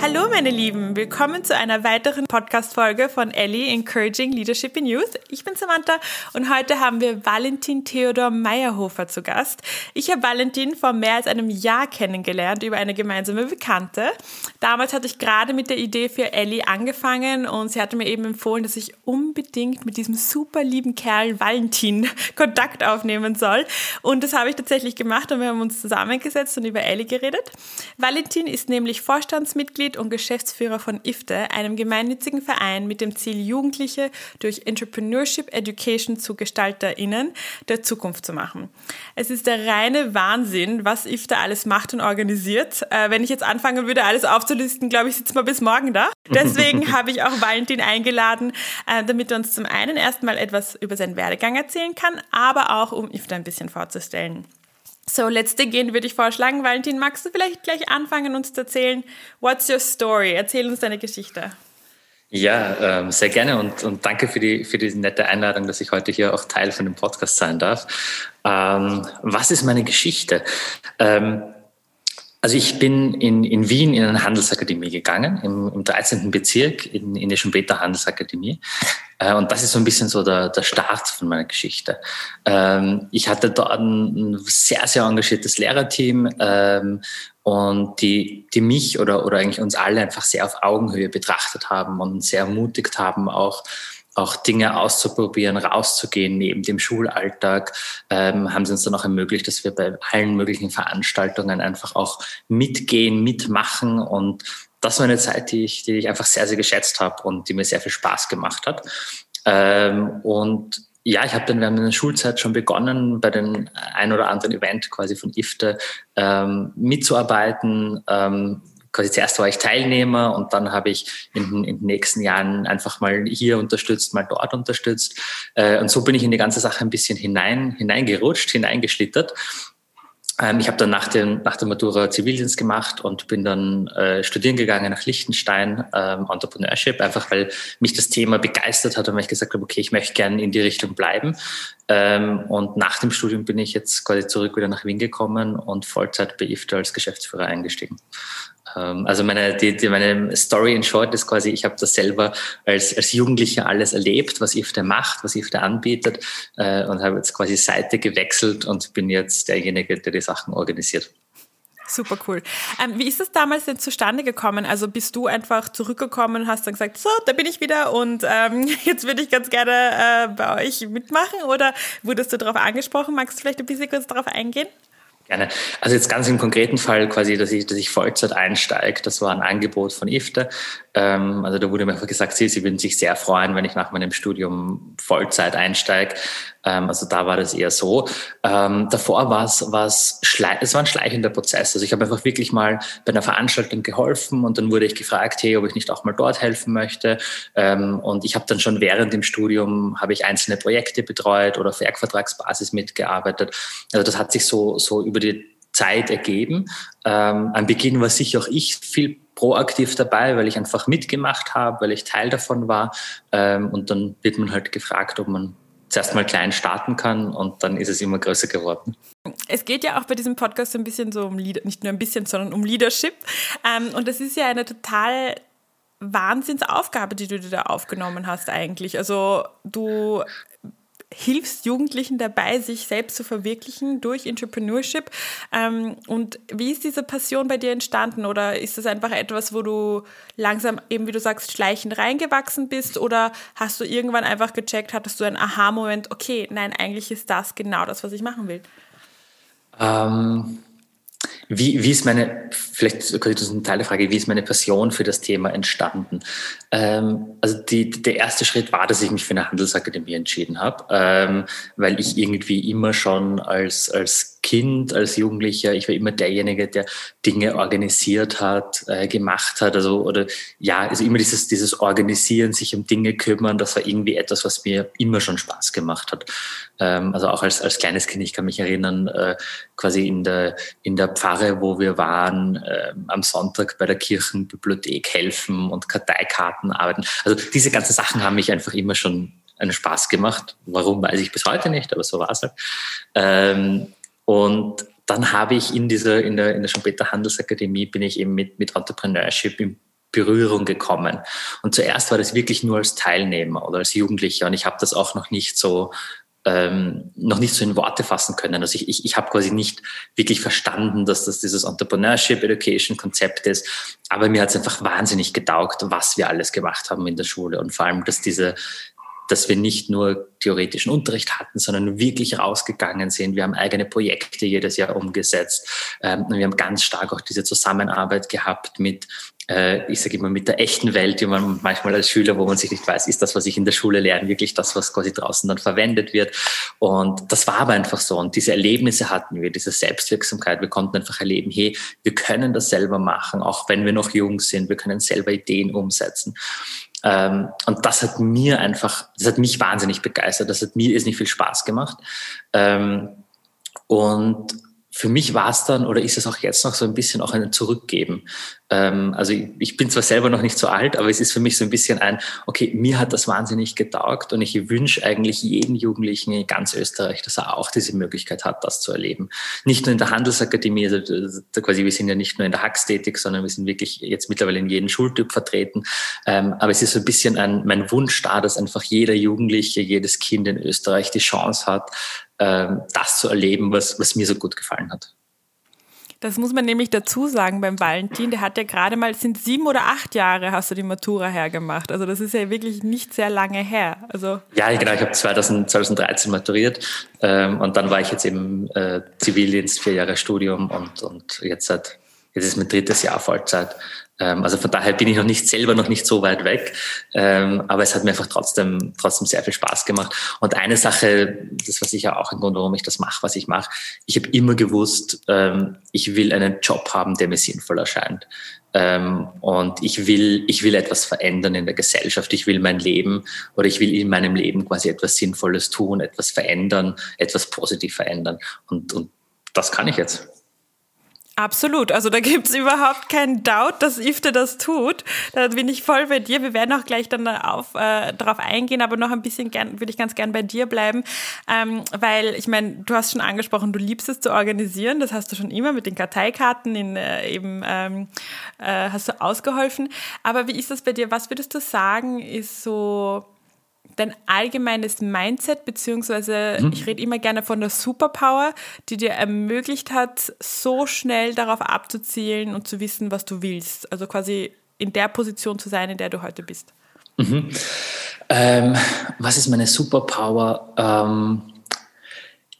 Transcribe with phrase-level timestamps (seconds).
[0.00, 5.18] Hallo meine Lieben, willkommen zu einer weiteren Podcast-Folge von Ellie Encouraging Leadership in Youth.
[5.30, 5.94] Ich bin Samantha
[6.34, 9.62] und heute haben wir Valentin Theodor Meyerhofer zu Gast.
[9.94, 14.10] Ich habe Valentin vor mehr als einem Jahr kennengelernt über eine gemeinsame Bekannte.
[14.60, 18.24] Damals hatte ich gerade mit der Idee für Ellie angefangen und sie hatte mir eben
[18.24, 23.64] empfohlen, dass ich unbedingt mit diesem super lieben Kerl Valentin Kontakt aufnehmen soll.
[24.02, 27.52] Und das habe ich tatsächlich gemacht und wir haben uns zusammengesetzt und über Ellie geredet.
[27.96, 33.36] Valentin ist nämlich Vorstandsmitglied Mitglied und Geschäftsführer von IFTE, einem gemeinnützigen Verein mit dem Ziel,
[33.36, 37.32] Jugendliche durch Entrepreneurship Education zu GestalterInnen
[37.68, 38.70] der Zukunft zu machen.
[39.14, 42.82] Es ist der reine Wahnsinn, was IFTE alles macht und organisiert.
[42.90, 46.10] Äh, wenn ich jetzt anfangen würde, alles aufzulisten, glaube ich, sitzen wir bis morgen da.
[46.30, 48.52] Deswegen habe ich auch Valentin eingeladen,
[48.86, 52.92] äh, damit er uns zum einen erstmal etwas über seinen Werdegang erzählen kann, aber auch
[52.92, 54.46] um IFTE ein bisschen vorzustellen.
[55.08, 56.64] So, letzte gehen würde ich vorschlagen.
[56.64, 59.04] Valentin, magst du vielleicht gleich anfangen, uns zu erzählen,
[59.40, 60.32] what's your story?
[60.32, 61.52] Erzähl uns deine Geschichte.
[62.30, 65.92] Ja, ähm, sehr gerne und, und danke für die, für diese nette Einladung, dass ich
[65.92, 67.86] heute hier auch Teil von dem Podcast sein darf.
[68.44, 70.42] Ähm, was ist meine Geschichte?
[70.98, 71.53] Ähm,
[72.44, 76.30] also ich bin in, in Wien in eine Handelsakademie gegangen, im, im 13.
[76.30, 78.60] Bezirk, in, in der Schumpeter Handelsakademie.
[79.18, 81.98] Äh, und das ist so ein bisschen so der, der Start von meiner Geschichte.
[82.44, 87.00] Ähm, ich hatte dort ein sehr, sehr engagiertes Lehrerteam ähm,
[87.44, 91.98] und die, die mich oder, oder eigentlich uns alle einfach sehr auf Augenhöhe betrachtet haben
[92.02, 93.64] und sehr ermutigt haben, auch
[94.14, 97.72] auch Dinge auszuprobieren, rauszugehen neben dem Schulalltag,
[98.10, 102.20] ähm, haben sie uns dann auch ermöglicht, dass wir bei allen möglichen Veranstaltungen einfach auch
[102.48, 104.44] mitgehen, mitmachen und
[104.80, 107.54] das war eine Zeit, die ich, die ich einfach sehr, sehr geschätzt habe und die
[107.54, 108.82] mir sehr viel Spaß gemacht hat.
[109.46, 114.28] Ähm, und ja, ich habe dann während meiner Schulzeit schon begonnen, bei den ein oder
[114.28, 115.78] anderen Event quasi von IFTE
[116.16, 118.62] ähm, mitzuarbeiten, ähm,
[118.94, 123.00] quasi zuerst war ich Teilnehmer und dann habe ich in, in, den nächsten Jahren einfach
[123.00, 125.20] mal hier unterstützt, mal dort unterstützt.
[125.54, 129.34] Äh, und so bin ich in die ganze Sache ein bisschen hinein, hineingerutscht, hineingeschlittert
[130.40, 134.24] ähm, ich habe dann nach, dem, nach der Matura Zivildienst gemacht und bin dann äh,
[134.24, 139.22] studieren gegangen nach Liechtenstein, ähm, Entrepreneurship, einfach weil mich das Thema begeistert hat und weil
[139.22, 141.36] ich gesagt habe, okay, ich möchte gerne in die Richtung bleiben.
[141.86, 145.84] Ähm, und nach dem Studium bin ich jetzt quasi zurück wieder nach Wien gekommen und
[145.84, 147.98] Vollzeit bei IFTA als Geschäftsführer eingestiegen.
[148.76, 152.32] Ähm, also meine, die, die, meine Story in short ist quasi, ich habe das selber
[152.64, 156.24] als, als Jugendlicher alles erlebt, was IFTA macht, was IFTA anbietet
[156.56, 161.10] äh, und habe jetzt quasi Seite gewechselt und bin jetzt derjenige, der die Sachen organisiert.
[161.86, 162.42] Super cool.
[162.82, 164.64] Ähm, wie ist das damals denn zustande gekommen?
[164.64, 168.24] Also bist du einfach zurückgekommen und hast dann gesagt, so, da bin ich wieder und
[168.26, 173.14] ähm, jetzt würde ich ganz gerne äh, bei euch mitmachen oder wurdest du darauf angesprochen?
[173.14, 174.68] Magst du vielleicht ein bisschen kurz darauf eingehen?
[175.26, 175.48] Gerne.
[175.80, 179.32] Also jetzt ganz im konkreten Fall quasi, dass ich, dass ich Vollzeit einsteige, das war
[179.32, 180.50] ein Angebot von IFTE.
[180.92, 183.74] Ähm, also da wurde mir einfach gesagt, sie, sie würden sich sehr freuen, wenn ich
[183.74, 186.14] nach meinem Studium Vollzeit einsteige.
[186.64, 188.08] Ähm, also da war das eher so.
[188.42, 189.72] Ähm, davor war es, es
[190.74, 191.74] war ein schleichender Prozess.
[191.74, 195.42] Also ich habe einfach wirklich mal bei einer Veranstaltung geholfen und dann wurde ich gefragt,
[195.42, 197.18] hey, ob ich nicht auch mal dort helfen möchte.
[197.54, 201.70] Ähm, und ich habe dann schon während dem Studium habe ich einzelne Projekte betreut oder
[201.70, 203.54] auf Werkvertragsbasis mitgearbeitet.
[203.92, 206.66] Also das hat sich so, so über die Zeit ergeben.
[207.04, 211.80] Ähm, am Beginn war sicher auch ich viel proaktiv dabei, weil ich einfach mitgemacht habe,
[211.80, 212.94] weil ich Teil davon war.
[213.32, 215.56] Ähm, und dann wird man halt gefragt, ob man
[215.88, 218.96] zuerst mal klein starten kann und dann ist es immer größer geworden.
[219.48, 221.98] Es geht ja auch bei diesem Podcast so ein bisschen so um, nicht nur ein
[221.98, 223.14] bisschen, sondern um Leadership.
[223.64, 225.36] Ähm, und das ist ja eine total
[226.00, 228.98] Wahnsinnsaufgabe, die du dir da aufgenommen hast eigentlich.
[228.98, 230.22] Also du
[231.14, 235.10] hilfst Jugendlichen dabei, sich selbst zu verwirklichen durch Entrepreneurship.
[235.52, 238.26] Ähm, und wie ist diese Passion bei dir entstanden?
[238.26, 240.02] Oder ist das einfach etwas, wo du
[240.36, 242.98] langsam, eben wie du sagst, schleichend reingewachsen bist?
[242.98, 247.54] Oder hast du irgendwann einfach gecheckt, hattest du einen Aha-Moment, okay, nein, eigentlich ist das
[247.54, 248.62] genau das, was ich machen will?
[249.78, 250.58] Ähm,
[251.48, 254.90] wie, wie ist meine, vielleicht ich das ein Teil der Frage, wie ist meine Passion
[254.90, 256.20] für das Thema entstanden?
[256.70, 260.84] Ähm, also die, der erste Schritt war, dass ich mich für eine Handelsakademie entschieden habe,
[260.90, 261.44] ähm,
[261.76, 266.84] weil ich irgendwie immer schon als, als Kind, als Jugendlicher, ich war immer derjenige, der
[267.24, 270.26] Dinge organisiert hat, äh, gemacht hat, also oder
[270.58, 274.62] ja, also immer dieses, dieses Organisieren, sich um Dinge kümmern, das war irgendwie etwas, was
[274.66, 276.26] mir immer schon Spaß gemacht hat.
[276.78, 279.34] Ähm, also auch als, als kleines Kind, ich kann mich erinnern, äh,
[279.76, 285.08] quasi in der, in der Pfarre, wo wir waren, äh, am Sonntag bei der Kirchenbibliothek
[285.08, 287.04] helfen und Karteikarten arbeiten.
[287.24, 290.56] Also diese ganzen Sachen haben mich einfach immer schon einen Spaß gemacht.
[290.66, 292.52] Warum, weiß ich bis heute nicht, aber so war es halt.
[293.14, 293.94] Ähm,
[294.24, 298.34] und dann habe ich in dieser, in der, in der Schumpeter Handelsakademie bin ich eben
[298.34, 299.78] mit, mit Entrepreneurship in
[300.12, 301.18] Berührung gekommen.
[301.62, 304.94] Und zuerst war das wirklich nur als Teilnehmer oder als Jugendlicher und ich habe das
[304.94, 305.92] auch noch nicht so
[306.46, 308.60] ähm, noch nicht so in Worte fassen können.
[308.60, 309.82] Also ich, ich, ich habe quasi nicht
[310.14, 313.66] wirklich verstanden, dass das dieses Entrepreneurship Education Konzept ist.
[314.10, 317.58] Aber mir hat es einfach wahnsinnig getaugt, was wir alles gemacht haben in der Schule
[317.58, 318.54] und vor allem, dass diese
[319.28, 323.36] dass wir nicht nur theoretischen Unterricht hatten, sondern wirklich rausgegangen sind.
[323.36, 325.96] Wir haben eigene Projekte jedes Jahr umgesetzt.
[326.02, 329.08] Ähm, wir haben ganz stark auch diese Zusammenarbeit gehabt mit,
[329.48, 332.58] äh, ich sage immer, mit der echten Welt, die man manchmal als Schüler, wo man
[332.58, 335.12] sich nicht weiß, ist das, was ich in der Schule lerne, wirklich das, was quasi
[335.12, 336.34] draußen dann verwendet wird.
[336.78, 338.18] Und das war aber einfach so.
[338.18, 340.60] Und diese Erlebnisse hatten wir, diese Selbstwirksamkeit.
[340.60, 344.40] Wir konnten einfach erleben, hey, wir können das selber machen, auch wenn wir noch jung
[344.40, 344.68] sind.
[344.68, 346.34] Wir können selber Ideen umsetzen.
[347.04, 350.48] Ähm, und das hat mir einfach, das hat mich wahnsinnig begeistert.
[350.48, 351.98] Das hat mir ist nicht viel Spaß gemacht.
[352.52, 353.10] Ähm,
[353.86, 354.54] und
[354.96, 357.32] für mich war es dann oder ist es auch jetzt noch so ein bisschen auch
[357.32, 358.22] ein Zurückgeben.
[358.70, 361.40] Ähm, also ich, ich, bin zwar selber noch nicht so alt, aber es ist für
[361.40, 365.42] mich so ein bisschen ein, okay, mir hat das wahnsinnig getaugt und ich wünsche eigentlich
[365.42, 369.30] jeden Jugendlichen in ganz Österreich, dass er auch diese Möglichkeit hat, das zu erleben.
[369.64, 373.18] Nicht nur in der Handelsakademie, also quasi wir sind ja nicht nur in der tätig,
[373.18, 375.82] sondern wir sind wirklich jetzt mittlerweile in jedem Schultyp vertreten.
[376.24, 379.80] Ähm, aber es ist so ein bisschen ein, mein Wunsch da, dass einfach jeder Jugendliche,
[379.80, 381.90] jedes Kind in Österreich die Chance hat,
[382.38, 385.14] das zu erleben, was, was mir so gut gefallen hat.
[386.24, 389.66] Das muss man nämlich dazu sagen beim Valentin, der hat ja gerade mal, sind sieben
[389.66, 391.92] oder acht Jahre hast du die Matura hergemacht.
[391.92, 393.98] Also das ist ja wirklich nicht sehr lange her.
[394.08, 396.80] Also ja, genau, ich habe 2013 maturiert
[397.20, 401.66] ähm, und dann war ich jetzt im äh, Zivildienst, vier Jahre Studium und, und jetzt
[401.66, 401.98] seit,
[402.32, 403.76] jetzt ist mein drittes Jahr Vollzeit.
[404.20, 406.72] Ähm, also von daher bin ich noch nicht selber noch nicht so weit weg,
[407.14, 410.14] ähm, aber es hat mir einfach trotzdem trotzdem sehr viel Spaß gemacht.
[410.40, 413.48] Und eine Sache, das war sicher auch ein Grund, warum ich das mache, was ich
[413.48, 413.70] mache.
[414.06, 418.26] Ich habe immer gewusst, ähm, ich will einen Job haben, der mir sinnvoll erscheint.
[419.40, 422.32] und ich will ich will etwas verändern in der Gesellschaft.
[422.32, 423.24] Ich will mein Leben
[423.56, 428.38] oder ich will in meinem Leben quasi etwas Sinnvolles tun, etwas verändern, etwas positiv verändern.
[428.66, 429.10] Und und
[429.52, 430.33] das kann ich jetzt.
[431.36, 431.90] Absolut.
[431.90, 435.02] Also da gibt's überhaupt keinen Doubt, dass Ifte das tut.
[435.32, 436.42] Da bin ich voll bei dir.
[436.42, 439.90] Wir werden auch gleich dann auf, äh, darauf eingehen, aber noch ein bisschen gern, würde
[439.90, 441.02] ich ganz gern bei dir bleiben.
[441.48, 445.00] Ähm, weil, ich meine, du hast schon angesprochen, du liebst es zu organisieren.
[445.00, 448.08] Das hast du schon immer mit den Karteikarten in, äh, eben ähm,
[448.58, 449.88] äh, hast du ausgeholfen.
[450.22, 451.10] Aber wie ist das bei dir?
[451.10, 453.24] Was würdest du sagen, ist so
[453.96, 456.72] dein allgemeines Mindset, beziehungsweise mhm.
[456.72, 458.54] ich rede immer gerne von der Superpower,
[458.88, 463.90] die dir ermöglicht hat, so schnell darauf abzuzielen und zu wissen, was du willst.
[463.92, 466.72] Also quasi in der Position zu sein, in der du heute bist.
[467.16, 467.50] Mhm.
[468.28, 468.76] Ähm,
[469.18, 470.72] was ist meine Superpower?
[470.76, 471.42] Ähm,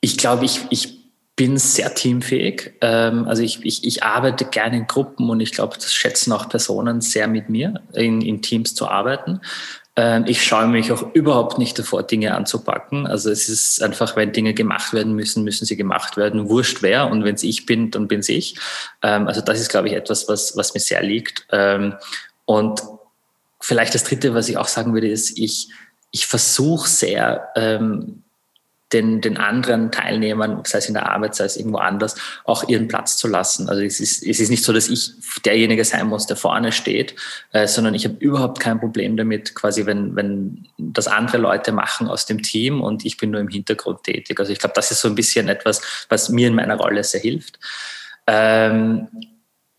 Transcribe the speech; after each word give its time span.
ich 0.00 0.18
glaube, 0.18 0.44
ich, 0.44 0.60
ich 0.70 1.04
bin 1.36 1.58
sehr 1.58 1.94
teamfähig. 1.94 2.74
Ähm, 2.80 3.26
also 3.26 3.42
ich, 3.42 3.64
ich, 3.64 3.84
ich 3.84 4.02
arbeite 4.02 4.44
gerne 4.44 4.76
in 4.76 4.86
Gruppen 4.86 5.30
und 5.30 5.40
ich 5.40 5.52
glaube, 5.52 5.74
das 5.76 5.92
schätzen 5.92 6.32
auch 6.32 6.48
Personen 6.48 7.00
sehr 7.00 7.26
mit 7.26 7.48
mir, 7.48 7.82
in, 7.92 8.20
in 8.20 8.42
Teams 8.42 8.74
zu 8.74 8.88
arbeiten. 8.88 9.40
Ähm, 9.96 10.24
ich 10.26 10.42
schaue 10.42 10.66
mich 10.66 10.90
auch 10.90 11.14
überhaupt 11.14 11.58
nicht 11.58 11.78
davor, 11.78 12.02
Dinge 12.02 12.34
anzupacken. 12.34 13.06
Also 13.06 13.30
es 13.30 13.48
ist 13.48 13.82
einfach, 13.82 14.16
wenn 14.16 14.32
Dinge 14.32 14.54
gemacht 14.54 14.92
werden 14.92 15.14
müssen, 15.14 15.44
müssen 15.44 15.64
sie 15.66 15.76
gemacht 15.76 16.16
werden. 16.16 16.48
Wurscht 16.48 16.82
wer. 16.82 17.10
Und 17.10 17.24
wenn 17.24 17.36
es 17.36 17.44
ich 17.44 17.66
bin, 17.66 17.90
dann 17.90 18.08
bin 18.08 18.20
es 18.20 18.28
ich. 18.28 18.56
Ähm, 19.02 19.28
also 19.28 19.40
das 19.40 19.60
ist, 19.60 19.68
glaube 19.68 19.88
ich, 19.88 19.94
etwas, 19.94 20.28
was, 20.28 20.56
was 20.56 20.74
mir 20.74 20.80
sehr 20.80 21.02
liegt. 21.02 21.46
Ähm, 21.52 21.94
und 22.44 22.82
vielleicht 23.60 23.94
das 23.94 24.04
Dritte, 24.04 24.34
was 24.34 24.48
ich 24.48 24.56
auch 24.56 24.68
sagen 24.68 24.94
würde, 24.94 25.08
ist, 25.08 25.38
ich, 25.38 25.68
ich 26.10 26.26
versuche 26.26 26.88
sehr, 26.88 27.48
den, 28.94 29.20
den 29.20 29.36
anderen 29.36 29.90
Teilnehmern, 29.90 30.62
sei 30.64 30.78
es 30.78 30.86
in 30.86 30.94
der 30.94 31.10
Arbeit, 31.10 31.34
sei 31.34 31.44
es 31.44 31.56
irgendwo 31.56 31.78
anders, 31.78 32.14
auch 32.44 32.68
ihren 32.68 32.88
Platz 32.88 33.16
zu 33.16 33.28
lassen. 33.28 33.68
Also 33.68 33.82
es 33.82 34.00
ist, 34.00 34.22
es 34.22 34.40
ist 34.40 34.48
nicht 34.48 34.64
so, 34.64 34.72
dass 34.72 34.88
ich 34.88 35.12
derjenige 35.44 35.84
sein 35.84 36.06
muss, 36.06 36.26
der 36.26 36.36
vorne 36.36 36.72
steht, 36.72 37.16
äh, 37.52 37.66
sondern 37.66 37.94
ich 37.94 38.04
habe 38.04 38.14
überhaupt 38.20 38.60
kein 38.60 38.78
Problem 38.78 39.16
damit, 39.16 39.54
quasi 39.54 39.84
wenn, 39.84 40.14
wenn 40.16 40.66
das 40.78 41.08
andere 41.08 41.38
Leute 41.38 41.72
machen 41.72 42.08
aus 42.08 42.24
dem 42.24 42.42
Team 42.42 42.80
und 42.80 43.04
ich 43.04 43.16
bin 43.16 43.32
nur 43.32 43.40
im 43.40 43.48
Hintergrund 43.48 44.04
tätig. 44.04 44.38
Also 44.38 44.52
ich 44.52 44.60
glaube, 44.60 44.74
das 44.76 44.90
ist 44.90 45.00
so 45.00 45.08
ein 45.08 45.16
bisschen 45.16 45.48
etwas, 45.48 46.06
was 46.08 46.28
mir 46.28 46.48
in 46.48 46.54
meiner 46.54 46.76
Rolle 46.76 47.02
sehr 47.02 47.20
hilft. 47.20 47.58
Ähm, 48.26 49.08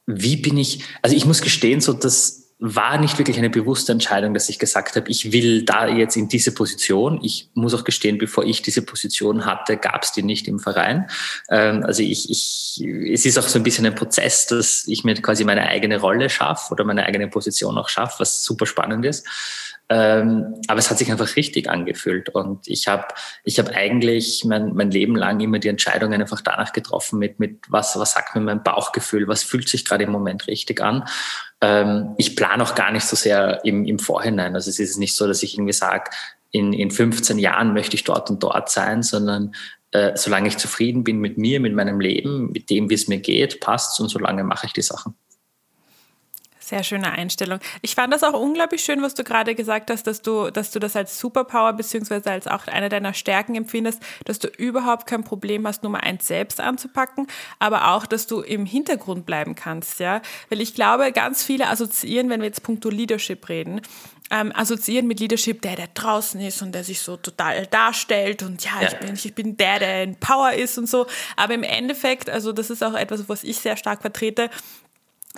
wie 0.05 0.37
bin 0.37 0.57
ich, 0.57 0.83
also 1.01 1.15
ich 1.15 1.25
muss 1.25 1.41
gestehen, 1.41 1.81
so 1.81 1.93
dass 1.93 2.44
war 2.57 2.97
nicht 2.97 3.17
wirklich 3.17 3.37
eine 3.37 3.49
bewusste 3.49 3.91
Entscheidung, 3.91 4.33
dass 4.33 4.47
ich 4.47 4.59
gesagt 4.59 4.95
habe, 4.95 5.09
ich 5.09 5.33
will 5.33 5.63
da 5.63 5.87
jetzt 5.87 6.15
in 6.15 6.29
diese 6.29 6.53
Position. 6.53 7.19
Ich 7.21 7.49
muss 7.53 7.73
auch 7.73 7.83
gestehen, 7.83 8.17
bevor 8.17 8.45
ich 8.45 8.61
diese 8.61 8.81
Position 8.81 9.45
hatte, 9.45 9.75
gab 9.75 10.03
es 10.03 10.13
die 10.13 10.23
nicht 10.23 10.47
im 10.47 10.59
Verein. 10.59 11.09
Ähm, 11.49 11.83
also 11.83 12.01
ich, 12.01 12.29
ich, 12.29 12.81
es 13.11 13.25
ist 13.25 13.37
auch 13.37 13.47
so 13.47 13.59
ein 13.59 13.63
bisschen 13.63 13.85
ein 13.85 13.95
Prozess, 13.95 14.47
dass 14.47 14.85
ich 14.87 15.03
mir 15.03 15.15
quasi 15.15 15.43
meine 15.43 15.67
eigene 15.67 15.99
Rolle 15.99 16.29
schaffe 16.29 16.71
oder 16.71 16.85
meine 16.85 17.05
eigene 17.05 17.27
Position 17.27 17.77
auch 17.77 17.89
schaffe, 17.89 18.19
was 18.19 18.43
super 18.43 18.65
spannend 18.65 19.03
ist. 19.05 19.27
Ähm, 19.87 20.55
aber 20.67 20.79
es 20.79 20.89
hat 20.89 20.97
sich 20.97 21.11
einfach 21.11 21.35
richtig 21.35 21.69
angefühlt 21.69 22.29
und 22.29 22.67
ich 22.67 22.87
habe 22.87 23.07
ich 23.43 23.59
hab 23.59 23.69
eigentlich 23.69 24.43
mein, 24.43 24.73
mein 24.73 24.89
Leben 24.89 25.15
lang 25.15 25.39
immer 25.39 25.59
die 25.59 25.67
Entscheidungen 25.67 26.19
einfach 26.19 26.41
danach 26.41 26.73
getroffen 26.73 27.19
mit, 27.19 27.39
mit 27.39 27.59
was, 27.69 27.97
was 27.99 28.13
sagt 28.13 28.35
mir 28.35 28.41
mein 28.41 28.63
Bauchgefühl, 28.63 29.27
was 29.27 29.43
fühlt 29.43 29.69
sich 29.69 29.85
gerade 29.85 30.05
im 30.05 30.11
Moment 30.11 30.47
richtig 30.47 30.81
an. 30.81 31.07
Ähm, 31.61 32.15
ich 32.17 32.35
plane 32.35 32.63
auch 32.63 32.73
gar 32.73 32.91
nicht 32.91 33.05
so 33.05 33.15
sehr 33.15 33.63
im, 33.63 33.85
im 33.85 33.99
Vorhinein. 33.99 34.55
Also 34.55 34.71
es 34.71 34.79
ist 34.79 34.97
nicht 34.97 35.15
so, 35.15 35.27
dass 35.27 35.43
ich 35.43 35.55
irgendwie 35.55 35.73
sage, 35.73 36.09
in, 36.49 36.73
in 36.73 36.89
15 36.89 37.37
Jahren 37.37 37.73
möchte 37.73 37.95
ich 37.95 38.03
dort 38.05 38.29
und 38.29 38.41
dort 38.41 38.71
sein, 38.71 39.03
sondern 39.03 39.53
äh, 39.91 40.13
solange 40.15 40.47
ich 40.47 40.57
zufrieden 40.57 41.03
bin 41.03 41.19
mit 41.19 41.37
mir, 41.37 41.59
mit 41.59 41.73
meinem 41.75 41.99
Leben, 41.99 42.51
mit 42.51 42.69
dem, 42.69 42.89
wie 42.89 42.95
es 42.95 43.07
mir 43.07 43.19
geht, 43.19 43.59
passt 43.59 43.99
und 43.99 44.09
solange 44.09 44.43
mache 44.43 44.65
ich 44.65 44.73
die 44.73 44.81
Sachen. 44.81 45.15
Sehr 46.65 46.83
schöne 46.83 47.11
Einstellung. 47.11 47.59
Ich 47.83 47.93
fand 47.93 48.11
das 48.11 48.23
auch 48.23 48.33
unglaublich 48.33 48.83
schön, 48.83 49.03
was 49.03 49.13
du 49.13 49.23
gerade 49.23 49.53
gesagt 49.53 49.91
hast, 49.91 50.07
dass 50.07 50.23
du, 50.23 50.49
dass 50.49 50.71
du 50.71 50.79
das 50.79 50.95
als 50.95 51.19
Superpower 51.19 51.73
beziehungsweise 51.73 52.31
als 52.31 52.47
auch 52.47 52.65
eine 52.65 52.89
deiner 52.89 53.13
Stärken 53.13 53.53
empfindest, 53.53 54.01
dass 54.23 54.39
du 54.39 54.47
überhaupt 54.47 55.05
kein 55.05 55.23
Problem 55.23 55.67
hast, 55.67 55.83
Nummer 55.83 56.01
eins 56.01 56.25
selbst 56.25 56.59
anzupacken, 56.59 57.27
aber 57.59 57.91
auch, 57.91 58.07
dass 58.07 58.25
du 58.25 58.41
im 58.41 58.65
Hintergrund 58.65 59.27
bleiben 59.27 59.53
kannst, 59.53 59.99
ja. 59.99 60.23
Weil 60.49 60.59
ich 60.59 60.73
glaube, 60.73 61.11
ganz 61.11 61.43
viele 61.43 61.67
assoziieren, 61.67 62.31
wenn 62.31 62.41
wir 62.41 62.47
jetzt 62.47 62.63
punkto 62.63 62.89
Leadership 62.89 63.47
reden, 63.47 63.81
ähm, 64.31 64.51
assoziieren 64.55 65.05
mit 65.05 65.19
Leadership, 65.19 65.61
der, 65.61 65.75
der 65.75 65.89
draußen 65.93 66.39
ist 66.41 66.63
und 66.63 66.73
der 66.73 66.83
sich 66.83 66.99
so 66.99 67.15
total 67.15 67.67
darstellt 67.67 68.41
und 68.41 68.65
ja, 68.65 68.81
ja, 68.81 68.87
Ich, 68.87 68.97
bin, 68.97 69.13
ich 69.13 69.35
bin 69.35 69.57
der, 69.57 69.77
der 69.77 70.03
in 70.03 70.15
Power 70.15 70.53
ist 70.53 70.79
und 70.79 70.89
so. 70.89 71.05
Aber 71.35 71.53
im 71.53 71.61
Endeffekt, 71.61 72.27
also 72.29 72.51
das 72.51 72.71
ist 72.71 72.83
auch 72.83 72.95
etwas, 72.95 73.29
was 73.29 73.43
ich 73.43 73.59
sehr 73.59 73.77
stark 73.77 74.01
vertrete, 74.01 74.49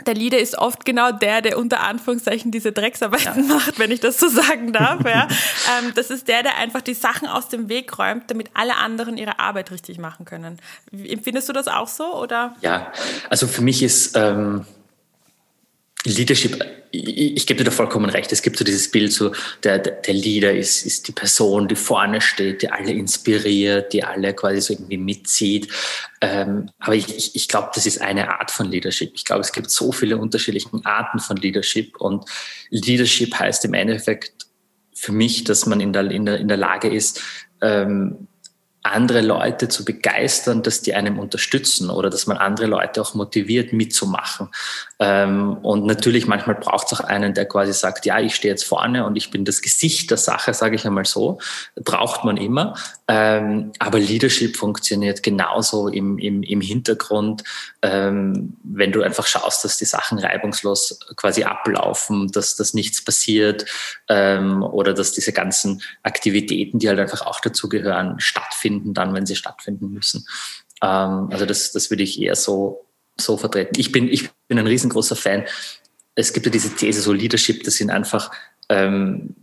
der 0.05 0.13
Leader 0.13 0.39
ist 0.39 0.57
oft 0.57 0.85
genau 0.85 1.11
der, 1.11 1.41
der 1.41 1.57
unter 1.57 1.81
Anführungszeichen 1.81 2.51
diese 2.51 2.71
Drecksarbeiten 2.71 3.47
ja. 3.47 3.55
macht, 3.55 3.79
wenn 3.79 3.91
ich 3.91 3.99
das 3.99 4.19
so 4.19 4.27
sagen 4.27 4.73
darf. 4.73 5.03
Ja. 5.05 5.27
ähm, 5.79 5.93
das 5.95 6.09
ist 6.09 6.27
der, 6.27 6.43
der 6.43 6.57
einfach 6.57 6.81
die 6.81 6.93
Sachen 6.93 7.27
aus 7.27 7.49
dem 7.49 7.69
Weg 7.69 7.97
räumt, 7.97 8.29
damit 8.29 8.49
alle 8.53 8.77
anderen 8.77 9.17
ihre 9.17 9.39
Arbeit 9.39 9.71
richtig 9.71 9.97
machen 9.97 10.25
können. 10.25 10.59
Empfindest 10.91 11.49
du 11.49 11.53
das 11.53 11.67
auch 11.67 11.87
so? 11.87 12.15
Oder? 12.15 12.55
Ja, 12.61 12.91
also 13.29 13.47
für 13.47 13.61
mich 13.61 13.83
ist 13.83 14.15
ähm, 14.15 14.65
Leadership, 16.07 16.63
ich, 16.91 17.37
ich 17.37 17.47
gebe 17.47 17.59
dir 17.59 17.65
da 17.65 17.71
vollkommen 17.71 18.09
recht. 18.09 18.31
Es 18.31 18.41
gibt 18.41 18.57
so 18.57 18.63
dieses 18.63 18.89
Bild, 18.89 19.11
so 19.11 19.31
der, 19.63 19.79
der 19.79 20.13
Leader 20.13 20.53
ist, 20.53 20.85
ist 20.85 21.07
die 21.07 21.11
Person, 21.11 21.67
die 21.67 21.75
vorne 21.75 22.21
steht, 22.21 22.61
die 22.61 22.69
alle 22.69 22.91
inspiriert, 22.91 23.93
die 23.93 24.03
alle 24.03 24.33
quasi 24.33 24.61
so 24.61 24.73
irgendwie 24.73 24.97
mitzieht. 24.97 25.67
Ähm, 26.21 26.69
aber 26.79 26.95
ich, 26.95 27.35
ich, 27.35 27.47
glaube, 27.47 27.71
das 27.75 27.85
ist 27.85 28.01
eine 28.01 28.39
Art 28.39 28.51
von 28.51 28.69
Leadership. 28.69 29.11
Ich 29.15 29.25
glaube, 29.25 29.41
es 29.41 29.51
gibt 29.51 29.69
so 29.69 29.91
viele 29.91 30.17
unterschiedliche 30.17 30.69
Arten 30.83 31.19
von 31.19 31.37
Leadership 31.37 31.99
und 31.99 32.25
Leadership 32.69 33.37
heißt 33.37 33.65
im 33.65 33.73
Endeffekt 33.73 34.47
für 34.93 35.11
mich, 35.11 35.43
dass 35.43 35.65
man 35.65 35.79
in 35.79 35.93
der, 35.93 36.09
in 36.09 36.25
der, 36.25 36.39
in 36.39 36.47
der 36.47 36.57
Lage 36.57 36.89
ist, 36.89 37.21
ähm, 37.61 38.27
andere 38.91 39.21
Leute 39.21 39.67
zu 39.67 39.85
begeistern, 39.85 40.63
dass 40.63 40.81
die 40.81 40.93
einem 40.93 41.19
unterstützen 41.19 41.89
oder 41.89 42.09
dass 42.09 42.27
man 42.27 42.37
andere 42.37 42.67
Leute 42.67 43.01
auch 43.01 43.13
motiviert 43.13 43.73
mitzumachen. 43.73 44.49
Ähm, 44.99 45.57
und 45.57 45.85
natürlich 45.85 46.27
manchmal 46.27 46.55
braucht 46.55 46.91
es 46.91 46.99
auch 46.99 47.03
einen, 47.03 47.33
der 47.33 47.45
quasi 47.45 47.73
sagt, 47.73 48.05
ja, 48.05 48.19
ich 48.19 48.35
stehe 48.35 48.51
jetzt 48.51 48.65
vorne 48.65 49.05
und 49.05 49.15
ich 49.15 49.29
bin 49.29 49.45
das 49.45 49.61
Gesicht 49.61 50.09
der 50.09 50.17
Sache, 50.17 50.53
sage 50.53 50.75
ich 50.75 50.85
einmal 50.85 51.05
so. 51.05 51.39
Braucht 51.75 52.23
man 52.23 52.37
immer. 52.37 52.75
Ähm, 53.07 53.71
aber 53.79 53.99
Leadership 53.99 54.57
funktioniert 54.57 55.23
genauso 55.23 55.87
im, 55.87 56.17
im, 56.17 56.43
im 56.43 56.61
Hintergrund, 56.61 57.43
ähm, 57.81 58.57
wenn 58.63 58.91
du 58.91 59.01
einfach 59.01 59.27
schaust, 59.27 59.63
dass 59.63 59.77
die 59.77 59.85
Sachen 59.85 60.19
reibungslos 60.19 60.99
quasi 61.15 61.43
ablaufen, 61.43 62.31
dass, 62.31 62.55
dass 62.55 62.73
nichts 62.73 63.03
passiert 63.03 63.65
oder 64.09 64.93
dass 64.93 65.11
diese 65.11 65.33
ganzen 65.33 65.81
Aktivitäten, 66.03 66.79
die 66.79 66.87
halt 66.87 66.99
einfach 66.99 67.25
auch 67.25 67.41
dazugehören, 67.41 68.19
stattfinden 68.19 68.76
dann, 68.93 69.13
wenn 69.13 69.25
sie 69.25 69.35
stattfinden 69.35 69.91
müssen. 69.91 70.25
also 70.79 71.45
das, 71.45 71.71
das 71.71 71.89
würde 71.89 72.03
ich 72.03 72.21
eher 72.21 72.35
so 72.35 72.87
so 73.19 73.37
vertreten. 73.37 73.79
Ich 73.79 73.91
bin, 73.91 74.07
ich 74.07 74.29
bin 74.47 74.59
ein 74.59 74.67
riesengroßer 74.67 75.15
Fan. 75.15 75.43
Es 76.15 76.33
gibt 76.33 76.45
ja 76.45 76.51
diese 76.51 76.75
These, 76.75 77.01
so 77.01 77.13
Leadership, 77.13 77.63
das 77.63 77.75
sind 77.75 77.89
einfach 77.89 78.31
ähm, 78.69 79.35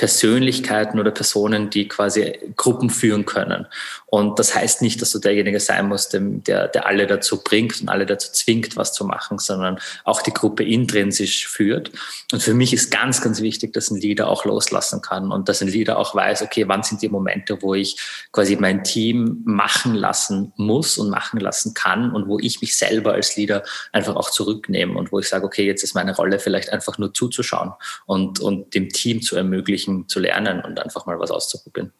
Persönlichkeiten 0.00 0.98
oder 0.98 1.10
Personen, 1.10 1.68
die 1.68 1.86
quasi 1.86 2.32
Gruppen 2.56 2.88
führen 2.88 3.26
können. 3.26 3.66
Und 4.06 4.38
das 4.38 4.54
heißt 4.54 4.80
nicht, 4.80 5.02
dass 5.02 5.12
du 5.12 5.18
derjenige 5.18 5.60
sein 5.60 5.88
musst, 5.88 6.14
der, 6.14 6.68
der 6.68 6.86
alle 6.86 7.06
dazu 7.06 7.44
bringt 7.44 7.82
und 7.82 7.90
alle 7.90 8.06
dazu 8.06 8.32
zwingt, 8.32 8.78
was 8.78 8.94
zu 8.94 9.04
machen, 9.04 9.38
sondern 9.38 9.78
auch 10.04 10.22
die 10.22 10.32
Gruppe 10.32 10.64
intrinsisch 10.64 11.46
führt. 11.46 11.92
Und 12.32 12.42
für 12.42 12.54
mich 12.54 12.72
ist 12.72 12.90
ganz, 12.90 13.20
ganz 13.20 13.42
wichtig, 13.42 13.74
dass 13.74 13.90
ein 13.90 14.00
Leader 14.00 14.28
auch 14.28 14.46
loslassen 14.46 15.02
kann 15.02 15.30
und 15.30 15.50
dass 15.50 15.60
ein 15.60 15.68
Leader 15.68 15.98
auch 15.98 16.14
weiß, 16.14 16.40
okay, 16.40 16.66
wann 16.66 16.82
sind 16.82 17.02
die 17.02 17.10
Momente, 17.10 17.60
wo 17.60 17.74
ich 17.74 17.98
quasi 18.32 18.56
mein 18.56 18.82
Team 18.84 19.42
machen 19.44 19.94
lassen 19.94 20.54
muss 20.56 20.96
und 20.96 21.10
machen 21.10 21.40
lassen 21.40 21.74
kann 21.74 22.12
und 22.12 22.26
wo 22.26 22.38
ich 22.38 22.62
mich 22.62 22.74
selber 22.74 23.12
als 23.12 23.36
Leader 23.36 23.64
einfach 23.92 24.16
auch 24.16 24.30
zurücknehme 24.30 24.98
und 24.98 25.12
wo 25.12 25.18
ich 25.18 25.28
sage, 25.28 25.44
okay, 25.44 25.66
jetzt 25.66 25.84
ist 25.84 25.94
meine 25.94 26.16
Rolle 26.16 26.38
vielleicht 26.38 26.72
einfach 26.72 26.96
nur 26.96 27.12
zuzuschauen 27.12 27.72
und, 28.06 28.40
und 28.40 28.74
dem 28.74 28.88
Team 28.88 29.20
zu 29.20 29.36
ermöglichen, 29.36 29.89
zu 30.08 30.20
lernen 30.20 30.60
und 30.60 30.80
einfach 30.80 31.06
mal 31.06 31.18
was 31.18 31.30
auszuprobieren. 31.30 31.92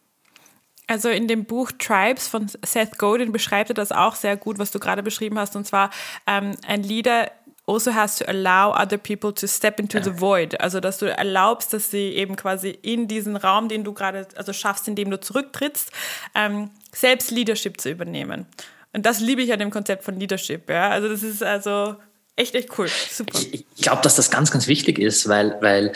Also 0.87 1.09
in 1.09 1.27
dem 1.27 1.45
Buch 1.45 1.71
Tribes 1.79 2.27
von 2.27 2.49
Seth 2.65 2.97
Godin 2.97 3.31
beschreibt 3.31 3.69
er 3.69 3.75
das 3.75 3.91
auch 3.93 4.15
sehr 4.15 4.35
gut, 4.35 4.59
was 4.59 4.71
du 4.71 4.79
gerade 4.79 5.03
beschrieben 5.03 5.39
hast. 5.39 5.55
Und 5.55 5.65
zwar 5.65 5.89
ähm, 6.27 6.57
ein 6.67 6.83
Leader 6.83 7.31
also 7.65 7.93
has 7.93 8.17
to 8.17 8.25
allow 8.25 8.73
other 8.73 8.97
people 8.97 9.33
to 9.33 9.47
step 9.47 9.79
into 9.79 9.99
ja. 9.99 10.03
the 10.03 10.19
void. 10.19 10.59
Also 10.59 10.79
dass 10.79 10.97
du 10.97 11.05
erlaubst, 11.05 11.73
dass 11.73 11.91
sie 11.91 12.09
eben 12.15 12.35
quasi 12.35 12.69
in 12.69 13.07
diesen 13.07 13.37
Raum, 13.37 13.69
den 13.69 13.83
du 13.83 13.93
gerade 13.93 14.27
also 14.35 14.51
schaffst, 14.51 14.87
indem 14.87 15.09
du 15.11 15.19
zurücktrittst, 15.19 15.91
ähm, 16.35 16.71
selbst 16.91 17.31
Leadership 17.31 17.79
zu 17.79 17.89
übernehmen. 17.89 18.45
Und 18.93 19.05
das 19.05 19.21
liebe 19.21 19.41
ich 19.41 19.53
an 19.53 19.59
dem 19.59 19.69
Konzept 19.69 20.03
von 20.03 20.19
Leadership. 20.19 20.69
Ja? 20.69 20.89
Also 20.89 21.07
das 21.07 21.23
ist 21.23 21.41
also 21.41 21.95
echt, 22.35 22.55
echt 22.55 22.77
cool. 22.77 22.89
Super. 23.09 23.39
Ich, 23.39 23.53
ich 23.53 23.81
glaube, 23.81 24.01
dass 24.01 24.15
das 24.15 24.29
ganz, 24.29 24.51
ganz 24.51 24.67
wichtig 24.67 24.99
ist, 24.99 25.29
weil, 25.29 25.57
weil 25.61 25.93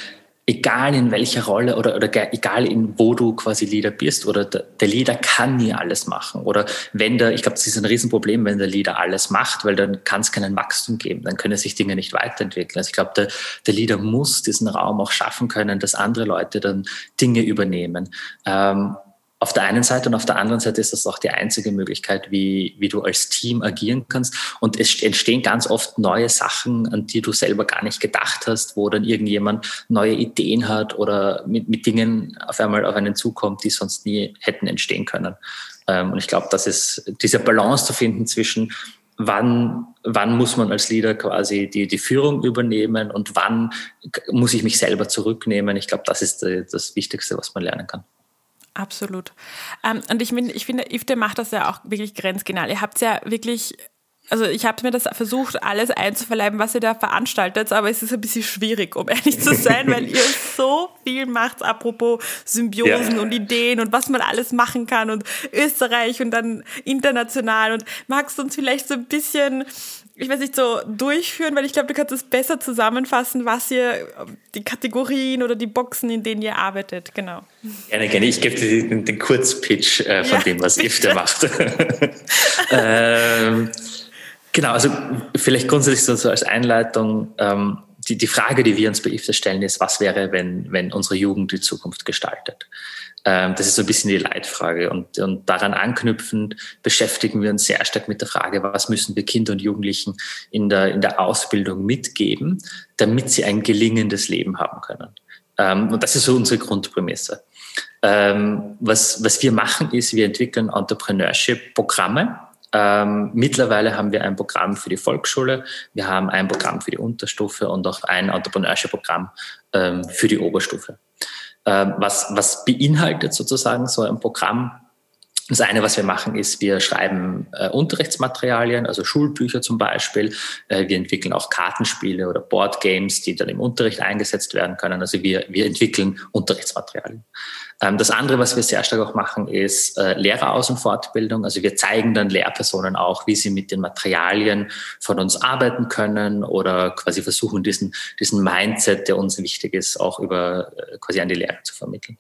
egal 0.48 0.94
in 0.94 1.10
welcher 1.10 1.46
Rolle 1.46 1.76
oder, 1.76 1.96
oder 1.96 2.34
egal 2.34 2.66
in 2.66 2.98
wo 3.00 3.16
du 3.16 3.34
quasi 3.34 3.66
Leader 3.66 3.90
bist 3.90 4.28
oder 4.28 4.46
der, 4.46 4.64
der 4.80 4.88
Leader 4.88 5.16
kann 5.16 5.58
nie 5.58 5.74
alles 5.74 6.06
machen 6.06 6.42
oder 6.42 6.66
wenn 6.94 7.18
der, 7.18 7.34
ich 7.34 7.42
glaube, 7.42 7.56
das 7.56 7.66
ist 7.66 7.78
ein 7.78 7.86
Riesenproblem, 7.86 8.46
wenn 8.46 8.60
der 8.60 8.68
Leader 8.68 9.00
alles 9.00 9.32
macht, 9.32 9.66
weil 9.66 9.76
dann 9.76 10.04
kann 10.04 10.22
es 10.22 10.32
keinen 10.32 10.56
Wachstum 10.56 11.00
geben, 11.00 11.24
dann 11.24 11.38
können 11.38 11.58
sich 11.58 11.74
Dinge 11.74 11.96
nicht 11.96 12.14
weiterentwickeln. 12.14 12.78
Also 12.78 12.90
ich 12.90 12.94
glaube, 12.94 13.12
der, 13.16 13.28
der 13.66 13.74
Leader 13.74 13.98
muss 13.98 14.44
diesen 14.44 14.68
Raum 14.68 15.02
auch 15.02 15.12
schaffen 15.12 15.48
können, 15.48 15.80
dass 15.80 15.96
andere 15.96 16.26
Leute 16.26 16.60
dann 16.60 16.86
Dinge 17.20 17.42
übernehmen. 17.42 18.10
Ähm, 18.46 18.98
auf 19.46 19.54
der 19.54 19.62
einen 19.62 19.84
Seite 19.84 20.10
und 20.10 20.16
auf 20.16 20.26
der 20.26 20.38
anderen 20.38 20.60
Seite 20.60 20.82
ist 20.82 20.92
das 20.92 21.06
auch 21.06 21.20
die 21.20 21.30
einzige 21.30 21.72
Möglichkeit, 21.72 22.32
wie, 22.32 22.76
wie 22.80 22.90
du 22.90 23.04
als 23.04 23.30
Team 23.30 23.62
agieren 23.62 24.08
kannst. 24.08 24.36
Und 24.60 24.80
es 24.80 25.04
entstehen 25.04 25.44
ganz 25.44 25.70
oft 25.70 26.00
neue 26.00 26.30
Sachen, 26.30 26.92
an 26.92 27.06
die 27.06 27.22
du 27.22 27.32
selber 27.32 27.64
gar 27.64 27.84
nicht 27.84 28.00
gedacht 28.00 28.48
hast, 28.48 28.76
wo 28.76 28.90
dann 28.90 29.04
irgendjemand 29.04 29.86
neue 29.88 30.14
Ideen 30.14 30.68
hat 30.68 30.98
oder 30.98 31.44
mit, 31.46 31.70
mit 31.70 31.86
Dingen 31.86 32.36
auf 32.48 32.60
einmal 32.60 32.88
auf 32.88 32.96
einen 32.96 33.14
zukommt, 33.14 33.64
die 33.64 33.70
sonst 33.70 34.08
nie 34.08 34.34
hätten 34.40 34.66
entstehen 34.66 35.06
können. 35.06 35.36
Ähm, 35.86 36.14
und 36.14 36.18
ich 36.18 36.26
glaube, 36.26 36.48
das 36.50 36.66
ist 36.66 37.14
diese 37.22 37.38
Balance 37.38 37.86
zu 37.86 37.94
finden 37.94 38.26
zwischen 38.26 38.74
wann, 39.18 39.86
wann 40.04 40.36
muss 40.36 40.58
man 40.58 40.72
als 40.72 40.90
Leader 40.90 41.14
quasi 41.14 41.70
die, 41.70 41.86
die 41.86 42.00
Führung 42.00 42.44
übernehmen 42.44 43.12
und 43.12 43.36
wann 43.36 43.70
muss 44.32 44.56
ich 44.56 44.64
mich 44.64 44.80
selber 44.80 45.08
zurücknehmen. 45.08 45.78
Ich 45.78 45.86
glaube, 45.86 46.04
das 46.08 46.24
ist 46.24 46.42
das 46.42 46.96
Wichtigste, 46.96 47.38
was 47.38 47.54
man 47.54 47.64
lernen 47.64 47.86
kann. 47.86 48.06
Absolut. 48.76 49.34
Ähm, 49.84 50.02
und 50.12 50.22
ich, 50.22 50.30
find, 50.30 50.52
ich 50.52 50.66
finde, 50.66 50.94
IFTE 50.94 51.16
macht 51.16 51.40
das 51.40 51.52
ja 51.52 51.70
auch 51.70 51.80
wirklich 51.84 52.14
grenzgenau. 52.14 52.68
Ihr 52.68 52.82
habt 52.82 53.02
ja 53.02 53.20
wirklich 53.24 53.76
also 54.30 54.46
ich 54.46 54.66
habe 54.66 54.82
mir 54.84 54.92
das 54.92 55.04
versucht, 55.12 55.62
alles 55.62 55.92
einzuverleiben, 55.92 56.58
was 56.58 56.74
ihr 56.74 56.82
da 56.82 56.96
veranstaltet, 56.96 57.72
aber 57.72 57.90
es 57.90 58.02
ist 58.02 58.12
ein 58.12 58.22
bisschen 58.22 58.44
schwierig, 58.44 58.96
um 58.96 59.08
ehrlich 59.10 59.40
zu 59.40 59.54
sein, 59.54 59.90
weil 59.92 60.08
ihr 60.08 60.24
so 60.56 60.90
viel 61.04 61.26
macht, 61.26 61.64
apropos 61.64 62.24
Symbiosen 62.44 63.18
ja. 63.18 63.22
und 63.22 63.32
Ideen 63.32 63.80
und 63.80 63.92
was 63.92 64.10
man 64.10 64.22
alles 64.22 64.52
machen 64.52 64.88
kann 64.88 65.10
und 65.10 65.24
Österreich 65.54 66.22
und 66.22 66.32
dann 66.32 66.64
international. 66.86 67.74
Und 67.74 67.86
magst 68.08 68.38
du 68.38 68.44
uns 68.44 68.56
vielleicht 68.56 68.88
so 68.88 68.96
ein 68.96 69.06
bisschen 69.06 69.64
ich 70.18 70.30
weiß 70.30 70.40
nicht, 70.40 70.56
so 70.56 70.80
durchführen, 70.88 71.56
weil 71.56 71.66
ich 71.66 71.74
glaube, 71.74 71.88
du 71.88 71.94
kannst 71.94 72.14
es 72.14 72.24
besser 72.24 72.58
zusammenfassen, 72.60 73.44
was 73.44 73.70
ihr, 73.70 74.08
die 74.54 74.64
Kategorien 74.64 75.44
oder 75.44 75.56
die 75.56 75.68
Boxen, 75.68 76.10
in 76.10 76.24
denen 76.24 76.42
ihr 76.42 76.56
arbeitet, 76.56 77.14
genau. 77.14 77.42
Gerne, 77.90 78.08
gerne. 78.08 78.26
Ich 78.26 78.40
gebe 78.40 78.56
dir 78.56 78.88
den, 78.88 79.04
den 79.04 79.20
Kurzpitch 79.20 80.02
äh, 80.02 80.24
von 80.24 80.38
ja, 80.38 80.44
dem, 80.44 80.62
was 80.62 80.78
IFTE 80.78 81.14
macht. 81.14 81.44
ähm, 82.72 83.70
genau, 84.54 84.72
also 84.72 84.90
vielleicht 85.36 85.68
grundsätzlich 85.68 86.06
so, 86.06 86.16
so 86.16 86.30
als 86.30 86.44
Einleitung, 86.44 87.34
ähm, 87.38 87.80
die, 88.08 88.18
die 88.18 88.28
Frage, 88.28 88.64
die 88.64 88.78
wir 88.78 88.88
uns 88.88 89.02
bei 89.02 89.10
IFTE 89.10 89.34
stellen, 89.34 89.64
ist, 89.64 89.82
was 89.82 90.00
wäre, 90.00 90.32
wenn, 90.32 90.72
wenn 90.72 90.94
unsere 90.94 91.16
Jugend 91.16 91.52
die 91.52 91.60
Zukunft 91.60 92.06
gestaltet? 92.06 92.70
Ähm, 93.26 93.56
das 93.58 93.66
ist 93.66 93.76
so 93.76 93.82
ein 93.82 93.88
bisschen 93.88 94.10
die 94.10 94.20
Leitfrage. 94.20 94.92
Und, 94.92 95.18
und 95.18 95.50
daran 95.50 95.74
anknüpfend 95.74 96.56
beschäftigen 96.84 97.42
wir 97.42 97.50
uns 97.50 97.66
sehr 97.66 97.84
stark 97.84 98.08
mit 98.08 98.22
der 98.22 98.28
Frage, 98.28 98.62
was 98.64 98.88
müssen 98.88 99.16
wir 99.16 99.26
Kindern 99.26 99.56
und 99.56 99.62
Jugendlichen 99.62 100.16
in 100.52 100.70
der, 100.70 100.92
in 100.94 101.02
der 101.02 101.20
Ausbildung 101.20 101.86
mitgeben, 101.86 102.60
damit 102.98 103.32
sie 103.32 103.44
ein 103.44 103.64
gelingendes 103.64 104.30
Leben 104.30 104.60
haben 104.60 104.80
können. 104.82 105.10
Ähm, 105.58 105.92
und 105.92 106.04
das 106.04 106.16
ist 106.16 106.26
so 106.26 106.36
unsere 106.36 106.60
Grundprämisse. 106.60 107.44
Ähm, 108.04 108.78
was, 108.80 109.24
was 109.24 109.42
wir 109.42 109.52
machen, 109.52 109.92
ist, 109.92 110.14
wir 110.14 110.26
entwickeln 110.26 110.70
Entrepreneurship-Programme. 110.70 112.40
Ähm, 112.72 113.32
mittlerweile 113.34 113.98
haben 113.98 114.12
wir 114.12 114.24
ein 114.24 114.36
Programm 114.36 114.76
für 114.76 114.90
die 114.90 114.98
Volksschule, 114.98 115.64
wir 115.94 116.08
haben 116.08 116.30
ein 116.30 116.48
Programm 116.48 116.82
für 116.82 116.92
die 116.92 116.98
Unterstufe 116.98 117.70
und 117.70 117.88
auch 117.88 118.04
ein 118.04 118.30
Entrepreneurship-Programm 118.30 119.32
ähm, 119.74 120.04
für 120.04 120.28
die 120.28 120.38
Oberstufe. 120.38 121.00
Ähm, 121.66 121.96
was, 121.98 122.28
was 122.32 122.64
beinhaltet 122.66 123.34
sozusagen 123.34 123.88
so 123.88 124.04
ein 124.04 124.20
Programm? 124.20 124.72
Das 125.48 125.62
eine, 125.62 125.84
was 125.84 125.96
wir 125.96 126.04
machen, 126.04 126.36
ist, 126.36 126.60
wir 126.60 126.80
schreiben 126.80 127.46
äh, 127.54 127.70
Unterrichtsmaterialien, 127.70 128.88
also 128.88 129.04
Schulbücher 129.04 129.62
zum 129.62 129.78
Beispiel. 129.78 130.34
Äh, 130.70 130.88
wir 130.90 130.98
entwickeln 130.98 131.34
auch 131.34 131.52
Kartenspiele 131.52 132.28
oder 132.28 132.40
Boardgames, 132.40 133.22
die 133.22 133.36
dann 133.36 133.50
im 133.50 133.60
Unterricht 133.60 134.02
eingesetzt 134.02 134.56
werden 134.56 134.76
können. 134.78 135.02
Also 135.02 135.22
wir, 135.22 135.46
wir 135.48 135.68
entwickeln 135.68 136.20
Unterrichtsmaterialien. 136.32 137.26
Ähm, 137.80 138.00
das 138.00 138.10
andere, 138.10 138.40
was 138.40 138.56
wir 138.56 138.64
sehr 138.64 138.84
stark 138.84 139.02
auch 139.02 139.14
machen, 139.14 139.48
ist 139.48 140.00
äh, 140.00 140.14
Lehreraus- 140.14 140.72
und 140.72 140.78
Fortbildung. 140.78 141.44
Also 141.44 141.62
wir 141.62 141.76
zeigen 141.76 142.16
dann 142.16 142.32
Lehrpersonen 142.32 142.96
auch, 142.96 143.28
wie 143.28 143.36
sie 143.36 143.52
mit 143.52 143.70
den 143.70 143.82
Materialien 143.82 144.72
von 145.00 145.20
uns 145.20 145.40
arbeiten 145.40 145.90
können 145.90 146.44
oder 146.44 146.90
quasi 146.92 147.22
versuchen, 147.22 147.62
diesen, 147.62 147.94
diesen 148.20 148.42
Mindset, 148.44 149.08
der 149.10 149.18
uns 149.18 149.38
wichtig 149.38 149.76
ist, 149.76 150.00
auch 150.00 150.20
über 150.20 150.72
äh, 150.76 150.98
quasi 151.00 151.22
an 151.22 151.30
die 151.30 151.36
Lehrer 151.36 151.62
zu 151.64 151.76
vermitteln. 151.76 152.18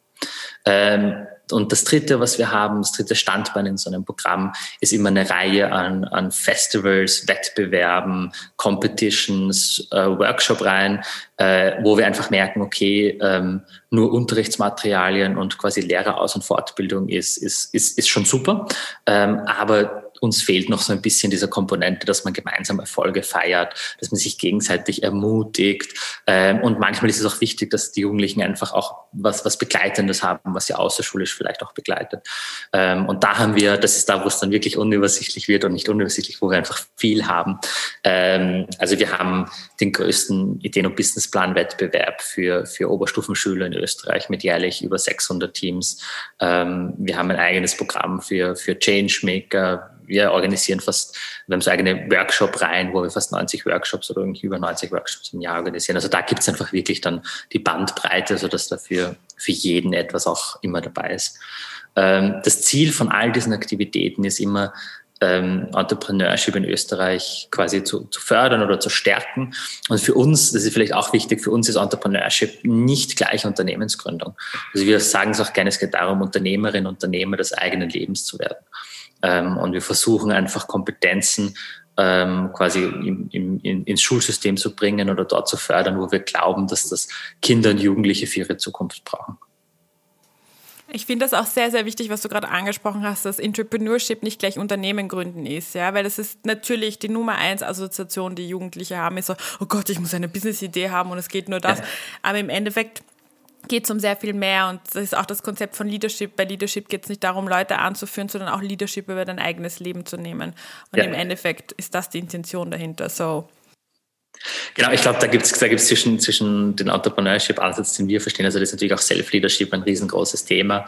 Ähm, 0.65 1.27
und 1.51 1.71
das 1.71 1.83
dritte, 1.83 2.19
was 2.19 2.37
wir 2.37 2.51
haben, 2.51 2.81
das 2.81 2.91
dritte 2.91 3.15
Standbein 3.15 3.65
in 3.65 3.77
so 3.77 3.89
einem 3.89 4.03
Programm, 4.03 4.53
ist 4.79 4.93
immer 4.93 5.09
eine 5.09 5.29
Reihe 5.29 5.71
an, 5.71 6.03
an 6.05 6.31
Festivals, 6.31 7.27
Wettbewerben, 7.27 8.31
Competitions, 8.55 9.87
äh, 9.91 10.07
Workshop-Reihen, 10.07 11.03
äh, 11.37 11.73
wo 11.83 11.97
wir 11.97 12.07
einfach 12.07 12.29
merken, 12.29 12.61
okay, 12.61 13.19
ähm, 13.21 13.61
nur 13.89 14.11
Unterrichtsmaterialien 14.11 15.37
und 15.37 15.57
quasi 15.57 15.81
Lehreraus- 15.81 16.35
und 16.35 16.43
Fortbildung 16.43 17.09
ist, 17.09 17.37
ist, 17.37 17.73
ist, 17.73 17.97
ist 17.97 18.09
schon 18.09 18.25
super. 18.25 18.67
Ähm, 19.05 19.41
aber 19.45 20.04
uns 20.21 20.41
fehlt 20.41 20.69
noch 20.69 20.81
so 20.81 20.93
ein 20.93 21.01
bisschen 21.01 21.31
diese 21.31 21.47
Komponente, 21.47 22.05
dass 22.05 22.23
man 22.23 22.33
gemeinsam 22.33 22.79
Erfolge 22.79 23.23
feiert, 23.23 23.73
dass 23.99 24.11
man 24.11 24.19
sich 24.19 24.37
gegenseitig 24.37 25.03
ermutigt. 25.03 25.93
Ähm, 26.27 26.61
und 26.61 26.79
manchmal 26.79 27.09
ist 27.09 27.19
es 27.19 27.25
auch 27.25 27.41
wichtig, 27.41 27.69
dass 27.71 27.91
die 27.91 28.01
Jugendlichen 28.01 28.41
einfach 28.41 28.73
auch 28.73 29.05
was, 29.11 29.45
was 29.45 29.57
Begleitendes 29.57 30.23
haben, 30.23 30.53
was 30.53 30.67
sie 30.67 30.73
außerschulisch 30.73 31.33
vielleicht 31.33 31.63
auch 31.63 31.73
begleitet. 31.73 32.27
Ähm, 32.73 33.05
und 33.07 33.23
da 33.23 33.37
haben 33.37 33.55
wir, 33.55 33.77
das 33.77 33.97
ist 33.97 34.09
da, 34.09 34.23
wo 34.23 34.27
es 34.27 34.39
dann 34.39 34.51
wirklich 34.51 34.77
unübersichtlich 34.77 35.47
wird 35.47 35.65
und 35.65 35.73
nicht 35.73 35.89
unübersichtlich, 35.89 36.41
wo 36.41 36.49
wir 36.49 36.57
einfach 36.57 36.81
viel 36.95 37.27
haben. 37.27 37.59
Ähm, 38.03 38.67
also 38.79 38.99
wir 38.99 39.17
haben 39.17 39.49
den 39.79 39.91
größten 39.91 40.61
Ideen- 40.61 40.85
und 40.85 40.95
Businessplan-Wettbewerb 40.95 42.21
für, 42.21 42.65
für 42.65 42.89
Oberstufenschüler 42.89 43.65
in 43.67 43.73
Österreich 43.73 44.29
mit 44.29 44.43
jährlich 44.43 44.83
über 44.83 44.97
600 44.97 45.53
Teams. 45.53 46.01
wir 46.39 47.17
haben 47.17 47.31
ein 47.31 47.37
eigenes 47.37 47.75
Programm 47.77 48.21
für, 48.21 48.55
für 48.55 48.77
Changemaker 48.77 49.94
wir 50.07 50.31
organisieren 50.31 50.79
fast, 50.79 51.17
wir 51.47 51.53
haben 51.53 51.61
so 51.61 51.71
eigene 51.71 52.09
Workshop-Reihen, 52.09 52.93
wo 52.93 53.03
wir 53.03 53.09
fast 53.09 53.31
90 53.31 53.65
Workshops 53.65 54.09
oder 54.11 54.21
irgendwie 54.21 54.47
über 54.47 54.59
90 54.59 54.91
Workshops 54.91 55.33
im 55.33 55.41
Jahr 55.41 55.57
organisieren. 55.57 55.97
Also 55.97 56.07
da 56.07 56.21
gibt 56.21 56.41
es 56.41 56.49
einfach 56.49 56.73
wirklich 56.73 57.01
dann 57.01 57.21
die 57.51 57.59
Bandbreite, 57.59 58.37
sodass 58.37 58.67
dafür 58.67 59.15
für 59.37 59.51
jeden 59.51 59.93
etwas 59.93 60.27
auch 60.27 60.61
immer 60.61 60.81
dabei 60.81 61.13
ist. 61.13 61.39
Ähm, 61.95 62.41
das 62.43 62.61
Ziel 62.61 62.91
von 62.91 63.09
all 63.09 63.31
diesen 63.31 63.53
Aktivitäten 63.53 64.23
ist 64.23 64.39
immer, 64.39 64.73
ähm, 65.21 65.69
Entrepreneurship 65.73 66.55
in 66.55 66.65
Österreich 66.65 67.47
quasi 67.51 67.83
zu, 67.83 68.05
zu, 68.05 68.19
fördern 68.19 68.61
oder 68.61 68.79
zu 68.79 68.89
stärken. 68.89 69.53
Und 69.89 70.01
für 70.01 70.13
uns, 70.13 70.51
das 70.51 70.63
ist 70.63 70.73
vielleicht 70.73 70.93
auch 70.93 71.13
wichtig, 71.13 71.41
für 71.41 71.51
uns 71.51 71.69
ist 71.69 71.77
Entrepreneurship 71.77 72.63
nicht 72.63 73.15
gleich 73.15 73.45
Unternehmensgründung. 73.45 74.35
Also 74.73 74.85
wir 74.85 74.99
sagen 74.99 75.31
es 75.31 75.39
auch 75.39 75.53
gerne, 75.53 75.69
es 75.69 75.79
geht 75.79 75.93
darum, 75.93 76.21
Unternehmerin, 76.21 76.85
Unternehmer 76.85 77.37
des 77.37 77.53
eigenen 77.53 77.89
Lebens 77.89 78.25
zu 78.25 78.39
werden. 78.39 78.57
Ähm, 79.25 79.57
und 79.57 79.73
wir 79.73 79.81
versuchen 79.81 80.31
einfach 80.31 80.67
Kompetenzen 80.67 81.55
ähm, 81.97 82.51
quasi 82.53 82.83
im, 82.83 83.29
im, 83.31 83.59
in, 83.61 83.83
ins 83.85 84.01
Schulsystem 84.01 84.55
zu 84.55 84.75
bringen 84.75 85.09
oder 85.09 85.25
dort 85.25 85.47
zu 85.47 85.57
fördern, 85.57 85.99
wo 85.99 86.11
wir 86.11 86.19
glauben, 86.19 86.67
dass 86.67 86.89
das 86.89 87.07
Kinder 87.41 87.71
und 87.71 87.79
Jugendliche 87.79 88.27
für 88.27 88.41
ihre 88.41 88.57
Zukunft 88.57 89.03
brauchen. 89.03 89.37
Ich 90.91 91.07
finde 91.07 91.25
das 91.25 91.33
auch 91.33 91.47
sehr, 91.47 91.71
sehr 91.71 91.85
wichtig, 91.85 92.09
was 92.09 92.21
du 92.21 92.29
gerade 92.29 92.47
angesprochen 92.49 93.03
hast, 93.03 93.25
dass 93.25 93.39
Entrepreneurship 93.39 94.21
nicht 94.21 94.39
gleich 94.39 94.59
Unternehmen 94.59 95.07
gründen 95.07 95.47
ist, 95.47 95.73
ja, 95.73 95.93
weil 95.95 96.03
das 96.03 96.19
ist 96.19 96.45
natürlich 96.45 96.99
die 96.99 97.09
Nummer 97.09 97.35
eins 97.35 97.63
Assoziation, 97.63 98.35
die 98.35 98.47
Jugendliche 98.47 98.97
haben, 98.97 99.17
ist 99.17 99.25
so, 99.25 99.35
oh 99.59 99.65
Gott, 99.65 99.89
ich 99.89 99.99
muss 99.99 100.13
eine 100.13 100.27
Business-Idee 100.27 100.91
haben 100.91 101.09
und 101.09 101.17
es 101.17 101.27
geht 101.27 101.49
nur 101.49 101.59
das. 101.59 101.79
Ja. 101.79 101.85
Aber 102.21 102.37
im 102.37 102.49
Endeffekt 102.49 103.01
geht 103.67 103.85
es 103.85 103.91
um 103.91 103.99
sehr 103.99 104.15
viel 104.15 104.33
mehr 104.33 104.69
und 104.69 104.81
das 104.93 105.03
ist 105.03 105.17
auch 105.17 105.25
das 105.25 105.43
Konzept 105.43 105.75
von 105.75 105.87
Leadership. 105.87 106.35
Bei 106.35 106.43
Leadership 106.43 106.89
geht 106.89 107.03
es 107.03 107.09
nicht 107.09 107.23
darum, 107.23 107.47
Leute 107.47 107.79
anzuführen, 107.79 108.29
sondern 108.29 108.49
auch 108.49 108.61
Leadership 108.61 109.09
über 109.09 109.25
dein 109.25 109.39
eigenes 109.39 109.79
Leben 109.79 110.05
zu 110.05 110.17
nehmen. 110.17 110.53
Und 110.91 110.99
ja. 110.99 111.05
im 111.05 111.13
Endeffekt 111.13 111.71
ist 111.73 111.95
das 111.95 112.09
die 112.09 112.19
Intention 112.19 112.71
dahinter. 112.71 113.09
So 113.09 113.47
Genau, 114.73 114.91
ich 114.91 115.01
glaube, 115.01 115.19
da 115.19 115.27
gibt 115.27 115.45
es 115.45 115.51
da 115.53 115.67
gibt's 115.67 115.87
zwischen, 115.87 116.19
zwischen 116.19 116.75
den 116.75 116.89
Entrepreneurship-Ansatz, 116.89 117.97
den 117.97 118.07
wir 118.07 118.21
verstehen, 118.21 118.45
also 118.45 118.59
das 118.59 118.69
ist 118.69 118.73
natürlich 118.73 118.93
auch 118.93 118.99
Self-Leadership 118.99 119.73
ein 119.73 119.83
riesengroßes 119.83 120.45
Thema. 120.45 120.85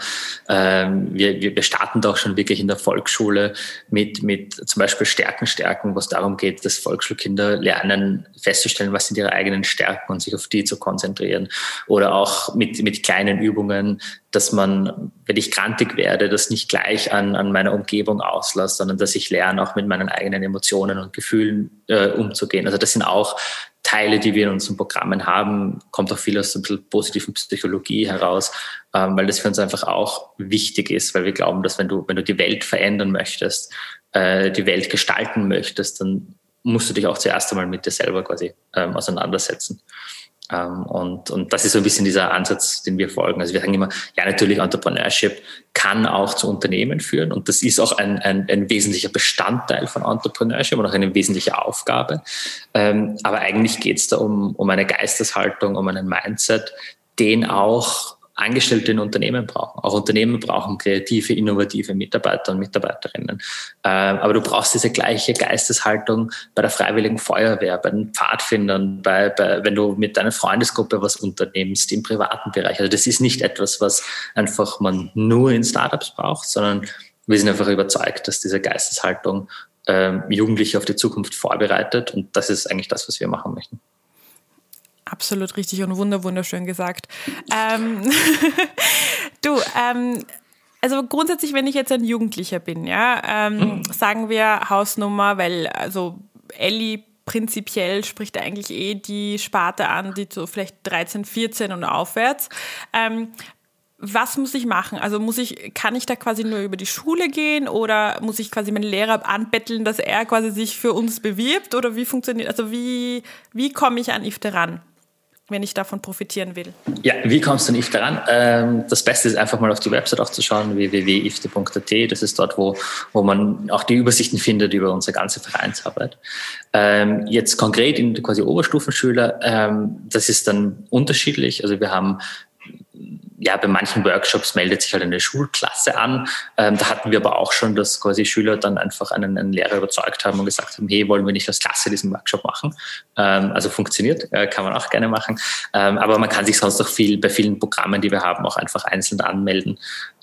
Ähm, 0.50 1.10
wir, 1.12 1.42
wir, 1.42 1.56
wir 1.56 1.64
starten 1.64 2.02
da 2.02 2.12
auch 2.12 2.18
schon 2.18 2.38
wirklich 2.38 2.60
in 2.60 2.68
der 2.68 2.78
Volksschule 2.78 3.54
mit, 3.90 4.24
mit 4.24 4.54
zum 4.54 4.80
Beispiel 4.82 5.08
Stärken 5.08 5.48
stärken, 5.48 5.96
was 5.96 6.10
darum 6.10 6.38
geht, 6.38 6.66
dass 6.66 6.78
Volksschulkinder 6.78 7.58
lernen, 7.58 8.28
festzustellen, 8.40 8.94
was 8.94 9.08
sind 9.08 9.18
ihre 9.18 9.32
eigenen 9.32 9.64
Stärken 9.64 10.12
und 10.12 10.22
sich 10.22 10.36
auf 10.36 10.48
die 10.48 10.64
zu 10.64 10.78
konzentrieren. 10.78 11.50
Oder 11.88 12.14
auch 12.14 12.56
mit, 12.56 12.82
mit 12.84 13.04
kleinen 13.04 13.40
Übungen, 13.40 14.02
dass 14.38 14.52
man, 14.52 15.12
wenn 15.26 15.36
ich 15.36 15.50
krantig 15.50 15.98
werde, 15.98 16.30
das 16.30 16.52
nicht 16.52 16.70
gleich 16.70 17.12
an, 17.12 17.36
an 17.36 17.52
meiner 17.52 17.74
Umgebung 17.74 18.22
auslasse, 18.22 18.76
sondern 18.76 19.00
dass 19.00 19.16
ich 19.16 19.32
lerne, 19.32 19.64
auch 19.64 19.76
mit 19.76 19.88
meinen 19.88 20.10
eigenen 20.10 20.44
Emotionen 20.44 21.00
und 21.00 21.12
Gefühlen 21.12 21.82
äh, 21.88 22.10
umzugehen. 22.10 22.68
Also 22.68 22.78
das 22.78 22.94
sind 22.94 23.02
auch 23.02 23.40
Teile, 23.82 24.20
die 24.20 24.36
wir 24.36 24.46
in 24.46 24.54
unseren 24.54 24.78
Programmen 24.78 25.26
haben, 25.26 25.80
kommt 25.90 26.14
auch 26.14 26.20
viel 26.20 26.38
aus 26.38 26.54
bisschen 26.54 26.88
positiven 26.88 27.34
Psychologie 27.34 28.08
heraus, 28.08 28.52
ähm, 28.94 29.18
weil 29.18 29.26
das 29.26 29.40
für 29.40 29.48
uns 29.48 29.58
einfach 29.58 29.82
auch 29.82 30.30
wichtig 30.38 30.92
ist, 30.92 31.16
weil 31.16 31.26
wir 31.26 31.32
glauben, 31.32 31.64
dass 31.64 31.80
wenn 31.80 31.88
du, 31.88 32.06
wenn 32.08 32.16
du 32.16 32.24
die 32.24 32.38
Welt 32.38 32.64
verändern 32.64 33.12
möchtest, 33.12 33.74
äh, 34.12 34.52
die 34.52 34.68
Welt 34.68 34.92
gestalten 34.92 35.48
möchtest, 35.48 36.00
dann 36.00 36.36
musst 36.62 36.92
du 36.92 36.94
dich 36.94 37.08
auch 37.08 37.18
zuerst 37.18 37.52
einmal 37.52 37.66
mit 37.66 37.88
dir 37.88 37.92
selber 37.92 38.24
quasi 38.24 38.54
ähm, 38.76 38.96
auseinandersetzen. 38.96 39.82
Ähm, 40.52 40.84
und, 40.86 41.30
und 41.30 41.52
das 41.54 41.66
ist 41.66 41.74
so 41.74 41.80
ein 41.80 41.84
bisschen 41.84 42.06
dieser 42.06 42.32
Ansatz, 42.34 42.84
den 42.84 42.98
wir 42.98 43.10
folgen. 43.10 43.42
Also 43.42 43.54
wir 43.54 43.62
sagen 43.62 43.74
immer, 43.74 43.90
ja, 44.16 44.26
natürlich, 44.26 44.60
Entrepreneurship 44.60 45.42
kann 45.74 46.06
auch 46.06 46.34
zu 46.34 46.50
Unternehmen 46.50 47.00
führen 47.00 47.32
und 47.32 47.48
das 47.50 47.62
ist 47.62 47.80
auch 47.80 47.98
ein, 47.98 48.18
ein, 48.20 48.48
ein 48.50 48.70
wesentlicher 48.70 49.10
Bestandteil 49.10 49.88
von 49.88 50.04
Entrepreneurship 50.04 50.80
und 50.80 50.86
auch 50.86 50.94
eine 50.94 51.14
wesentliche 51.14 51.58
Aufgabe. 51.64 52.22
Ähm, 52.74 53.18
aber 53.24 53.40
eigentlich 53.40 53.80
geht 53.80 53.98
es 53.98 54.08
da 54.08 54.18
um, 54.18 54.56
um 54.56 54.70
eine 54.70 54.86
Geisteshaltung, 54.86 55.76
um 55.76 55.88
einen 55.88 56.08
Mindset, 56.08 56.74
den 57.20 57.46
auch 57.46 58.17
Angestellte 58.38 58.92
in 58.92 59.00
Unternehmen 59.00 59.48
brauchen. 59.48 59.80
Auch 59.80 59.94
Unternehmen 59.94 60.40
brauchen 60.40 60.78
kreative, 60.78 61.34
innovative 61.34 61.96
Mitarbeiter 61.96 62.52
und 62.52 62.60
Mitarbeiterinnen. 62.60 63.42
Ähm, 63.84 64.18
aber 64.20 64.34
du 64.34 64.42
brauchst 64.42 64.76
diese 64.76 64.92
gleiche 64.92 65.34
Geisteshaltung 65.34 66.32
bei 66.54 66.62
der 66.62 66.72
Freiwilligen 66.72 67.18
Feuerwehr, 67.18 67.78
bei 67.80 67.90
den 67.90 68.14
Pfadfindern, 68.14 69.02
bei, 69.02 69.30
bei, 69.30 69.64
wenn 69.64 69.76
du 69.76 69.94
mit 69.94 70.18
deiner 70.18 70.32
Freundesgruppe 70.32 71.02
was 71.02 71.16
unternimmst 71.16 71.92
im 71.92 72.04
privaten 72.04 72.52
Bereich. 72.52 72.80
Also 72.80 72.90
das 72.90 73.08
ist 73.08 73.22
nicht 73.22 73.42
etwas, 73.42 73.82
was 73.82 74.04
einfach 74.36 74.80
man 74.80 75.10
nur 75.16 75.52
in 75.52 75.64
Startups 75.64 76.14
braucht, 76.16 76.48
sondern 76.48 76.88
wir 77.26 77.40
sind 77.40 77.50
einfach 77.50 77.68
überzeugt, 77.68 78.28
dass 78.28 78.40
diese 78.40 78.62
Geisteshaltung 78.62 79.50
ähm, 79.88 80.24
Jugendliche 80.30 80.78
auf 80.78 80.86
die 80.86 80.96
Zukunft 80.96 81.34
vorbereitet. 81.34 82.14
Und 82.14 82.36
das 82.36 82.50
ist 82.50 82.70
eigentlich 82.70 82.88
das, 82.88 83.08
was 83.08 83.20
wir 83.20 83.28
machen 83.28 83.54
möchten. 83.56 83.80
Absolut 85.10 85.56
richtig 85.58 85.84
und 85.84 85.98
wunderschön 85.98 86.66
gesagt. 86.66 87.08
Ähm, 87.54 88.02
du, 89.42 89.60
ähm, 89.80 90.26
also 90.82 91.04
grundsätzlich, 91.04 91.54
wenn 91.54 91.68
ich 91.68 91.76
jetzt 91.76 91.92
ein 91.92 92.04
Jugendlicher 92.04 92.60
bin, 92.60 92.86
ja, 92.86 93.22
ähm, 93.26 93.58
mhm. 93.58 93.84
sagen 93.86 94.30
wir 94.30 94.70
Hausnummer, 94.70 95.38
weil 95.38 95.68
also 95.68 96.20
Ellie 96.58 97.04
prinzipiell 97.26 98.04
spricht 98.04 98.38
eigentlich 98.38 98.70
eh 98.72 98.96
die 98.96 99.38
Sparte 99.40 99.90
an, 99.90 100.14
die 100.14 100.28
so 100.32 100.48
vielleicht 100.48 100.76
13, 100.84 101.26
14 101.26 101.72
und 101.72 101.84
aufwärts. 101.84 102.50
Ähm, 102.94 103.30
was 104.00 104.38
muss 104.38 104.54
ich 104.54 104.66
machen? 104.66 105.00
Also 105.00 105.20
muss 105.20 105.38
ich, 105.40 105.74
kann 105.74 105.96
ich 105.96 106.06
da 106.06 106.16
quasi 106.16 106.44
nur 106.44 106.60
über 106.60 106.78
die 106.78 106.86
Schule 106.86 107.30
gehen 107.30 107.68
oder 107.68 108.22
muss 108.22 108.40
ich 108.40 108.52
quasi 108.52 108.72
meinen 108.72 108.84
Lehrer 108.84 109.28
anbetteln, 109.28 109.84
dass 109.84 109.98
er 110.00 110.26
quasi 110.26 110.52
sich 110.52 110.78
für 110.78 110.94
uns 110.94 111.20
bewirbt 111.20 111.74
oder 111.74 111.96
wie 111.96 112.06
funktioniert, 112.06 112.48
also 112.48 112.72
wie, 112.72 113.24
wie 113.54 113.74
komme 113.74 114.00
ich 114.00 114.14
an 114.14 114.24
IFTE 114.24 114.54
ran? 114.54 114.82
Wenn 115.50 115.64
ich 115.64 115.74
davon 115.74 116.02
profitieren 116.02 116.56
will? 116.56 116.74
Ja, 117.04 117.14
wie 117.24 117.40
kommst 117.40 117.70
du 117.70 117.74
nicht 117.74 117.94
daran? 117.94 118.22
Ähm, 118.30 118.84
das 118.90 119.04
Beste 119.04 119.30
ist 119.30 119.38
einfach 119.38 119.60
mal 119.60 119.72
auf 119.72 119.80
die 119.80 119.92
Website 119.92 120.20
auch 120.20 120.30
zu 120.30 120.42
schauen, 120.42 120.76
www.ifte.at. 120.76 122.12
Das 122.12 122.22
ist 122.22 122.38
dort, 122.38 122.58
wo, 122.58 122.76
wo 123.14 123.24
man 123.24 123.70
auch 123.70 123.84
die 123.84 123.96
Übersichten 123.96 124.40
findet 124.40 124.74
über 124.74 124.92
unsere 124.92 125.14
ganze 125.14 125.40
Vereinsarbeit. 125.40 126.18
Ähm, 126.74 127.26
jetzt 127.28 127.58
konkret 127.58 127.98
in 127.98 128.22
quasi 128.22 128.42
Oberstufenschüler, 128.42 129.40
ähm, 129.42 129.98
das 130.10 130.28
ist 130.28 130.48
dann 130.48 130.86
unterschiedlich. 130.90 131.64
Also 131.64 131.80
wir 131.80 131.92
haben 131.92 132.20
ja, 133.40 133.56
bei 133.56 133.68
manchen 133.68 134.04
Workshops 134.04 134.56
meldet 134.56 134.82
sich 134.82 134.94
halt 134.94 135.04
eine 135.04 135.20
Schulklasse 135.20 135.96
an. 135.98 136.28
Ähm, 136.58 136.78
da 136.78 136.90
hatten 136.90 137.12
wir 137.12 137.20
aber 137.20 137.38
auch 137.38 137.52
schon, 137.52 137.76
dass 137.76 138.02
quasi 138.02 138.26
Schüler 138.26 138.58
dann 138.58 138.78
einfach 138.78 139.12
einen, 139.12 139.38
einen 139.38 139.54
Lehrer 139.54 139.78
überzeugt 139.78 140.26
haben 140.26 140.40
und 140.40 140.46
gesagt 140.46 140.78
haben, 140.78 140.88
hey, 140.88 141.08
wollen 141.08 141.26
wir 141.26 141.34
nicht 141.34 141.48
als 141.48 141.60
Klasse 141.60 141.92
diesen 141.92 142.12
Workshop 142.12 142.44
machen? 142.44 142.76
Ähm, 143.16 143.52
also 143.52 143.70
funktioniert, 143.70 144.32
äh, 144.32 144.48
kann 144.48 144.64
man 144.64 144.74
auch 144.74 144.90
gerne 144.90 145.08
machen. 145.08 145.40
Ähm, 145.74 146.00
aber 146.00 146.18
man 146.18 146.30
kann 146.30 146.46
sich 146.46 146.58
sonst 146.58 146.82
auch 146.82 146.88
viel 146.88 147.20
bei 147.20 147.30
vielen 147.30 147.60
Programmen, 147.60 148.02
die 148.02 148.10
wir 148.10 148.22
haben, 148.22 148.46
auch 148.46 148.58
einfach 148.58 148.86
einzeln 148.86 149.22
anmelden. 149.22 149.78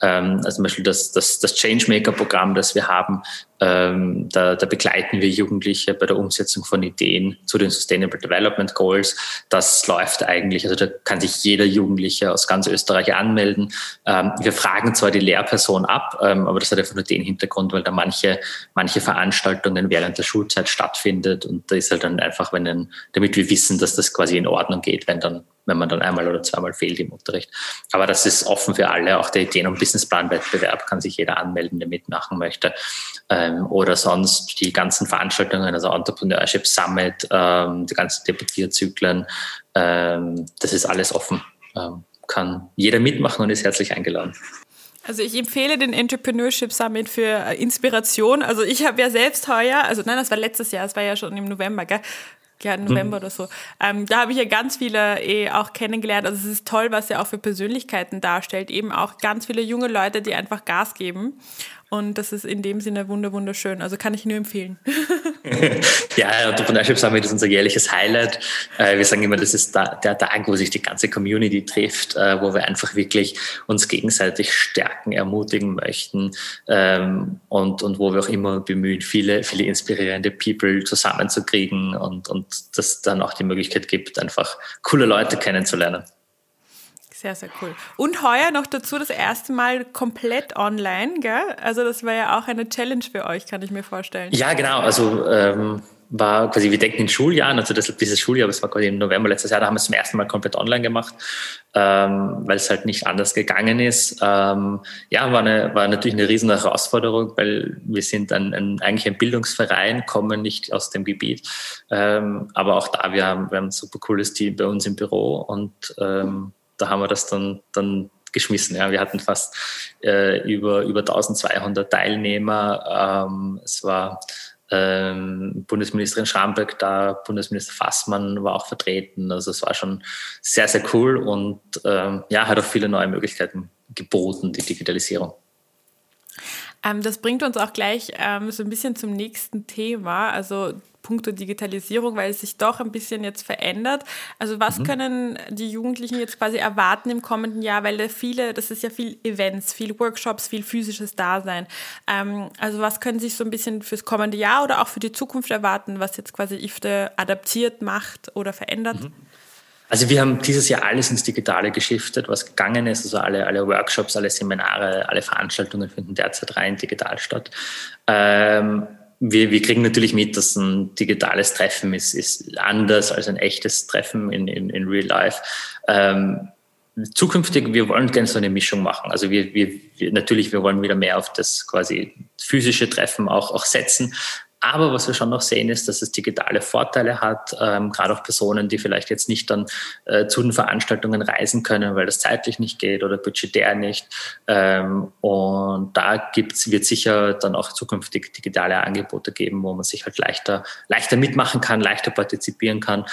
Ähm, 0.05 0.37
also 0.45 0.57
zum 0.57 0.65
Beispiel 0.65 0.85
das, 0.85 1.13
das, 1.13 1.39
das 1.39 1.55
Changemaker-Programm, 1.55 2.55
das 2.55 2.75
wir 2.75 2.89
haben, 2.89 3.23
ähm, 3.61 4.29
da, 4.31 4.55
da 4.55 4.67
begleiten 4.67 5.23
wir 5.23 5.31
Jugendliche 5.31 5.95
bei 5.95 6.05
der 6.05 6.19
Umsetzung 6.19 6.63
von 6.63 6.83
Ideen 6.83 7.39
zu 7.47 7.57
den 7.57 7.71
Sustainable 7.71 8.19
Development 8.19 8.75
Goals. 8.75 9.17
Das 9.49 9.87
läuft 9.87 10.23
eigentlich, 10.23 10.69
also 10.69 10.77
da 10.77 10.93
kann 11.05 11.21
sich 11.21 11.43
jeder 11.43 11.65
Jugendliche 11.65 12.33
aus 12.33 12.47
ganz 12.47 12.67
Österreich 12.67 13.15
anmelden. 13.15 13.73
Ähm, 14.05 14.33
wir 14.41 14.53
fragen 14.53 14.95
zwar 14.95 15.11
die 15.11 15.21
Lehrperson 15.21 15.87
ab, 15.87 16.19
ähm, 16.23 16.47
aber 16.47 16.61
das 16.61 16.71
hat 16.71 16.79
einfach 16.79 16.95
nur 16.95 17.05
den 17.05 17.23
Hintergrund, 17.23 17.73
weil 17.73 17.83
da 17.83 17.91
manche, 17.91 18.41
manche 18.75 19.01
Veranstaltungen 19.01 19.89
während 19.89 20.19
der 20.19 20.25
Schulzeit 20.25 20.69
stattfindet 20.69 21.47
und 21.47 21.71
da 21.71 21.77
ist 21.77 21.91
halt 21.91 22.05
dann 22.05 22.21
einfach, 22.21 22.53
wenn 22.53 22.67
dann, 22.67 22.93
damit 23.13 23.37
wir 23.37 23.49
wissen, 23.49 23.79
dass 23.79 23.97
das 23.97 24.13
quasi 24.13 24.37
in 24.37 24.47
Ordnung 24.47 24.83
geht, 24.83 25.07
wenn 25.09 25.21
dann 25.21 25.45
wenn 25.67 25.79
man 25.79 25.89
dann 25.89 26.03
einmal 26.03 26.29
oder 26.29 26.43
zweimal 26.43 26.73
fehlt 26.73 27.01
im 27.01 27.13
Unterricht. 27.13 27.51
Aber 27.93 28.07
das 28.07 28.27
ist 28.27 28.47
offen 28.47 28.75
für 28.75 28.91
alle. 28.91 29.19
Auch 29.19 29.31
der 29.31 29.43
Ideen- 29.43 29.67
und 29.67 29.79
Businessplan-Wettbewerb 29.79 30.87
kann 30.87 31.01
sich 31.01 31.17
jeder 31.17 31.39
anmelden, 31.39 31.79
der 31.79 31.89
mitmachen 31.89 32.39
möchte. 32.39 32.75
Ähm, 33.29 33.67
oder 33.71 33.97
sonst 33.97 34.61
die 34.61 34.73
ganzen 34.73 35.07
Veranstaltungen, 35.07 35.75
also 35.75 35.91
Entrepreneurship 35.91 36.67
Summit, 36.67 37.27
ähm, 37.31 37.87
die 37.87 37.95
ganzen 37.95 38.25
Debattierzyklen. 38.25 39.27
Ähm, 39.75 40.47
das 40.61 40.73
ist 40.73 40.87
alles 40.87 41.15
offen. 41.15 41.43
Ähm, 41.77 42.05
kann 42.27 42.71
jeder 42.77 43.01
mitmachen 43.01 43.43
und 43.43 43.51
ist 43.51 43.65
herzlich 43.65 43.97
eingeladen. 43.97 44.35
Also 45.07 45.23
ich 45.23 45.37
empfehle 45.37 45.77
den 45.77 45.93
Entrepreneurship 45.93 46.73
Summit 46.73 47.09
für 47.09 47.23
äh, 47.23 47.61
Inspiration. 47.61 48.43
Also 48.43 48.63
ich 48.63 48.87
habe 48.87 49.01
ja 49.03 49.11
selbst 49.11 49.49
heuer, 49.49 49.85
also 49.85 50.03
nein, 50.05 50.17
das 50.17 50.31
war 50.31 50.39
letztes 50.39 50.71
Jahr, 50.73 50.85
das 50.85 50.97
war 50.97 51.03
ja 51.03 51.15
schon 51.15 51.37
im 51.37 51.45
November, 51.45 51.85
gell? 51.85 52.01
Ja, 52.65 52.77
November 52.77 53.19
mhm. 53.19 53.23
oder 53.23 53.31
so. 53.31 53.49
Ähm, 53.81 54.07
da 54.07 54.23
habe 54.23 54.33
ich 54.33 54.39
ja 54.39 54.45
ganz 54.45 54.77
viele 54.77 55.23
eh 55.23 55.51
auch 55.51 55.73
kennengelernt. 55.73 56.27
Also 56.27 56.39
es 56.39 56.53
ist 56.53 56.67
toll, 56.67 56.91
was 56.91 57.11
er 57.11 57.23
auch 57.23 57.27
für 57.27 57.39
Persönlichkeiten 57.39 58.21
darstellt. 58.21 58.71
Eben 58.71 58.91
auch 58.91 59.19
ganz 59.19 59.47
viele 59.47 59.63
junge 59.63 59.89
Leute, 59.89 60.23
die 60.23 60.35
einfach 60.35 60.65
Gas 60.65 60.95
geben. 60.95 61.35
Und 61.95 62.19
das 62.19 62.33
ist 62.33 62.45
in 62.45 62.61
dem 62.61 62.81
Sinne 62.81 63.07
wunderschön. 63.07 63.81
Also 63.81 63.97
kann 63.97 64.15
ich 64.15 64.27
nur 64.27 64.37
empfehlen. 64.37 64.79
ja, 66.17 66.29
Entrepreneurship 66.49 66.99
Summit 66.99 67.25
ist 67.25 67.31
unser 67.31 67.47
jährliches 67.47 67.93
Highlight. 67.93 68.41
Äh, 68.79 68.99
wir 68.99 69.05
sagen 69.05 69.23
immer, 69.23 69.37
das 69.37 69.55
ist 69.55 69.77
der 69.77 70.19
Tag, 70.19 70.49
wo 70.49 70.57
sich 70.57 70.71
die 70.71 70.83
ganze 70.83 71.09
Community 71.09 71.65
trifft, 71.65 72.17
äh, 72.17 72.43
wo 72.43 72.53
wir 72.53 72.65
einfach 72.65 72.97
wirklich 72.97 73.39
uns 73.69 73.87
gegenseitig 73.87 74.53
stärken, 74.53 75.13
ermutigen 75.13 75.77
möchten 75.77 76.33
ähm, 76.67 77.39
und, 77.49 77.85
und 77.85 78.01
wo 78.01 78.13
wir 78.13 78.19
auch 78.19 78.29
immer 78.29 78.59
bemühen, 78.59 79.01
viele, 79.01 79.45
viele 79.45 79.63
inspirierende 79.63 80.33
People 80.33 80.83
zusammenzukriegen 80.83 81.95
und, 81.95 82.29
und 82.29 82.77
das 82.77 83.03
dann 83.03 83.23
auch 83.23 83.35
die 83.35 83.45
Möglichkeit 83.45 83.87
gibt, 83.87 84.19
einfach 84.19 84.59
coole 84.83 85.07
Leute 85.07 85.37
kennenzulernen. 85.37 86.03
Sehr, 87.25 87.35
sehr 87.35 87.49
cool. 87.63 87.75
Und 87.97 88.23
heuer 88.23 88.51
noch 88.53 88.67
dazu 88.67 88.99
das 88.99 89.09
erste 89.09 89.55
Mal 89.55 89.87
komplett 89.87 90.57
online, 90.57 91.21
gell? 91.21 91.57
Also 91.63 91.83
das 91.83 92.05
war 92.05 92.13
ja 92.13 92.39
auch 92.39 92.49
eine 92.49 92.69
Challenge 92.69 93.03
für 93.11 93.25
euch, 93.25 93.47
kann 93.47 93.63
ich 93.63 93.71
mir 93.71 93.83
vorstellen. 93.83 94.31
Ja, 94.35 94.53
genau. 94.53 94.81
Also 94.81 95.27
ähm, 95.27 95.81
war 96.11 96.51
quasi, 96.51 96.71
wir 96.71 96.79
denken 96.79 96.99
in 96.99 97.09
Schuljahren, 97.09 97.59
also 97.59 97.73
das, 97.73 97.97
dieses 97.97 98.21
Schuljahr, 98.21 98.47
es 98.51 98.61
war 98.61 98.69
quasi 98.71 98.89
im 98.89 98.99
November 98.99 99.31
letztes 99.31 99.53
Jahr, 99.53 99.61
da 99.61 99.69
haben 99.69 99.73
wir 99.73 99.79
es 99.79 99.85
zum 99.87 99.95
ersten 99.95 100.19
Mal 100.19 100.27
komplett 100.27 100.55
online 100.55 100.83
gemacht, 100.83 101.15
ähm, 101.73 102.43
weil 102.47 102.57
es 102.57 102.69
halt 102.69 102.85
nicht 102.85 103.07
anders 103.07 103.33
gegangen 103.33 103.81
ist. 103.81 104.21
Ähm, 104.21 104.81
ja, 105.09 105.33
war, 105.33 105.41
eine, 105.41 105.75
war 105.75 105.89
natürlich 105.89 106.19
eine 106.19 106.29
riesen 106.29 106.51
Herausforderung, 106.51 107.33
weil 107.39 107.81
wir 107.87 108.03
sind 108.03 108.33
ein, 108.33 108.53
ein, 108.53 108.83
eigentlich 108.83 109.07
ein 109.07 109.17
Bildungsverein, 109.17 110.05
kommen 110.05 110.43
nicht 110.43 110.75
aus 110.75 110.91
dem 110.91 111.05
Gebiet. 111.05 111.49
Ähm, 111.91 112.49
aber 112.53 112.77
auch 112.77 112.89
da, 112.89 113.15
wir 113.15 113.25
haben, 113.25 113.51
wir 113.51 113.57
haben 113.57 113.69
ein 113.69 113.71
super 113.71 113.99
cooles 113.99 114.35
Team 114.35 114.57
bei 114.57 114.67
uns 114.67 114.85
im 114.85 114.95
Büro 114.95 115.37
und 115.37 115.73
ähm, 115.99 116.53
da 116.77 116.89
haben 116.89 117.01
wir 117.01 117.09
das 117.09 117.27
dann, 117.27 117.63
dann 117.73 118.11
geschmissen. 118.33 118.77
Ja. 118.77 118.91
Wir 118.91 119.01
hatten 119.01 119.21
fast 119.21 119.57
äh, 120.03 120.41
über, 120.43 120.83
über 120.83 121.01
1200 121.01 121.91
Teilnehmer. 121.91 123.27
Ähm, 123.27 123.61
es 123.65 123.83
war 123.85 124.21
ähm, 124.71 125.65
Bundesministerin 125.67 126.27
Schramböck 126.27 126.79
da, 126.79 127.13
Bundesminister 127.13 127.73
Fassmann 127.73 128.43
war 128.43 128.55
auch 128.55 128.67
vertreten. 128.67 129.31
Also 129.31 129.51
es 129.51 129.63
war 129.63 129.75
schon 129.75 130.03
sehr, 130.43 130.69
sehr 130.69 130.83
cool 130.93 131.17
und 131.17 131.61
ähm, 131.85 132.25
ja, 132.29 132.47
hat 132.47 132.59
auch 132.59 132.65
viele 132.65 132.89
neue 132.89 133.07
Möglichkeiten 133.07 133.71
geboten, 133.95 134.53
die 134.53 134.63
Digitalisierung. 134.63 135.35
Ähm, 136.85 137.03
das 137.03 137.19
bringt 137.19 137.43
uns 137.43 137.57
auch 137.57 137.73
gleich 137.73 138.13
ähm, 138.19 138.51
so 138.51 138.63
ein 138.63 138.71
bisschen 138.71 138.97
zum 138.97 139.13
nächsten 139.13 139.67
Thema. 139.67 140.31
Also 140.31 140.75
puncto 141.05 141.31
Digitalisierung, 141.31 142.17
weil 142.17 142.31
es 142.31 142.41
sich 142.41 142.57
doch 142.57 142.81
ein 142.81 142.91
bisschen 142.91 143.23
jetzt 143.23 143.43
verändert. 143.43 144.03
Also 144.41 144.59
was 144.59 144.79
mhm. 144.79 144.85
können 144.85 145.39
die 145.51 145.71
Jugendlichen 145.71 146.19
jetzt 146.19 146.39
quasi 146.39 146.57
erwarten 146.57 147.11
im 147.11 147.23
kommenden 147.23 147.63
Jahr, 147.63 147.85
weil 147.85 147.97
da 147.97 148.09
viele, 148.09 148.55
das 148.55 148.73
ist 148.73 148.83
ja 148.83 148.91
viel 148.91 149.19
Events, 149.23 149.73
viel 149.73 149.97
Workshops, 150.01 150.49
viel 150.49 150.65
physisches 150.65 151.15
Dasein. 151.15 151.69
Ähm, 152.09 152.49
also 152.59 152.81
was 152.81 153.01
können 153.01 153.21
sich 153.21 153.37
so 153.37 153.45
ein 153.45 153.51
bisschen 153.51 153.83
fürs 153.83 154.05
kommende 154.05 154.37
Jahr 154.37 154.65
oder 154.65 154.83
auch 154.83 154.89
für 154.89 155.01
die 155.01 155.13
Zukunft 155.13 155.53
erwarten, 155.53 156.01
was 156.01 156.17
jetzt 156.17 156.33
quasi 156.33 156.57
IFTE 156.57 157.13
adaptiert 157.17 157.83
macht 157.83 158.35
oder 158.35 158.53
verändert? 158.53 159.05
Mhm. 159.05 159.13
Also 159.95 160.11
wir 160.11 160.21
haben 160.21 160.43
dieses 160.43 160.69
Jahr 160.69 160.83
alles 160.83 161.13
ins 161.13 161.23
Digitale 161.23 161.71
geschiftet, 161.71 162.27
was 162.27 162.47
gegangen 162.47 162.89
ist. 162.89 163.05
Also 163.05 163.19
alle, 163.19 163.47
alle 163.47 163.65
Workshops, 163.69 164.17
alle 164.17 164.29
Seminare, 164.29 165.09
alle 165.09 165.23
Veranstaltungen 165.23 165.89
finden 165.89 166.17
derzeit 166.17 166.57
rein 166.57 166.77
digital 166.77 167.17
statt. 167.17 167.53
Ähm, 168.09 168.89
wir, 169.21 169.53
wir 169.53 169.63
kriegen 169.63 169.83
natürlich 169.83 170.13
mit, 170.13 170.37
dass 170.37 170.57
ein 170.57 170.97
digitales 170.97 171.55
Treffen 171.55 171.95
ist, 171.95 172.13
ist 172.13 172.59
anders 172.59 173.13
als 173.13 173.29
ein 173.29 173.37
echtes 173.37 173.87
Treffen 173.87 174.33
in, 174.33 174.49
in, 174.49 174.69
in 174.69 174.89
Real 174.89 175.07
Life. 175.07 175.41
Ähm, 175.87 176.49
zukünftig, 177.15 177.73
wir 177.73 177.89
wollen 177.89 178.11
gerne 178.11 178.27
so 178.27 178.39
eine 178.39 178.51
Mischung 178.51 178.83
machen. 178.83 179.13
Also 179.13 179.31
wir, 179.31 179.55
wir, 179.55 179.79
wir, 179.97 180.13
natürlich, 180.13 180.51
wir 180.51 180.65
wollen 180.65 180.83
wieder 180.83 180.97
mehr 180.97 181.19
auf 181.19 181.33
das 181.35 181.69
quasi 181.69 182.15
physische 182.37 182.91
Treffen 182.91 183.29
auch, 183.29 183.53
auch 183.53 183.65
setzen. 183.65 184.13
Aber 184.67 184.95
was 184.95 185.07
wir 185.07 185.13
schon 185.13 185.29
noch 185.29 185.43
sehen, 185.43 185.69
ist, 185.69 185.89
dass 185.89 186.01
es 186.01 186.11
digitale 186.11 186.63
Vorteile 186.63 187.21
hat, 187.21 187.55
ähm, 187.61 187.91
gerade 187.91 188.15
auch 188.15 188.23
Personen, 188.23 188.67
die 188.67 188.79
vielleicht 188.79 189.11
jetzt 189.11 189.29
nicht 189.29 189.51
dann 189.51 189.67
äh, 190.07 190.27
zu 190.27 190.41
den 190.41 190.55
Veranstaltungen 190.55 191.21
reisen 191.21 191.63
können, 191.63 191.95
weil 191.97 192.07
das 192.07 192.19
zeitlich 192.19 192.59
nicht 192.59 192.79
geht 192.79 193.05
oder 193.05 193.19
budgetär 193.19 193.75
nicht. 193.75 194.09
Ähm, 194.47 195.13
und 195.21 195.95
da 195.95 196.31
gibt's, 196.33 196.71
wird 196.71 196.87
sicher 196.87 197.35
dann 197.35 197.55
auch 197.55 197.73
zukünftig 197.73 198.33
digitale 198.33 198.83
Angebote 198.83 199.33
geben, 199.33 199.63
wo 199.63 199.75
man 199.75 199.85
sich 199.85 200.07
halt 200.07 200.17
leichter, 200.17 200.65
leichter 200.89 201.19
mitmachen 201.19 201.61
kann, 201.61 201.83
leichter 201.83 202.11
partizipieren 202.11 202.81
kann. 202.81 203.05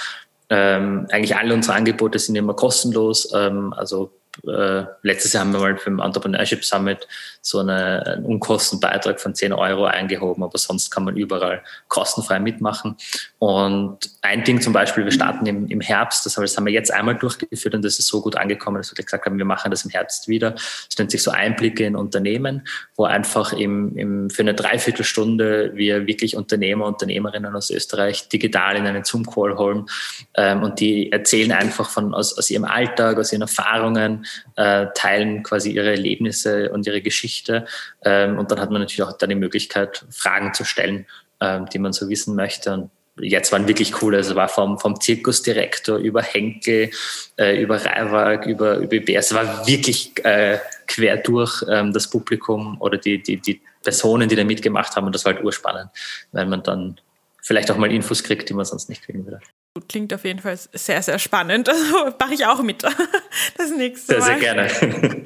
Ähm, 0.48 1.06
eigentlich 1.10 1.36
alle 1.36 1.52
unsere 1.52 1.76
Angebote 1.76 2.18
sind 2.18 2.34
immer 2.34 2.54
kostenlos. 2.54 3.30
Ähm, 3.34 3.74
also 3.74 4.10
äh, 4.46 4.84
letztes 5.02 5.32
Jahr 5.32 5.44
haben 5.44 5.52
wir 5.52 5.60
mal 5.60 5.78
beim 5.84 5.98
Entrepreneurship 5.98 6.64
Summit 6.64 7.06
so 7.42 7.58
eine, 7.58 8.06
einen 8.06 8.24
Unkostenbeitrag 8.24 9.20
von 9.20 9.34
10 9.34 9.52
Euro 9.52 9.84
eingehoben, 9.84 10.42
aber 10.42 10.56
sonst 10.58 10.90
kann 10.90 11.04
man 11.04 11.16
überall 11.16 11.62
kostenfrei 11.88 12.40
mitmachen. 12.40 12.96
Und 13.38 13.98
ein 14.22 14.42
Ding 14.44 14.60
zum 14.60 14.72
Beispiel, 14.72 15.04
wir 15.04 15.12
starten 15.12 15.44
im, 15.46 15.66
im 15.68 15.80
Herbst, 15.80 16.24
das 16.24 16.36
haben 16.36 16.64
wir 16.64 16.72
jetzt 16.72 16.92
einmal 16.92 17.16
durchgeführt 17.16 17.74
und 17.74 17.84
das 17.84 17.98
ist 17.98 18.06
so 18.06 18.22
gut 18.22 18.36
angekommen, 18.36 18.78
dass 18.78 18.90
wir 18.90 19.04
gesagt 19.04 19.26
haben, 19.26 19.36
wir 19.36 19.44
machen 19.44 19.70
das 19.70 19.84
im 19.84 19.90
Herbst 19.90 20.28
wieder. 20.28 20.54
Es 20.54 20.96
nennt 20.98 21.10
sich 21.10 21.22
so 21.22 21.30
Einblicke 21.30 21.84
in 21.84 21.94
Unternehmen, 21.96 22.66
wo 22.96 23.04
einfach 23.04 23.52
im, 23.52 23.96
im, 23.98 24.30
für 24.30 24.42
eine 24.42 24.54
Dreiviertelstunde 24.54 25.72
wir 25.74 26.06
wirklich 26.06 26.36
Unternehmer, 26.36 26.86
Unternehmerinnen 26.86 27.54
aus 27.54 27.70
Österreich 27.70 28.28
digital 28.28 28.76
in 28.76 28.86
einen 28.86 29.04
Zoom-Call 29.04 29.58
holen 29.58 29.86
ähm, 30.34 30.62
und 30.62 30.80
die 30.80 31.12
erzählen 31.12 31.52
einfach 31.52 31.90
von, 31.90 32.14
aus, 32.14 32.38
aus 32.38 32.48
ihrem 32.50 32.64
Alltag, 32.64 33.18
aus 33.18 33.32
ihren 33.32 33.42
Erfahrungen, 33.42 34.21
äh, 34.56 34.86
teilen 34.94 35.42
quasi 35.42 35.70
ihre 35.70 35.90
Erlebnisse 35.90 36.70
und 36.70 36.86
ihre 36.86 37.02
Geschichte 37.02 37.66
ähm, 38.04 38.38
und 38.38 38.50
dann 38.50 38.60
hat 38.60 38.70
man 38.70 38.80
natürlich 38.80 39.02
auch 39.02 39.16
dann 39.16 39.30
die 39.30 39.36
Möglichkeit, 39.36 40.04
Fragen 40.10 40.54
zu 40.54 40.64
stellen, 40.64 41.06
ähm, 41.40 41.66
die 41.66 41.78
man 41.78 41.92
so 41.92 42.08
wissen 42.08 42.34
möchte 42.34 42.72
und 42.72 42.90
jetzt 43.20 43.52
waren 43.52 43.68
wirklich 43.68 44.02
cool. 44.02 44.14
Also 44.14 44.34
war 44.34 44.48
vom, 44.48 44.78
vom 44.78 45.00
Zirkusdirektor 45.00 45.98
über 45.98 46.22
Henkel, 46.22 46.90
äh, 47.38 47.60
über 47.60 47.84
Reiwag, 47.84 48.46
über, 48.46 48.76
über. 48.76 48.96
Es 49.08 49.34
war 49.34 49.66
wirklich 49.66 50.12
äh, 50.24 50.58
quer 50.86 51.18
durch 51.18 51.62
ähm, 51.68 51.92
das 51.92 52.08
Publikum 52.08 52.80
oder 52.80 52.98
die, 52.98 53.22
die, 53.22 53.36
die 53.38 53.60
Personen, 53.82 54.28
die 54.28 54.36
da 54.36 54.44
mitgemacht 54.44 54.96
haben. 54.96 55.06
Und 55.06 55.14
das 55.14 55.24
war 55.24 55.34
halt 55.34 55.44
urspannend, 55.44 55.90
weil 56.32 56.46
man 56.46 56.62
dann 56.62 57.00
vielleicht 57.42 57.70
auch 57.70 57.76
mal 57.76 57.92
Infos 57.92 58.22
kriegt, 58.22 58.48
die 58.48 58.54
man 58.54 58.64
sonst 58.64 58.88
nicht 58.88 59.02
kriegen 59.02 59.24
würde. 59.26 59.40
Klingt 59.88 60.12
auf 60.12 60.24
jeden 60.24 60.40
Fall 60.40 60.58
sehr, 60.72 61.02
sehr 61.02 61.18
spannend. 61.18 61.68
Also 61.72 62.14
mache 62.18 62.34
ich 62.34 62.46
auch 62.46 62.62
mit. 62.62 62.82
Das 63.56 63.70
nächste 63.70 64.18
Mal. 64.18 64.22
Sehr, 64.22 64.38
sehr 64.38 64.40
gerne. 64.40 64.68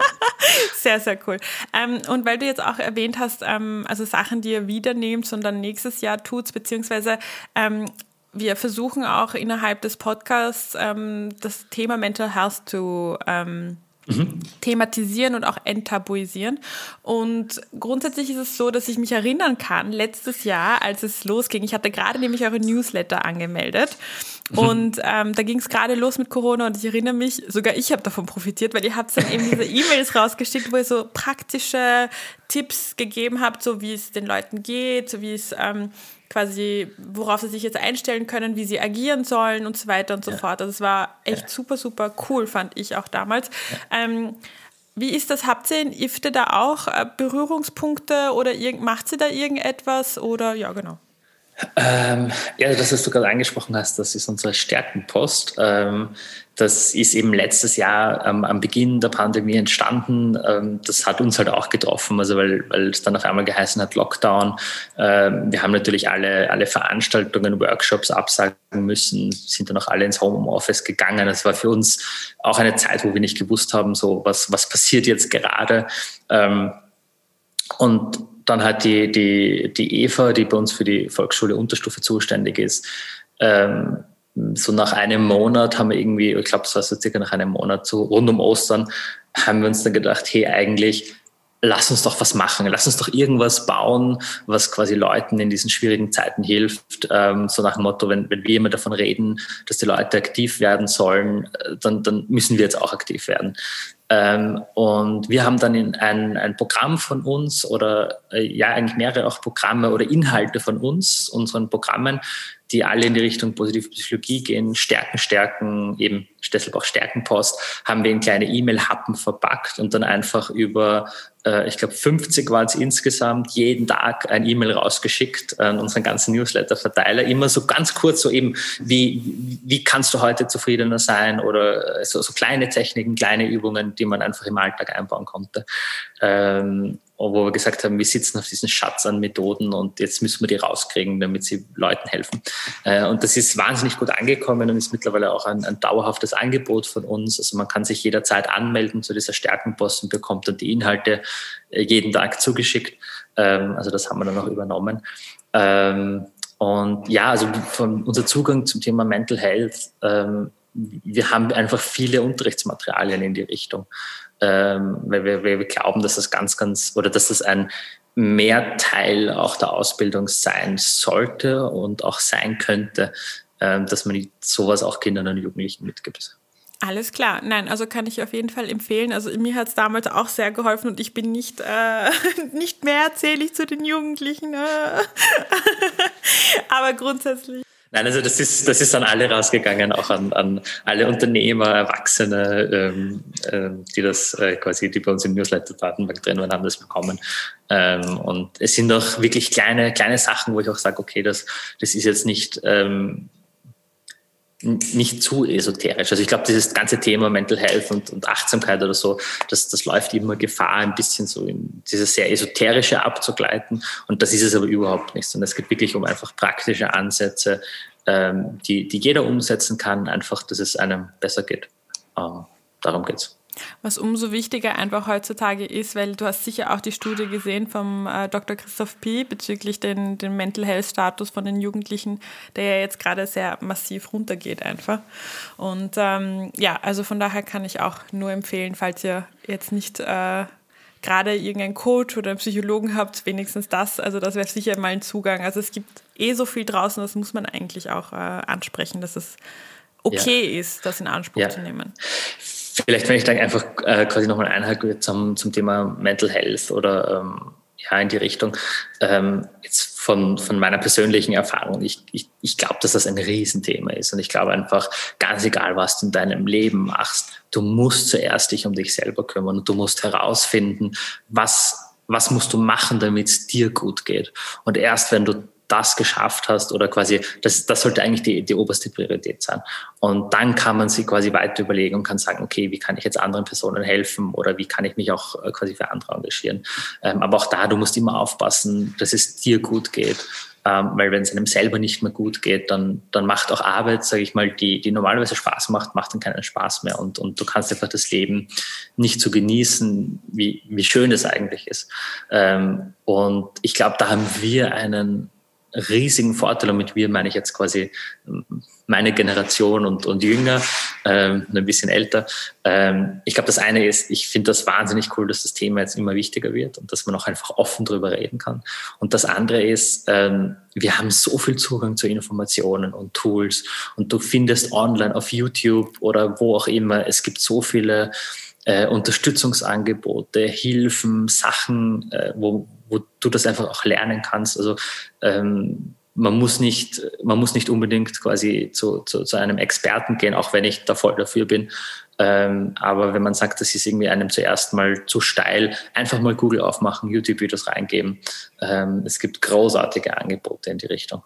Sehr, 0.76 1.00
sehr 1.00 1.18
cool. 1.26 1.38
Ähm, 1.72 2.00
und 2.08 2.24
weil 2.24 2.38
du 2.38 2.46
jetzt 2.46 2.62
auch 2.62 2.78
erwähnt 2.78 3.18
hast, 3.18 3.42
ähm, 3.44 3.84
also 3.88 4.04
Sachen, 4.04 4.40
die 4.40 4.52
ihr 4.52 4.68
wieder 4.68 4.94
nehmt 4.94 5.30
und 5.32 5.42
dann 5.42 5.60
nächstes 5.60 6.00
Jahr 6.00 6.22
tut, 6.22 6.52
beziehungsweise 6.52 7.18
ähm, 7.56 7.86
wir 8.32 8.54
versuchen 8.54 9.04
auch 9.04 9.34
innerhalb 9.34 9.80
des 9.82 9.96
Podcasts 9.96 10.76
ähm, 10.78 11.30
das 11.40 11.68
Thema 11.68 11.96
Mental 11.96 12.34
Health 12.34 12.62
zu 12.66 13.18
ähm, 13.26 13.78
mhm. 14.06 14.40
thematisieren 14.60 15.34
und 15.34 15.44
auch 15.44 15.58
enttabuisieren. 15.64 16.58
Und 17.02 17.60
grundsätzlich 17.78 18.30
ist 18.30 18.36
es 18.36 18.56
so, 18.56 18.70
dass 18.70 18.88
ich 18.88 18.98
mich 18.98 19.12
erinnern 19.12 19.58
kann, 19.58 19.92
letztes 19.92 20.44
Jahr, 20.44 20.82
als 20.82 21.02
es 21.02 21.24
losging, 21.24 21.62
ich 21.62 21.74
hatte 21.74 21.90
gerade 21.90 22.18
nämlich 22.18 22.42
eure 22.44 22.60
Newsletter 22.60 23.24
angemeldet. 23.24 23.96
Und 24.54 25.00
ähm, 25.02 25.34
da 25.34 25.42
ging 25.42 25.58
es 25.58 25.68
gerade 25.68 25.94
los 25.94 26.18
mit 26.18 26.30
Corona 26.30 26.66
und 26.66 26.76
ich 26.76 26.84
erinnere 26.84 27.14
mich, 27.14 27.42
sogar 27.48 27.76
ich 27.76 27.90
habe 27.90 28.02
davon 28.02 28.26
profitiert, 28.26 28.74
weil 28.74 28.84
ihr 28.84 28.94
habt 28.94 29.16
dann 29.16 29.30
eben 29.32 29.50
diese 29.50 29.64
E-Mails 29.64 30.14
rausgeschickt, 30.14 30.72
wo 30.72 30.76
ihr 30.76 30.84
so 30.84 31.08
praktische 31.12 32.08
Tipps 32.48 32.94
gegeben 32.96 33.40
habt, 33.40 33.62
so 33.62 33.80
wie 33.80 33.92
es 33.92 34.12
den 34.12 34.24
Leuten 34.24 34.62
geht, 34.62 35.10
so 35.10 35.20
wie 35.20 35.34
es 35.34 35.54
ähm, 35.58 35.90
quasi, 36.28 36.88
worauf 36.98 37.40
sie 37.40 37.48
sich 37.48 37.64
jetzt 37.64 37.76
einstellen 37.76 38.26
können, 38.28 38.54
wie 38.54 38.64
sie 38.64 38.80
agieren 38.80 39.24
sollen 39.24 39.66
und 39.66 39.76
so 39.76 39.88
weiter 39.88 40.14
und 40.14 40.24
so 40.24 40.30
ja. 40.30 40.36
fort. 40.36 40.60
Also 40.60 40.70
es 40.70 40.80
war 40.80 41.18
echt 41.24 41.42
ja. 41.42 41.48
super, 41.48 41.76
super 41.76 42.14
cool, 42.28 42.46
fand 42.46 42.78
ich 42.78 42.94
auch 42.94 43.08
damals. 43.08 43.50
Ja. 43.90 44.04
Ähm, 44.04 44.36
wie 44.94 45.10
ist 45.10 45.30
das? 45.30 45.44
Habt 45.44 45.70
ihr 45.70 45.82
in 45.82 45.92
IFTE 45.92 46.30
da 46.30 46.44
auch 46.52 46.86
äh, 46.86 47.04
Berührungspunkte 47.16 48.30
oder 48.32 48.52
macht 48.78 49.08
sie 49.08 49.16
da 49.16 49.28
irgendetwas? 49.28 50.18
Oder 50.18 50.54
ja, 50.54 50.72
genau. 50.72 50.98
Ähm, 51.74 52.30
ja, 52.58 52.74
das, 52.74 52.92
was 52.92 53.02
du 53.02 53.10
gerade 53.10 53.28
angesprochen 53.28 53.76
hast, 53.76 53.98
das 53.98 54.14
ist 54.14 54.28
unsere 54.28 54.52
Stärkenpost. 54.52 55.54
Ähm, 55.58 56.10
das 56.54 56.94
ist 56.94 57.14
eben 57.14 57.32
letztes 57.32 57.76
Jahr 57.76 58.26
ähm, 58.26 58.44
am 58.44 58.60
Beginn 58.60 59.00
der 59.00 59.08
Pandemie 59.08 59.56
entstanden. 59.56 60.38
Ähm, 60.46 60.80
das 60.84 61.06
hat 61.06 61.20
uns 61.20 61.38
halt 61.38 61.48
auch 61.48 61.70
getroffen, 61.70 62.18
also 62.18 62.36
weil, 62.36 62.68
weil 62.70 62.90
es 62.90 63.02
dann 63.02 63.16
auf 63.16 63.24
einmal 63.24 63.44
geheißen 63.44 63.80
hat 63.80 63.94
Lockdown. 63.94 64.56
Ähm, 64.98 65.52
wir 65.52 65.62
haben 65.62 65.72
natürlich 65.72 66.10
alle, 66.10 66.50
alle 66.50 66.66
Veranstaltungen, 66.66 67.58
Workshops 67.58 68.10
absagen 68.10 68.56
müssen, 68.72 69.32
sind 69.32 69.70
dann 69.70 69.78
auch 69.78 69.88
alle 69.88 70.04
ins 70.04 70.20
Homeoffice 70.20 70.84
gegangen. 70.84 71.28
Es 71.28 71.44
war 71.44 71.54
für 71.54 71.70
uns 71.70 72.34
auch 72.38 72.58
eine 72.58 72.76
Zeit, 72.76 73.04
wo 73.04 73.14
wir 73.14 73.20
nicht 73.20 73.38
gewusst 73.38 73.72
haben, 73.72 73.94
so 73.94 74.22
was, 74.24 74.52
was 74.52 74.68
passiert 74.68 75.06
jetzt 75.06 75.30
gerade. 75.30 75.86
Ähm, 76.28 76.72
und 77.78 78.18
dann 78.46 78.64
hat 78.64 78.84
die, 78.84 79.10
die, 79.10 79.72
die 79.72 80.02
Eva, 80.02 80.32
die 80.32 80.44
bei 80.44 80.56
uns 80.56 80.72
für 80.72 80.84
die 80.84 81.10
Volksschule 81.10 81.56
Unterstufe 81.56 82.00
zuständig 82.00 82.58
ist, 82.58 82.86
ähm, 83.40 84.04
so 84.54 84.72
nach 84.72 84.92
einem 84.92 85.24
Monat 85.24 85.78
haben 85.78 85.90
wir 85.90 85.98
irgendwie, 85.98 86.32
ich 86.32 86.44
glaube, 86.44 86.64
es 86.64 86.74
war 86.74 86.82
so 86.82 86.96
circa 86.96 87.18
nach 87.18 87.32
einem 87.32 87.50
Monat, 87.50 87.86
so 87.86 88.02
rund 88.02 88.28
um 88.28 88.40
Ostern, 88.40 88.90
haben 89.34 89.60
wir 89.60 89.68
uns 89.68 89.82
dann 89.82 89.92
gedacht, 89.92 90.26
hey, 90.30 90.46
eigentlich 90.46 91.14
lass 91.62 91.90
uns 91.90 92.02
doch 92.02 92.20
was 92.20 92.34
machen, 92.34 92.66
lass 92.66 92.86
uns 92.86 92.98
doch 92.98 93.08
irgendwas 93.12 93.66
bauen, 93.66 94.18
was 94.46 94.70
quasi 94.70 94.94
Leuten 94.94 95.38
in 95.40 95.50
diesen 95.50 95.70
schwierigen 95.70 96.12
Zeiten 96.12 96.42
hilft. 96.42 97.08
Ähm, 97.10 97.48
so 97.48 97.62
nach 97.62 97.74
dem 97.74 97.84
Motto, 97.84 98.08
wenn, 98.08 98.28
wenn 98.30 98.44
wir 98.44 98.56
immer 98.56 98.68
davon 98.68 98.92
reden, 98.92 99.40
dass 99.66 99.78
die 99.78 99.86
Leute 99.86 100.18
aktiv 100.18 100.60
werden 100.60 100.86
sollen, 100.86 101.48
äh, 101.60 101.76
dann, 101.80 102.02
dann 102.02 102.26
müssen 102.28 102.58
wir 102.58 102.64
jetzt 102.64 102.80
auch 102.80 102.92
aktiv 102.92 103.26
werden. 103.28 103.56
Ähm, 104.08 104.62
und 104.74 105.28
wir 105.28 105.44
haben 105.44 105.58
dann 105.58 105.74
in 105.74 105.96
ein, 105.96 106.36
ein 106.36 106.56
Programm 106.56 106.96
von 106.96 107.22
uns 107.22 107.64
oder 107.64 108.20
äh, 108.30 108.42
ja 108.42 108.68
eigentlich 108.68 108.96
mehrere 108.96 109.26
auch 109.26 109.40
Programme 109.40 109.90
oder 109.90 110.08
Inhalte 110.08 110.60
von 110.60 110.78
uns, 110.78 111.28
unseren 111.28 111.68
Programmen, 111.68 112.20
die 112.72 112.84
alle 112.84 113.06
in 113.06 113.14
die 113.14 113.20
Richtung 113.20 113.54
positive 113.54 113.88
Psychologie 113.90 114.42
gehen, 114.42 114.74
Stärken, 114.74 115.18
Stärken, 115.18 115.96
eben 115.98 116.28
deshalb 116.52 116.76
auch 116.76 116.84
Stärkenpost, 116.84 117.82
haben 117.84 118.04
wir 118.04 118.10
in 118.10 118.20
kleine 118.20 118.46
E-Mail-Happen 118.46 119.14
verpackt 119.14 119.78
und 119.78 119.94
dann 119.94 120.04
einfach 120.04 120.50
über, 120.50 121.10
äh, 121.44 121.66
ich 121.68 121.76
glaube 121.76 121.94
50 121.94 122.50
waren 122.50 122.66
es 122.66 122.74
insgesamt, 122.74 123.52
jeden 123.52 123.86
Tag 123.86 124.30
ein 124.30 124.46
E-Mail 124.46 124.72
rausgeschickt 124.72 125.58
an 125.60 125.78
unseren 125.78 126.02
ganzen 126.02 126.34
Newsletter-Verteiler. 126.34 127.24
Immer 127.24 127.48
so 127.48 127.66
ganz 127.66 127.94
kurz 127.94 128.22
so 128.22 128.30
eben, 128.30 128.54
wie, 128.80 129.22
wie 129.64 129.84
kannst 129.84 130.14
du 130.14 130.20
heute 130.20 130.46
zufriedener 130.46 130.98
sein 130.98 131.40
oder 131.40 132.04
so, 132.04 132.22
so 132.22 132.32
kleine 132.32 132.68
Techniken, 132.68 133.14
kleine 133.14 133.48
Übungen, 133.48 133.94
die 133.94 134.04
man 134.04 134.22
einfach 134.22 134.46
im 134.46 134.58
Alltag 134.58 134.96
einbauen 134.96 135.24
konnte. 135.24 135.64
Ähm, 136.20 136.98
wo 137.18 137.44
wir 137.44 137.52
gesagt 137.52 137.82
haben, 137.82 137.98
wir 137.98 138.04
sitzen 138.04 138.38
auf 138.38 138.46
diesen 138.46 138.68
Schatz 138.68 139.06
an 139.06 139.20
Methoden 139.20 139.72
und 139.72 140.00
jetzt 140.00 140.20
müssen 140.20 140.40
wir 140.40 140.48
die 140.48 140.56
rauskriegen, 140.56 141.18
damit 141.18 141.44
sie 141.44 141.64
Leuten 141.74 142.08
helfen. 142.08 142.42
Äh, 142.84 143.06
und 143.06 143.22
das 143.22 143.36
ist 143.36 143.56
wahnsinnig 143.56 143.98
gut 143.98 144.10
angekommen 144.10 144.68
und 144.68 144.76
ist 144.76 144.92
mittlerweile 144.92 145.32
auch 145.32 145.46
ein, 145.46 145.64
ein 145.64 145.80
dauerhaftes 145.80 146.34
Angebot 146.34 146.86
von 146.86 147.04
uns. 147.04 147.38
Also 147.38 147.56
man 147.56 147.68
kann 147.68 147.84
sich 147.84 148.04
jederzeit 148.04 148.50
anmelden 148.50 149.02
zu 149.02 149.14
dieser 149.14 149.32
Stärkenpost 149.32 150.02
und 150.02 150.10
bekommt 150.10 150.46
dann 150.46 150.58
die 150.58 150.72
Inhalte 150.72 151.22
äh, 151.70 151.82
jeden 151.82 152.12
Tag 152.12 152.40
zugeschickt. 152.40 153.00
Ähm, 153.36 153.76
also 153.76 153.90
das 153.90 154.10
haben 154.10 154.18
wir 154.18 154.26
dann 154.26 154.38
auch 154.38 154.48
übernommen. 154.48 155.00
Ähm, 155.54 156.26
und 156.58 157.08
ja, 157.08 157.30
also 157.30 157.48
von 157.70 158.02
unser 158.04 158.26
Zugang 158.26 158.66
zum 158.66 158.80
Thema 158.80 159.04
Mental 159.04 159.38
Health, 159.38 159.90
ähm, 160.02 160.50
wir 160.74 161.30
haben 161.30 161.50
einfach 161.52 161.80
viele 161.80 162.20
Unterrichtsmaterialien 162.20 163.22
in 163.22 163.34
die 163.34 163.42
Richtung 163.42 163.86
ähm, 164.40 164.98
weil, 165.04 165.24
wir, 165.24 165.42
wir 165.42 165.64
glauben, 165.64 166.02
dass 166.02 166.16
das 166.16 166.30
ganz, 166.30 166.56
ganz 166.56 166.92
oder 166.94 167.10
dass 167.10 167.28
das 167.28 167.42
ein 167.42 167.70
Mehrteil 168.14 169.30
auch 169.30 169.56
der 169.56 169.72
Ausbildung 169.72 170.28
sein 170.28 170.78
sollte 170.78 171.68
und 171.68 172.04
auch 172.04 172.20
sein 172.20 172.58
könnte, 172.58 173.12
ähm, 173.60 173.86
dass 173.86 174.06
man 174.06 174.30
sowas 174.40 174.82
auch 174.82 175.00
Kindern 175.00 175.28
und 175.28 175.38
Jugendlichen 175.38 175.84
mitgibt. 175.84 176.36
Alles 176.80 177.12
klar, 177.12 177.40
nein, 177.42 177.68
also 177.68 177.86
kann 177.86 178.06
ich 178.06 178.22
auf 178.22 178.34
jeden 178.34 178.50
Fall 178.50 178.68
empfehlen. 178.68 179.12
Also 179.12 179.30
mir 179.38 179.54
hat 179.54 179.68
es 179.68 179.74
damals 179.74 180.06
auch 180.08 180.28
sehr 180.28 180.50
geholfen 180.50 180.88
und 180.88 181.00
ich 181.00 181.14
bin 181.14 181.32
nicht, 181.32 181.60
äh, 181.60 182.10
nicht 182.52 182.84
mehr 182.84 183.04
erzählich 183.04 183.54
zu 183.54 183.64
den 183.64 183.84
Jugendlichen. 183.84 184.52
Äh. 184.52 184.58
Aber 186.68 186.92
grundsätzlich 186.92 187.64
Nein, 187.92 188.06
also 188.06 188.20
das 188.20 188.40
ist, 188.40 188.66
das 188.66 188.80
ist 188.80 188.94
an 188.94 189.04
alle 189.04 189.30
rausgegangen, 189.30 189.92
auch 189.92 190.10
an, 190.10 190.32
an 190.32 190.60
alle 190.84 191.06
Unternehmer, 191.06 191.68
Erwachsene, 191.68 192.68
ähm, 192.72 193.24
ähm, 193.50 193.84
die 193.94 194.02
das 194.02 194.34
äh, 194.34 194.56
quasi, 194.56 194.90
die 194.90 195.00
bei 195.00 195.12
uns 195.12 195.24
im 195.24 195.34
Newsletter-Datenbank 195.34 196.22
drin 196.22 196.38
waren, 196.38 196.52
haben 196.52 196.64
das 196.64 196.76
bekommen. 196.76 197.20
Ähm, 197.70 198.18
und 198.18 198.50
es 198.60 198.74
sind 198.74 198.92
auch 198.92 199.20
wirklich 199.20 199.50
kleine, 199.50 199.92
kleine 199.92 200.18
Sachen, 200.18 200.54
wo 200.54 200.60
ich 200.60 200.68
auch 200.68 200.78
sage, 200.78 200.98
okay, 200.98 201.22
das, 201.22 201.46
das 201.80 201.94
ist 201.94 202.04
jetzt 202.04 202.26
nicht 202.26 202.60
ähm, 202.64 203.28
nicht 204.62 205.22
zu 205.22 205.44
esoterisch. 205.44 206.10
Also 206.10 206.22
ich 206.22 206.28
glaube, 206.28 206.44
dieses 206.46 206.72
ganze 206.72 206.98
Thema 206.98 207.28
Mental 207.28 207.58
Health 207.58 207.90
und, 207.90 208.10
und 208.10 208.26
Achtsamkeit 208.26 208.82
oder 208.82 208.94
so, 208.94 209.20
das, 209.50 209.68
das 209.68 209.84
läuft 209.84 210.14
immer 210.14 210.36
Gefahr, 210.36 210.76
ein 210.76 210.94
bisschen 210.94 211.26
so 211.26 211.46
in 211.46 211.82
dieses 211.90 212.14
sehr 212.14 212.30
esoterische 212.32 213.04
abzugleiten. 213.04 213.82
Und 214.08 214.22
das 214.22 214.32
ist 214.32 214.42
es 214.42 214.54
aber 214.54 214.64
überhaupt 214.64 215.14
nicht. 215.14 215.34
Und 215.34 215.42
es 215.42 215.54
geht 215.54 215.68
wirklich 215.68 215.94
um 215.94 216.04
einfach 216.04 216.34
praktische 216.36 216.94
Ansätze, 216.94 217.60
ähm, 218.06 218.58
die, 218.66 218.88
die 218.88 218.98
jeder 218.98 219.24
umsetzen 219.24 219.76
kann, 219.76 220.08
einfach, 220.08 220.42
dass 220.42 220.58
es 220.58 220.76
einem 220.76 221.10
besser 221.20 221.42
geht. 221.42 221.68
Ähm, 222.16 222.46
darum 222.80 223.04
geht's. 223.04 223.36
Was 223.82 223.98
umso 223.98 224.32
wichtiger 224.32 224.76
einfach 224.76 225.06
heutzutage 225.06 225.64
ist, 225.64 225.94
weil 225.94 226.16
du 226.16 226.26
hast 226.26 226.44
sicher 226.44 226.72
auch 226.72 226.80
die 226.80 226.92
Studie 226.92 227.26
gesehen 227.26 227.66
vom 227.66 228.06
äh, 228.06 228.28
Dr. 228.28 228.56
Christoph 228.56 229.00
P. 229.00 229.24
bezüglich 229.24 229.80
den, 229.80 230.18
den 230.18 230.36
Mental 230.36 230.64
Health 230.64 230.86
Status 230.86 231.30
von 231.30 231.44
den 231.44 231.60
Jugendlichen, 231.60 232.20
der 232.56 232.64
ja 232.64 232.80
jetzt 232.80 232.98
gerade 232.98 233.26
sehr 233.26 233.58
massiv 233.60 234.12
runtergeht 234.12 234.62
einfach. 234.62 235.00
Und 235.56 235.94
ähm, 235.96 236.52
ja, 236.56 236.78
also 236.82 237.04
von 237.04 237.20
daher 237.20 237.42
kann 237.42 237.64
ich 237.64 237.80
auch 237.80 238.00
nur 238.12 238.30
empfehlen, 238.32 238.74
falls 238.74 239.04
ihr 239.04 239.26
jetzt 239.46 239.72
nicht 239.72 240.00
äh, 240.00 240.44
gerade 241.02 241.36
irgendeinen 241.36 241.74
Coach 241.74 242.16
oder 242.16 242.30
einen 242.30 242.38
Psychologen 242.38 242.96
habt, 242.96 243.26
wenigstens 243.26 243.68
das. 243.68 244.00
Also 244.00 244.20
das 244.20 244.34
wäre 244.34 244.46
sicher 244.46 244.78
mal 244.78 244.88
ein 244.88 245.02
Zugang. 245.02 245.40
Also 245.40 245.60
es 245.60 245.70
gibt 245.70 246.02
eh 246.16 246.34
so 246.34 246.46
viel 246.46 246.64
draußen, 246.64 247.02
das 247.02 247.14
muss 247.14 247.32
man 247.32 247.46
eigentlich 247.46 247.90
auch 247.90 248.12
äh, 248.12 248.16
ansprechen, 248.16 249.00
dass 249.00 249.16
es 249.16 249.36
okay 250.02 250.52
ja. 250.52 250.60
ist, 250.60 250.84
das 250.84 251.00
in 251.00 251.06
Anspruch 251.06 251.42
ja. 251.42 251.48
zu 251.48 251.60
nehmen. 251.60 251.92
Vielleicht, 252.84 253.08
wenn 253.08 253.16
ich 253.16 253.24
dann 253.24 253.38
einfach 253.38 253.64
äh, 253.84 254.06
quasi 254.06 254.26
nochmal 254.26 254.48
einhalte 254.48 254.98
zum, 255.00 255.36
zum 255.36 255.52
Thema 255.52 255.96
Mental 255.98 256.28
Health 256.28 256.70
oder 256.70 257.20
ähm, 257.20 257.54
ja, 257.78 257.98
in 257.98 258.08
die 258.08 258.16
Richtung. 258.16 258.56
Ähm, 259.00 259.46
jetzt 259.62 259.98
von, 259.98 260.38
von 260.38 260.58
meiner 260.58 260.78
persönlichen 260.78 261.32
Erfahrung, 261.32 261.82
ich, 261.82 262.04
ich, 262.12 262.28
ich 262.40 262.56
glaube, 262.56 262.76
dass 262.80 262.92
das 262.92 263.06
ein 263.06 263.18
Riesenthema 263.18 263.92
ist. 263.92 264.12
Und 264.12 264.18
ich 264.18 264.28
glaube 264.28 264.52
einfach, 264.52 264.90
ganz 265.18 265.44
egal, 265.44 265.76
was 265.76 266.00
du 266.00 266.06
in 266.06 266.12
deinem 266.12 266.46
Leben 266.46 266.86
machst, 266.86 267.42
du 267.50 267.62
musst 267.62 268.08
zuerst 268.08 268.52
dich 268.52 268.66
um 268.66 268.74
dich 268.74 268.94
selber 268.94 269.26
kümmern 269.26 269.58
und 269.58 269.68
du 269.68 269.74
musst 269.74 270.04
herausfinden, 270.04 270.92
was 271.28 271.82
was 272.08 272.30
musst 272.30 272.52
du 272.52 272.58
machen, 272.58 273.00
damit 273.00 273.26
es 273.26 273.46
dir 273.46 273.70
gut 273.70 274.04
geht. 274.04 274.32
Und 274.64 274.76
erst 274.76 275.10
wenn 275.12 275.24
du 275.24 275.48
das 275.68 275.96
geschafft 275.96 276.48
hast 276.48 276.72
oder 276.72 276.88
quasi, 276.88 277.20
das, 277.42 277.66
das 277.66 277.82
sollte 277.82 278.02
eigentlich 278.02 278.22
die, 278.22 278.42
die 278.42 278.54
oberste 278.54 278.90
Priorität 278.90 279.42
sein. 279.42 279.62
Und 280.00 280.32
dann 280.32 280.54
kann 280.54 280.76
man 280.76 280.88
sich 280.88 281.06
quasi 281.06 281.32
weiter 281.32 281.62
überlegen 281.62 281.96
und 281.96 282.02
kann 282.02 282.18
sagen, 282.18 282.44
okay, 282.44 282.70
wie 282.70 282.78
kann 282.78 282.96
ich 282.96 283.04
jetzt 283.04 283.18
anderen 283.18 283.44
Personen 283.44 283.82
helfen 283.82 284.32
oder 284.34 284.56
wie 284.58 284.66
kann 284.66 284.84
ich 284.84 284.96
mich 284.96 285.10
auch 285.10 285.42
äh, 285.42 285.50
quasi 285.52 285.74
für 285.74 285.90
andere 285.90 286.14
engagieren. 286.14 286.64
Ähm, 287.02 287.22
aber 287.22 287.36
auch 287.36 287.46
da, 287.46 287.66
du 287.66 287.76
musst 287.76 287.96
immer 287.96 288.20
aufpassen, 288.20 288.94
dass 288.98 289.12
es 289.12 289.36
dir 289.36 289.60
gut 289.60 289.92
geht. 289.92 290.24
Ähm, 290.66 290.92
weil 290.94 291.12
wenn 291.12 291.22
es 291.22 291.30
einem 291.30 291.46
selber 291.46 291.78
nicht 291.78 292.02
mehr 292.02 292.10
gut 292.10 292.42
geht, 292.42 292.72
dann, 292.72 293.02
dann 293.12 293.24
macht 293.24 293.52
auch 293.52 293.60
Arbeit, 293.60 294.04
sage 294.04 294.22
ich 294.22 294.34
mal, 294.34 294.50
die, 294.50 294.80
die 294.80 294.90
normalerweise 294.90 295.36
Spaß 295.36 295.68
macht, 295.68 295.94
macht 295.94 296.12
dann 296.12 296.20
keinen 296.20 296.42
Spaß 296.42 296.82
mehr. 296.82 296.98
Und, 296.98 297.20
und 297.20 297.40
du 297.40 297.44
kannst 297.44 297.70
einfach 297.70 297.88
das 297.88 298.10
Leben 298.10 298.48
nicht 298.96 299.20
so 299.20 299.30
genießen, 299.30 300.20
wie, 300.26 300.64
wie 300.68 300.82
schön 300.82 301.12
es 301.12 301.24
eigentlich 301.24 301.68
ist. 301.68 301.88
Ähm, 302.32 302.94
und 303.04 303.50
ich 303.62 303.74
glaube, 303.74 303.94
da 304.00 304.08
haben 304.08 304.26
wir 304.40 304.74
einen 304.74 305.30
riesigen 305.76 306.34
Vorteil, 306.34 306.70
und 306.70 306.76
mit 306.76 306.96
wir 306.96 307.08
meine 307.08 307.28
ich 307.28 307.34
jetzt 307.34 307.52
quasi 307.52 307.90
meine 308.86 309.12
Generation 309.12 309.84
und, 309.84 310.06
und 310.06 310.22
jünger, 310.22 310.62
ähm, 311.04 311.46
ein 311.52 311.64
bisschen 311.64 311.88
älter. 311.88 312.26
Ähm, 312.64 313.20
ich 313.24 313.34
glaube, 313.34 313.46
das 313.46 313.58
eine 313.58 313.84
ist, 313.84 314.10
ich 314.10 314.28
finde 314.28 314.50
das 314.50 314.66
wahnsinnig 314.66 315.16
cool, 315.18 315.26
dass 315.26 315.42
das 315.42 315.54
Thema 315.54 315.80
jetzt 315.80 315.96
immer 315.96 316.14
wichtiger 316.14 316.54
wird 316.54 316.78
und 316.78 316.92
dass 316.92 317.06
man 317.06 317.14
auch 317.14 317.26
einfach 317.26 317.50
offen 317.50 317.84
drüber 317.84 318.12
reden 318.12 318.38
kann. 318.38 318.62
Und 318.98 319.12
das 319.12 319.24
andere 319.24 319.62
ist, 319.62 320.04
ähm, 320.06 320.56
wir 320.74 320.98
haben 320.98 321.10
so 321.10 321.36
viel 321.38 321.56
Zugang 321.56 321.96
zu 321.96 322.06
Informationen 322.06 322.92
und 322.92 323.14
Tools 323.14 323.64
und 323.96 324.12
du 324.12 324.18
findest 324.18 324.72
online 324.72 325.14
auf 325.14 325.32
YouTube 325.32 325.96
oder 326.00 326.38
wo 326.38 326.54
auch 326.54 326.68
immer, 326.68 327.06
es 327.06 327.22
gibt 327.22 327.40
so 327.40 327.62
viele 327.62 328.12
äh, 328.66 328.86
Unterstützungsangebote, 328.86 330.46
Hilfen, 330.46 331.28
Sachen, 331.28 332.10
äh, 332.12 332.32
wo, 332.36 332.68
wo 332.88 333.00
du 333.20 333.28
das 333.28 333.46
einfach 333.46 333.68
auch 333.68 333.84
lernen 333.84 334.22
kannst. 334.22 334.58
Also 334.58 334.76
ähm, 335.22 335.94
man 336.14 336.38
muss 336.38 336.60
nicht, 336.60 337.02
man 337.22 337.38
muss 337.38 337.54
nicht 337.54 337.68
unbedingt 337.68 338.20
quasi 338.20 338.70
zu, 338.72 339.00
zu, 339.00 339.24
zu 339.24 339.36
einem 339.36 339.58
Experten 339.58 340.16
gehen, 340.16 340.34
auch 340.34 340.52
wenn 340.52 340.64
ich 340.64 340.84
da 340.84 340.94
voll 340.94 341.14
dafür 341.14 341.44
bin. 341.44 341.70
Ähm, 342.18 342.74
aber 342.80 343.12
wenn 343.12 343.22
man 343.22 343.34
sagt, 343.34 343.60
das 343.60 343.74
ist 343.74 343.86
irgendwie 343.86 344.08
einem 344.08 344.30
zuerst 344.30 344.72
mal 344.72 345.04
zu 345.04 345.20
steil, 345.20 345.76
einfach 345.92 346.18
mal 346.18 346.34
Google 346.34 346.62
aufmachen, 346.62 347.10
YouTube-Videos 347.10 347.66
reingeben. 347.66 348.20
Ähm, 348.62 349.02
es 349.04 349.18
gibt 349.18 349.42
großartige 349.42 350.16
Angebote 350.16 350.70
in 350.70 350.78
die 350.78 350.86
Richtung. 350.86 351.22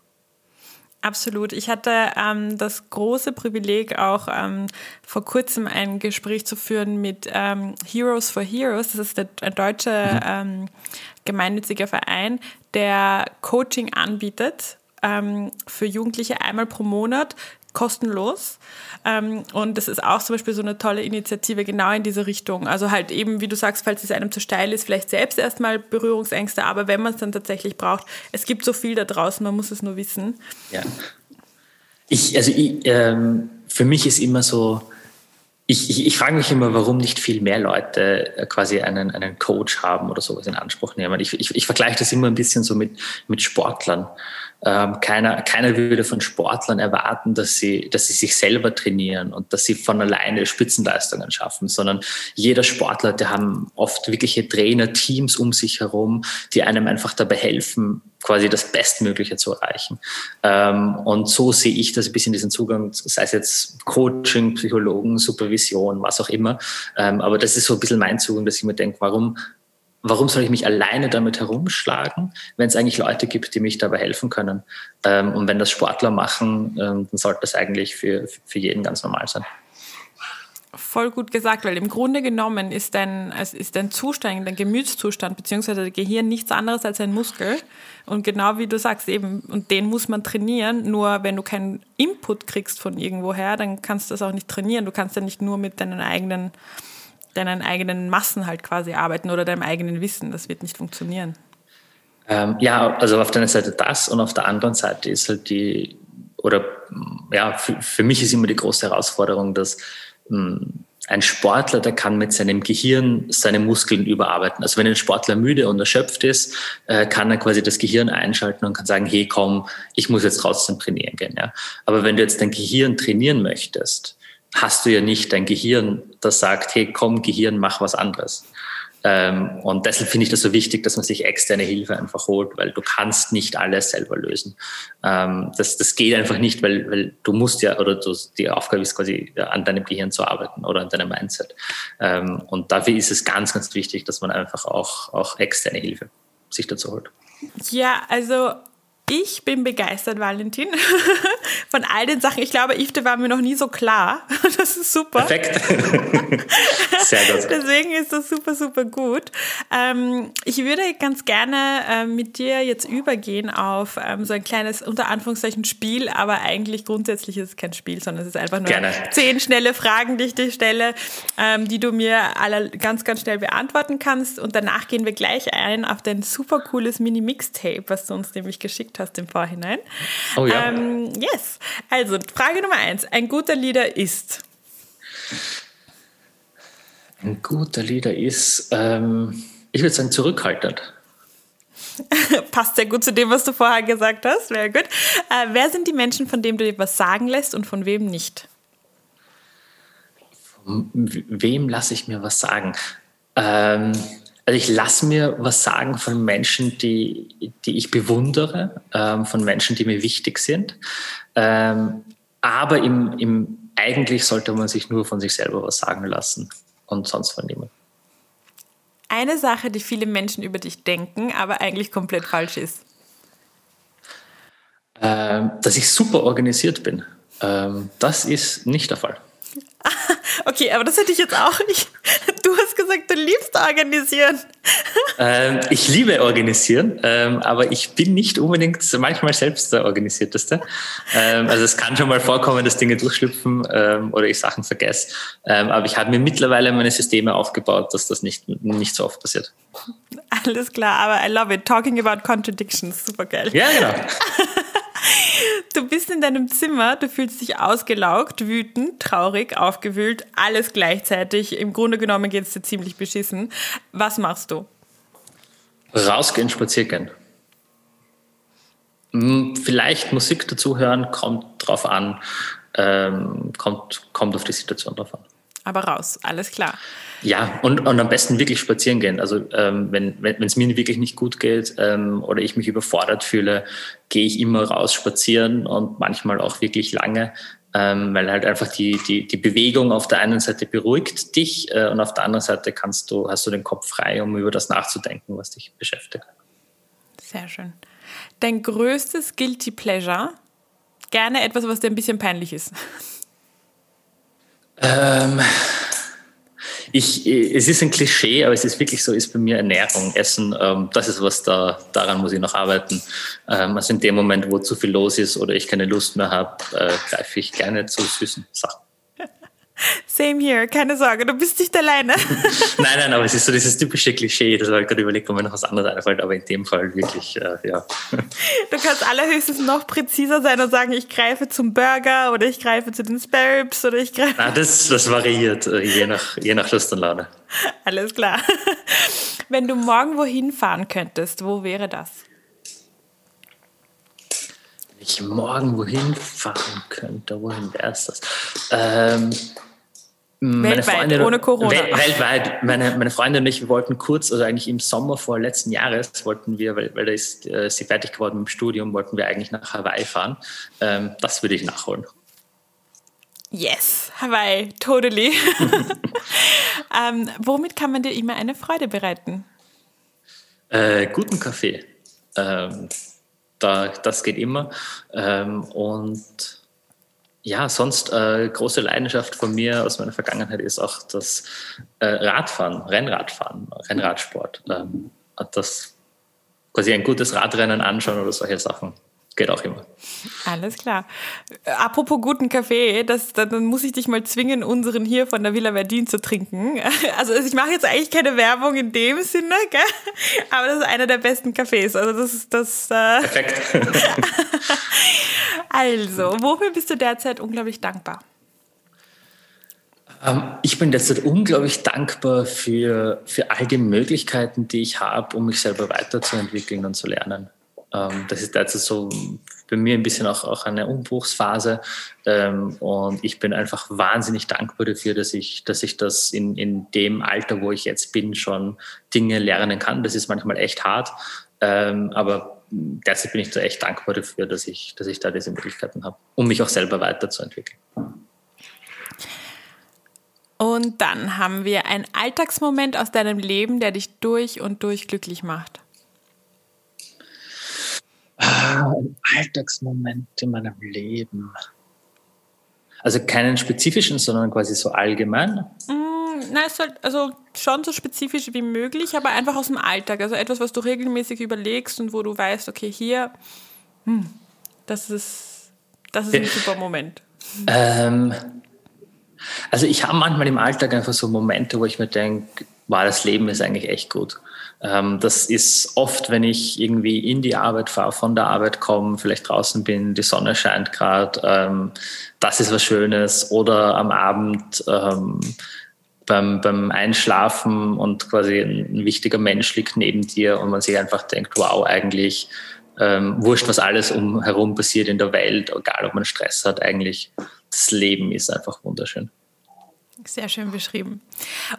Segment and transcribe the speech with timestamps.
[1.03, 1.55] Absolut.
[1.55, 4.67] Ich hatte ähm, das große Privileg, auch ähm,
[5.03, 8.93] vor kurzem ein Gespräch zu führen mit ähm, Heroes for Heroes.
[8.93, 10.21] Das ist der, ein deutscher mhm.
[10.27, 10.69] Ähm,
[11.25, 12.39] gemeinnütziger Verein,
[12.75, 17.35] der Coaching anbietet ähm, für Jugendliche einmal pro Monat
[17.73, 18.59] kostenlos.
[19.05, 22.69] Ähm, und das ist auch zum Beispiel so eine tolle Initiative genau in diese Richtung.
[22.69, 25.79] Also halt eben, wie du sagst, falls es einem zu steil ist, vielleicht selbst erstmal
[25.79, 29.57] Berührungsängste, aber wenn man es dann tatsächlich braucht, es gibt so viel da draußen, man
[29.57, 30.35] muss es nur wissen.
[30.71, 30.83] Ja.
[32.09, 34.83] Ich, also ich, ähm, für mich ist immer so,
[35.71, 39.39] ich, ich, ich frage mich immer, warum nicht viel mehr Leute äh, quasi einen, einen
[39.39, 41.21] Coach haben oder sowas in Anspruch nehmen.
[41.21, 44.09] Ich, ich, ich vergleiche das immer ein bisschen so mit, mit Sportlern.
[44.65, 49.53] Ähm, keiner, keiner würde von Sportlern erwarten, dass sie, dass sie sich selber trainieren und
[49.53, 52.01] dass sie von alleine Spitzenleistungen schaffen, sondern
[52.35, 57.37] jeder Sportler, der haben oft wirkliche Trainer, Teams um sich herum, die einem einfach dabei
[57.37, 59.99] helfen, quasi das Bestmögliche zu erreichen.
[60.43, 65.17] Ähm, und so sehe ich das ein bisschen diesen Zugang, sei es jetzt Coaching, Psychologen,
[65.17, 66.59] Supervision, was auch immer.
[66.99, 69.39] Ähm, aber das ist so ein bisschen mein Zugang, dass ich mir denke, warum
[70.03, 73.99] warum soll ich mich alleine damit herumschlagen, wenn es eigentlich Leute gibt, die mich dabei
[73.99, 74.63] helfen können?
[75.05, 79.03] Ähm, und wenn das Sportler machen, ähm, dann sollte das eigentlich für, für jeden ganz
[79.03, 79.45] normal sein.
[80.73, 85.85] Voll gut gesagt, weil im Grunde genommen ist dein, ist dein Zustand, dein Gemütszustand beziehungsweise
[85.85, 87.59] das Gehirn nichts anderes als ein Muskel.
[88.07, 90.89] Und genau wie du sagst eben, und den muss man trainieren.
[90.89, 94.85] Nur wenn du keinen Input kriegst von irgendwoher, dann kannst du das auch nicht trainieren.
[94.85, 96.53] Du kannst ja nicht nur mit deinen eigenen
[97.35, 100.31] deinen eigenen Massen halt quasi arbeiten oder deinem eigenen Wissen.
[100.31, 101.35] Das wird nicht funktionieren.
[102.29, 105.51] Ähm, ja, also auf der einen Seite das und auf der anderen Seite ist halt
[105.51, 105.97] die,
[106.37, 106.65] oder
[107.33, 109.79] ja, für, für mich ist immer die große Herausforderung, dass
[110.29, 114.63] mh, hm, ein Sportler, der kann mit seinem Gehirn seine Muskeln überarbeiten.
[114.63, 116.55] Also wenn ein Sportler müde und erschöpft ist,
[116.87, 120.37] äh, kann er quasi das Gehirn einschalten und kann sagen, hey komm, ich muss jetzt
[120.37, 121.35] trotzdem trainieren gehen.
[121.37, 121.53] Ja?
[121.85, 124.20] Aber wenn du jetzt dein Gehirn trainieren möchtest,
[124.55, 128.45] hast du ja nicht dein Gehirn, das sagt, hey, komm, Gehirn, mach was anderes.
[129.03, 132.57] Ähm, und deshalb finde ich das so wichtig, dass man sich externe Hilfe einfach holt,
[132.59, 134.57] weil du kannst nicht alles selber lösen.
[135.03, 138.83] Ähm, das, das geht einfach nicht, weil, weil du musst ja, oder du, die Aufgabe
[138.83, 141.55] ist quasi an deinem Gehirn zu arbeiten oder an deinem Mindset.
[141.99, 146.11] Ähm, und dafür ist es ganz, ganz wichtig, dass man einfach auch, auch externe Hilfe
[146.51, 147.11] sich dazu holt.
[147.71, 148.53] Ja, also
[149.11, 150.69] ich bin begeistert, Valentin,
[151.69, 152.43] von all den Sachen.
[152.43, 154.23] Ich glaube, Ifte war mir noch nie so klar.
[154.61, 155.23] Das ist super.
[155.23, 155.55] Perfekt.
[157.01, 157.47] Sehr gut.
[157.49, 159.33] Deswegen ist das super, super gut.
[159.71, 164.83] Ähm, ich würde ganz gerne ähm, mit dir jetzt übergehen auf ähm, so ein kleines,
[164.83, 168.69] unter Anführungszeichen, Spiel, aber eigentlich grundsätzlich ist es kein Spiel, sondern es ist einfach nur
[168.69, 168.93] gerne.
[169.13, 170.95] zehn schnelle Fragen, die ich dir stelle,
[171.59, 174.39] die du mir alle ganz, ganz schnell beantworten kannst.
[174.39, 178.59] Und danach gehen wir gleich ein auf dein super cooles Mini-Mixtape, was du uns nämlich
[178.59, 179.79] geschickt hast hast im Vorhinein.
[180.37, 180.69] Oh ja.
[180.69, 181.59] Ähm, yes.
[181.89, 183.05] Also, Frage Nummer eins.
[183.07, 184.41] Ein guter Lieder ist?
[187.23, 190.95] Ein guter Lieder ist, ähm, ich würde sagen, zurückhaltend.
[192.51, 194.49] Passt sehr gut zu dem, was du vorher gesagt hast.
[194.49, 194.85] Sehr gut.
[194.85, 198.07] Äh, wer sind die Menschen, von denen du dir was sagen lässt und von wem
[198.07, 198.49] nicht?
[200.65, 202.73] Von wem lasse ich mir was sagen?
[203.37, 203.93] Ähm,
[204.51, 209.77] also ich lasse mir was sagen von Menschen, die, die ich bewundere, ähm, von Menschen,
[209.77, 210.77] die mir wichtig sind.
[211.37, 212.05] Ähm,
[212.41, 216.49] aber im, im, eigentlich sollte man sich nur von sich selber was sagen lassen
[216.87, 217.71] und sonst von niemandem.
[219.09, 222.81] Eine Sache, die viele Menschen über dich denken, aber eigentlich komplett falsch ist.
[225.01, 227.05] Ähm, dass ich super organisiert bin.
[227.41, 229.17] Ähm, das ist nicht der Fall.
[230.45, 231.89] Okay, aber das hätte ich jetzt auch nicht.
[232.43, 234.39] Du hast gesagt, du liebst organisieren.
[235.19, 240.61] Ähm, ich liebe organisieren, ähm, aber ich bin nicht unbedingt manchmal selbst der Organisierteste.
[241.15, 245.15] Ähm, also es kann schon mal vorkommen, dass Dinge durchschlüpfen ähm, oder ich Sachen vergesse.
[245.47, 249.21] Ähm, aber ich habe mir mittlerweile meine Systeme aufgebaut, dass das nicht, nicht so oft
[249.21, 249.53] passiert.
[250.45, 251.67] Alles klar, aber I love it.
[251.67, 253.51] Talking about contradictions, super geil.
[253.53, 253.95] Ja, genau.
[255.75, 261.59] Du bist in deinem Zimmer, du fühlst dich ausgelaugt, wütend, traurig, aufgewühlt, alles gleichzeitig.
[261.59, 263.53] Im Grunde genommen geht es dir ziemlich beschissen.
[263.93, 264.67] Was machst du?
[265.95, 267.11] Rausgehen, spazieren.
[269.13, 272.21] Hm, vielleicht Musik dazu hören, kommt drauf an,
[272.75, 275.21] ähm, kommt, kommt auf die Situation drauf an.
[275.71, 276.77] Aber raus, alles klar.
[277.23, 279.21] Ja, und, und am besten wirklich spazieren gehen.
[279.21, 283.23] Also ähm, wenn wenn es mir wirklich nicht gut geht ähm, oder ich mich überfordert
[283.23, 283.65] fühle,
[284.09, 287.33] gehe ich immer raus spazieren und manchmal auch wirklich lange,
[287.73, 291.87] ähm, weil halt einfach die, die, die Bewegung auf der einen Seite beruhigt dich äh,
[291.87, 294.71] und auf der anderen Seite kannst du, hast du den Kopf frei, um über das
[294.71, 296.25] nachzudenken, was dich beschäftigt.
[297.23, 297.75] Sehr schön.
[298.41, 300.31] Dein größtes Guilty Pleasure?
[301.13, 302.73] Gerne etwas, was dir ein bisschen peinlich ist.
[304.81, 305.41] Ähm,
[306.93, 310.57] ich, es ist ein Klischee, aber es ist wirklich so, ist bei mir Ernährung, Essen,
[310.61, 313.01] ähm, das ist was da, daran muss ich noch arbeiten.
[313.49, 316.31] Ähm, also in dem Moment, wo zu viel los ist oder ich keine Lust mehr
[316.31, 318.90] habe, äh, greife ich gerne zu süßen Sachen.
[320.07, 322.15] Same here, keine Sorge, du bist nicht alleine.
[322.79, 325.37] nein, nein, aber es ist so dieses typische Klischee, das habe ich gerade überlegt, ob
[325.37, 327.85] mir noch was anderes einfällt, aber in dem Fall wirklich, äh, ja.
[328.11, 332.93] Du kannst allerhöchstens noch präziser sein und sagen, ich greife zum Burger oder ich greife
[332.93, 334.35] zu den Sparrows oder ich greife...
[334.37, 337.29] Nein, das, das variiert, äh, je nach, je nach Lust und Laune.
[337.85, 338.41] Alles klar.
[339.49, 342.11] Wenn du morgen wohin fahren könntest, wo wäre das?
[344.89, 348.21] Wenn ich morgen wohin fahren könnte, wohin wäre es das?
[348.71, 349.31] Ähm,
[350.41, 351.71] weltweit, Freundin, ohne Corona.
[351.71, 352.63] weltweit.
[352.63, 356.25] Meine, meine Freundin und ich, wir wollten kurz, also eigentlich im Sommer vor letzten Jahres,
[356.25, 359.27] wollten wir, weil, weil da ist äh, sie fertig geworden mit dem Studium, wollten wir
[359.27, 360.39] eigentlich nach Hawaii fahren.
[360.81, 362.07] Ähm, das würde ich nachholen.
[363.51, 365.33] Yes, Hawaii, totally.
[366.97, 369.45] ähm, womit kann man dir immer eine Freude bereiten?
[370.69, 371.85] Äh, guten Kaffee.
[372.37, 372.89] Ähm,
[373.59, 374.71] da, das geht immer.
[375.13, 376.60] Ähm, und
[377.43, 381.45] ja, sonst äh, große Leidenschaft von mir aus meiner Vergangenheit ist auch das
[381.99, 384.63] äh, Radfahren, Rennradfahren, Rennradsport.
[384.69, 385.11] Ähm,
[385.53, 385.97] das
[386.75, 388.93] quasi ein gutes Radrennen anschauen oder solche Sachen.
[389.37, 389.87] Geht auch immer.
[390.45, 391.07] Alles klar.
[391.65, 395.73] Apropos guten Kaffee, das, dann muss ich dich mal zwingen, unseren hier von der Villa
[395.73, 396.81] Verdin zu trinken.
[397.17, 399.81] Also ich mache jetzt eigentlich keine Werbung in dem Sinne, gell?
[400.51, 401.97] aber das ist einer der besten Cafés.
[401.97, 402.87] Also das ist das.
[402.91, 403.63] Äh Perfekt.
[405.69, 408.21] also, wofür bist du derzeit unglaublich dankbar?
[410.25, 415.47] Ähm, ich bin derzeit unglaublich dankbar für, für all die Möglichkeiten, die ich habe, um
[415.47, 417.51] mich selber weiterzuentwickeln und zu lernen.
[417.93, 419.09] Ähm, das ist derzeit so
[419.69, 421.81] bei mir ein bisschen auch, auch eine Umbruchsphase.
[422.27, 426.91] Ähm, und ich bin einfach wahnsinnig dankbar dafür, dass ich, dass ich das in, in
[426.93, 428.77] dem Alter, wo ich jetzt bin, schon
[429.15, 430.03] Dinge lernen kann.
[430.03, 431.11] Das ist manchmal echt hart.
[431.61, 435.51] Ähm, aber derzeit bin ich da echt dankbar dafür, dass ich, dass ich da diese
[435.51, 437.79] Möglichkeiten habe, um mich auch selber weiterzuentwickeln.
[440.57, 445.43] Und dann haben wir einen Alltagsmoment aus deinem Leben, der dich durch und durch glücklich
[445.43, 445.81] macht.
[448.61, 451.53] Ein Alltagsmoment in meinem Leben.
[453.03, 455.65] Also keinen spezifischen, sondern quasi so allgemein.
[455.89, 460.21] Mm, nein, es soll, also schon so spezifisch wie möglich, aber einfach aus dem Alltag.
[460.21, 463.31] Also etwas, was du regelmäßig überlegst und wo du weißt, okay, hier,
[464.05, 464.27] hm,
[464.87, 465.73] das ist,
[466.13, 467.23] das ist ein super Moment.
[467.67, 468.35] Ähm,
[469.71, 473.25] also ich habe manchmal im Alltag einfach so Momente, wo ich mir denke, wow, das
[473.25, 474.41] Leben ist eigentlich echt gut.
[474.83, 479.19] Ähm, das ist oft, wenn ich irgendwie in die Arbeit fahre, von der Arbeit komme,
[479.19, 481.93] vielleicht draußen bin, die Sonne scheint gerade, ähm,
[482.39, 483.51] das ist was Schönes.
[483.51, 485.41] Oder am Abend ähm,
[486.25, 491.23] beim, beim Einschlafen und quasi ein, wichtiger Mensch liegt neben dir und man sich einfach
[491.23, 492.49] denkt, wow, eigentlich
[492.99, 497.33] wurscht, was alles umherum passiert in der Welt, egal ob man Stress hat, eigentlich
[497.71, 499.31] das Leben ist einfach wunderschön.
[500.27, 501.21] Sehr schön beschrieben.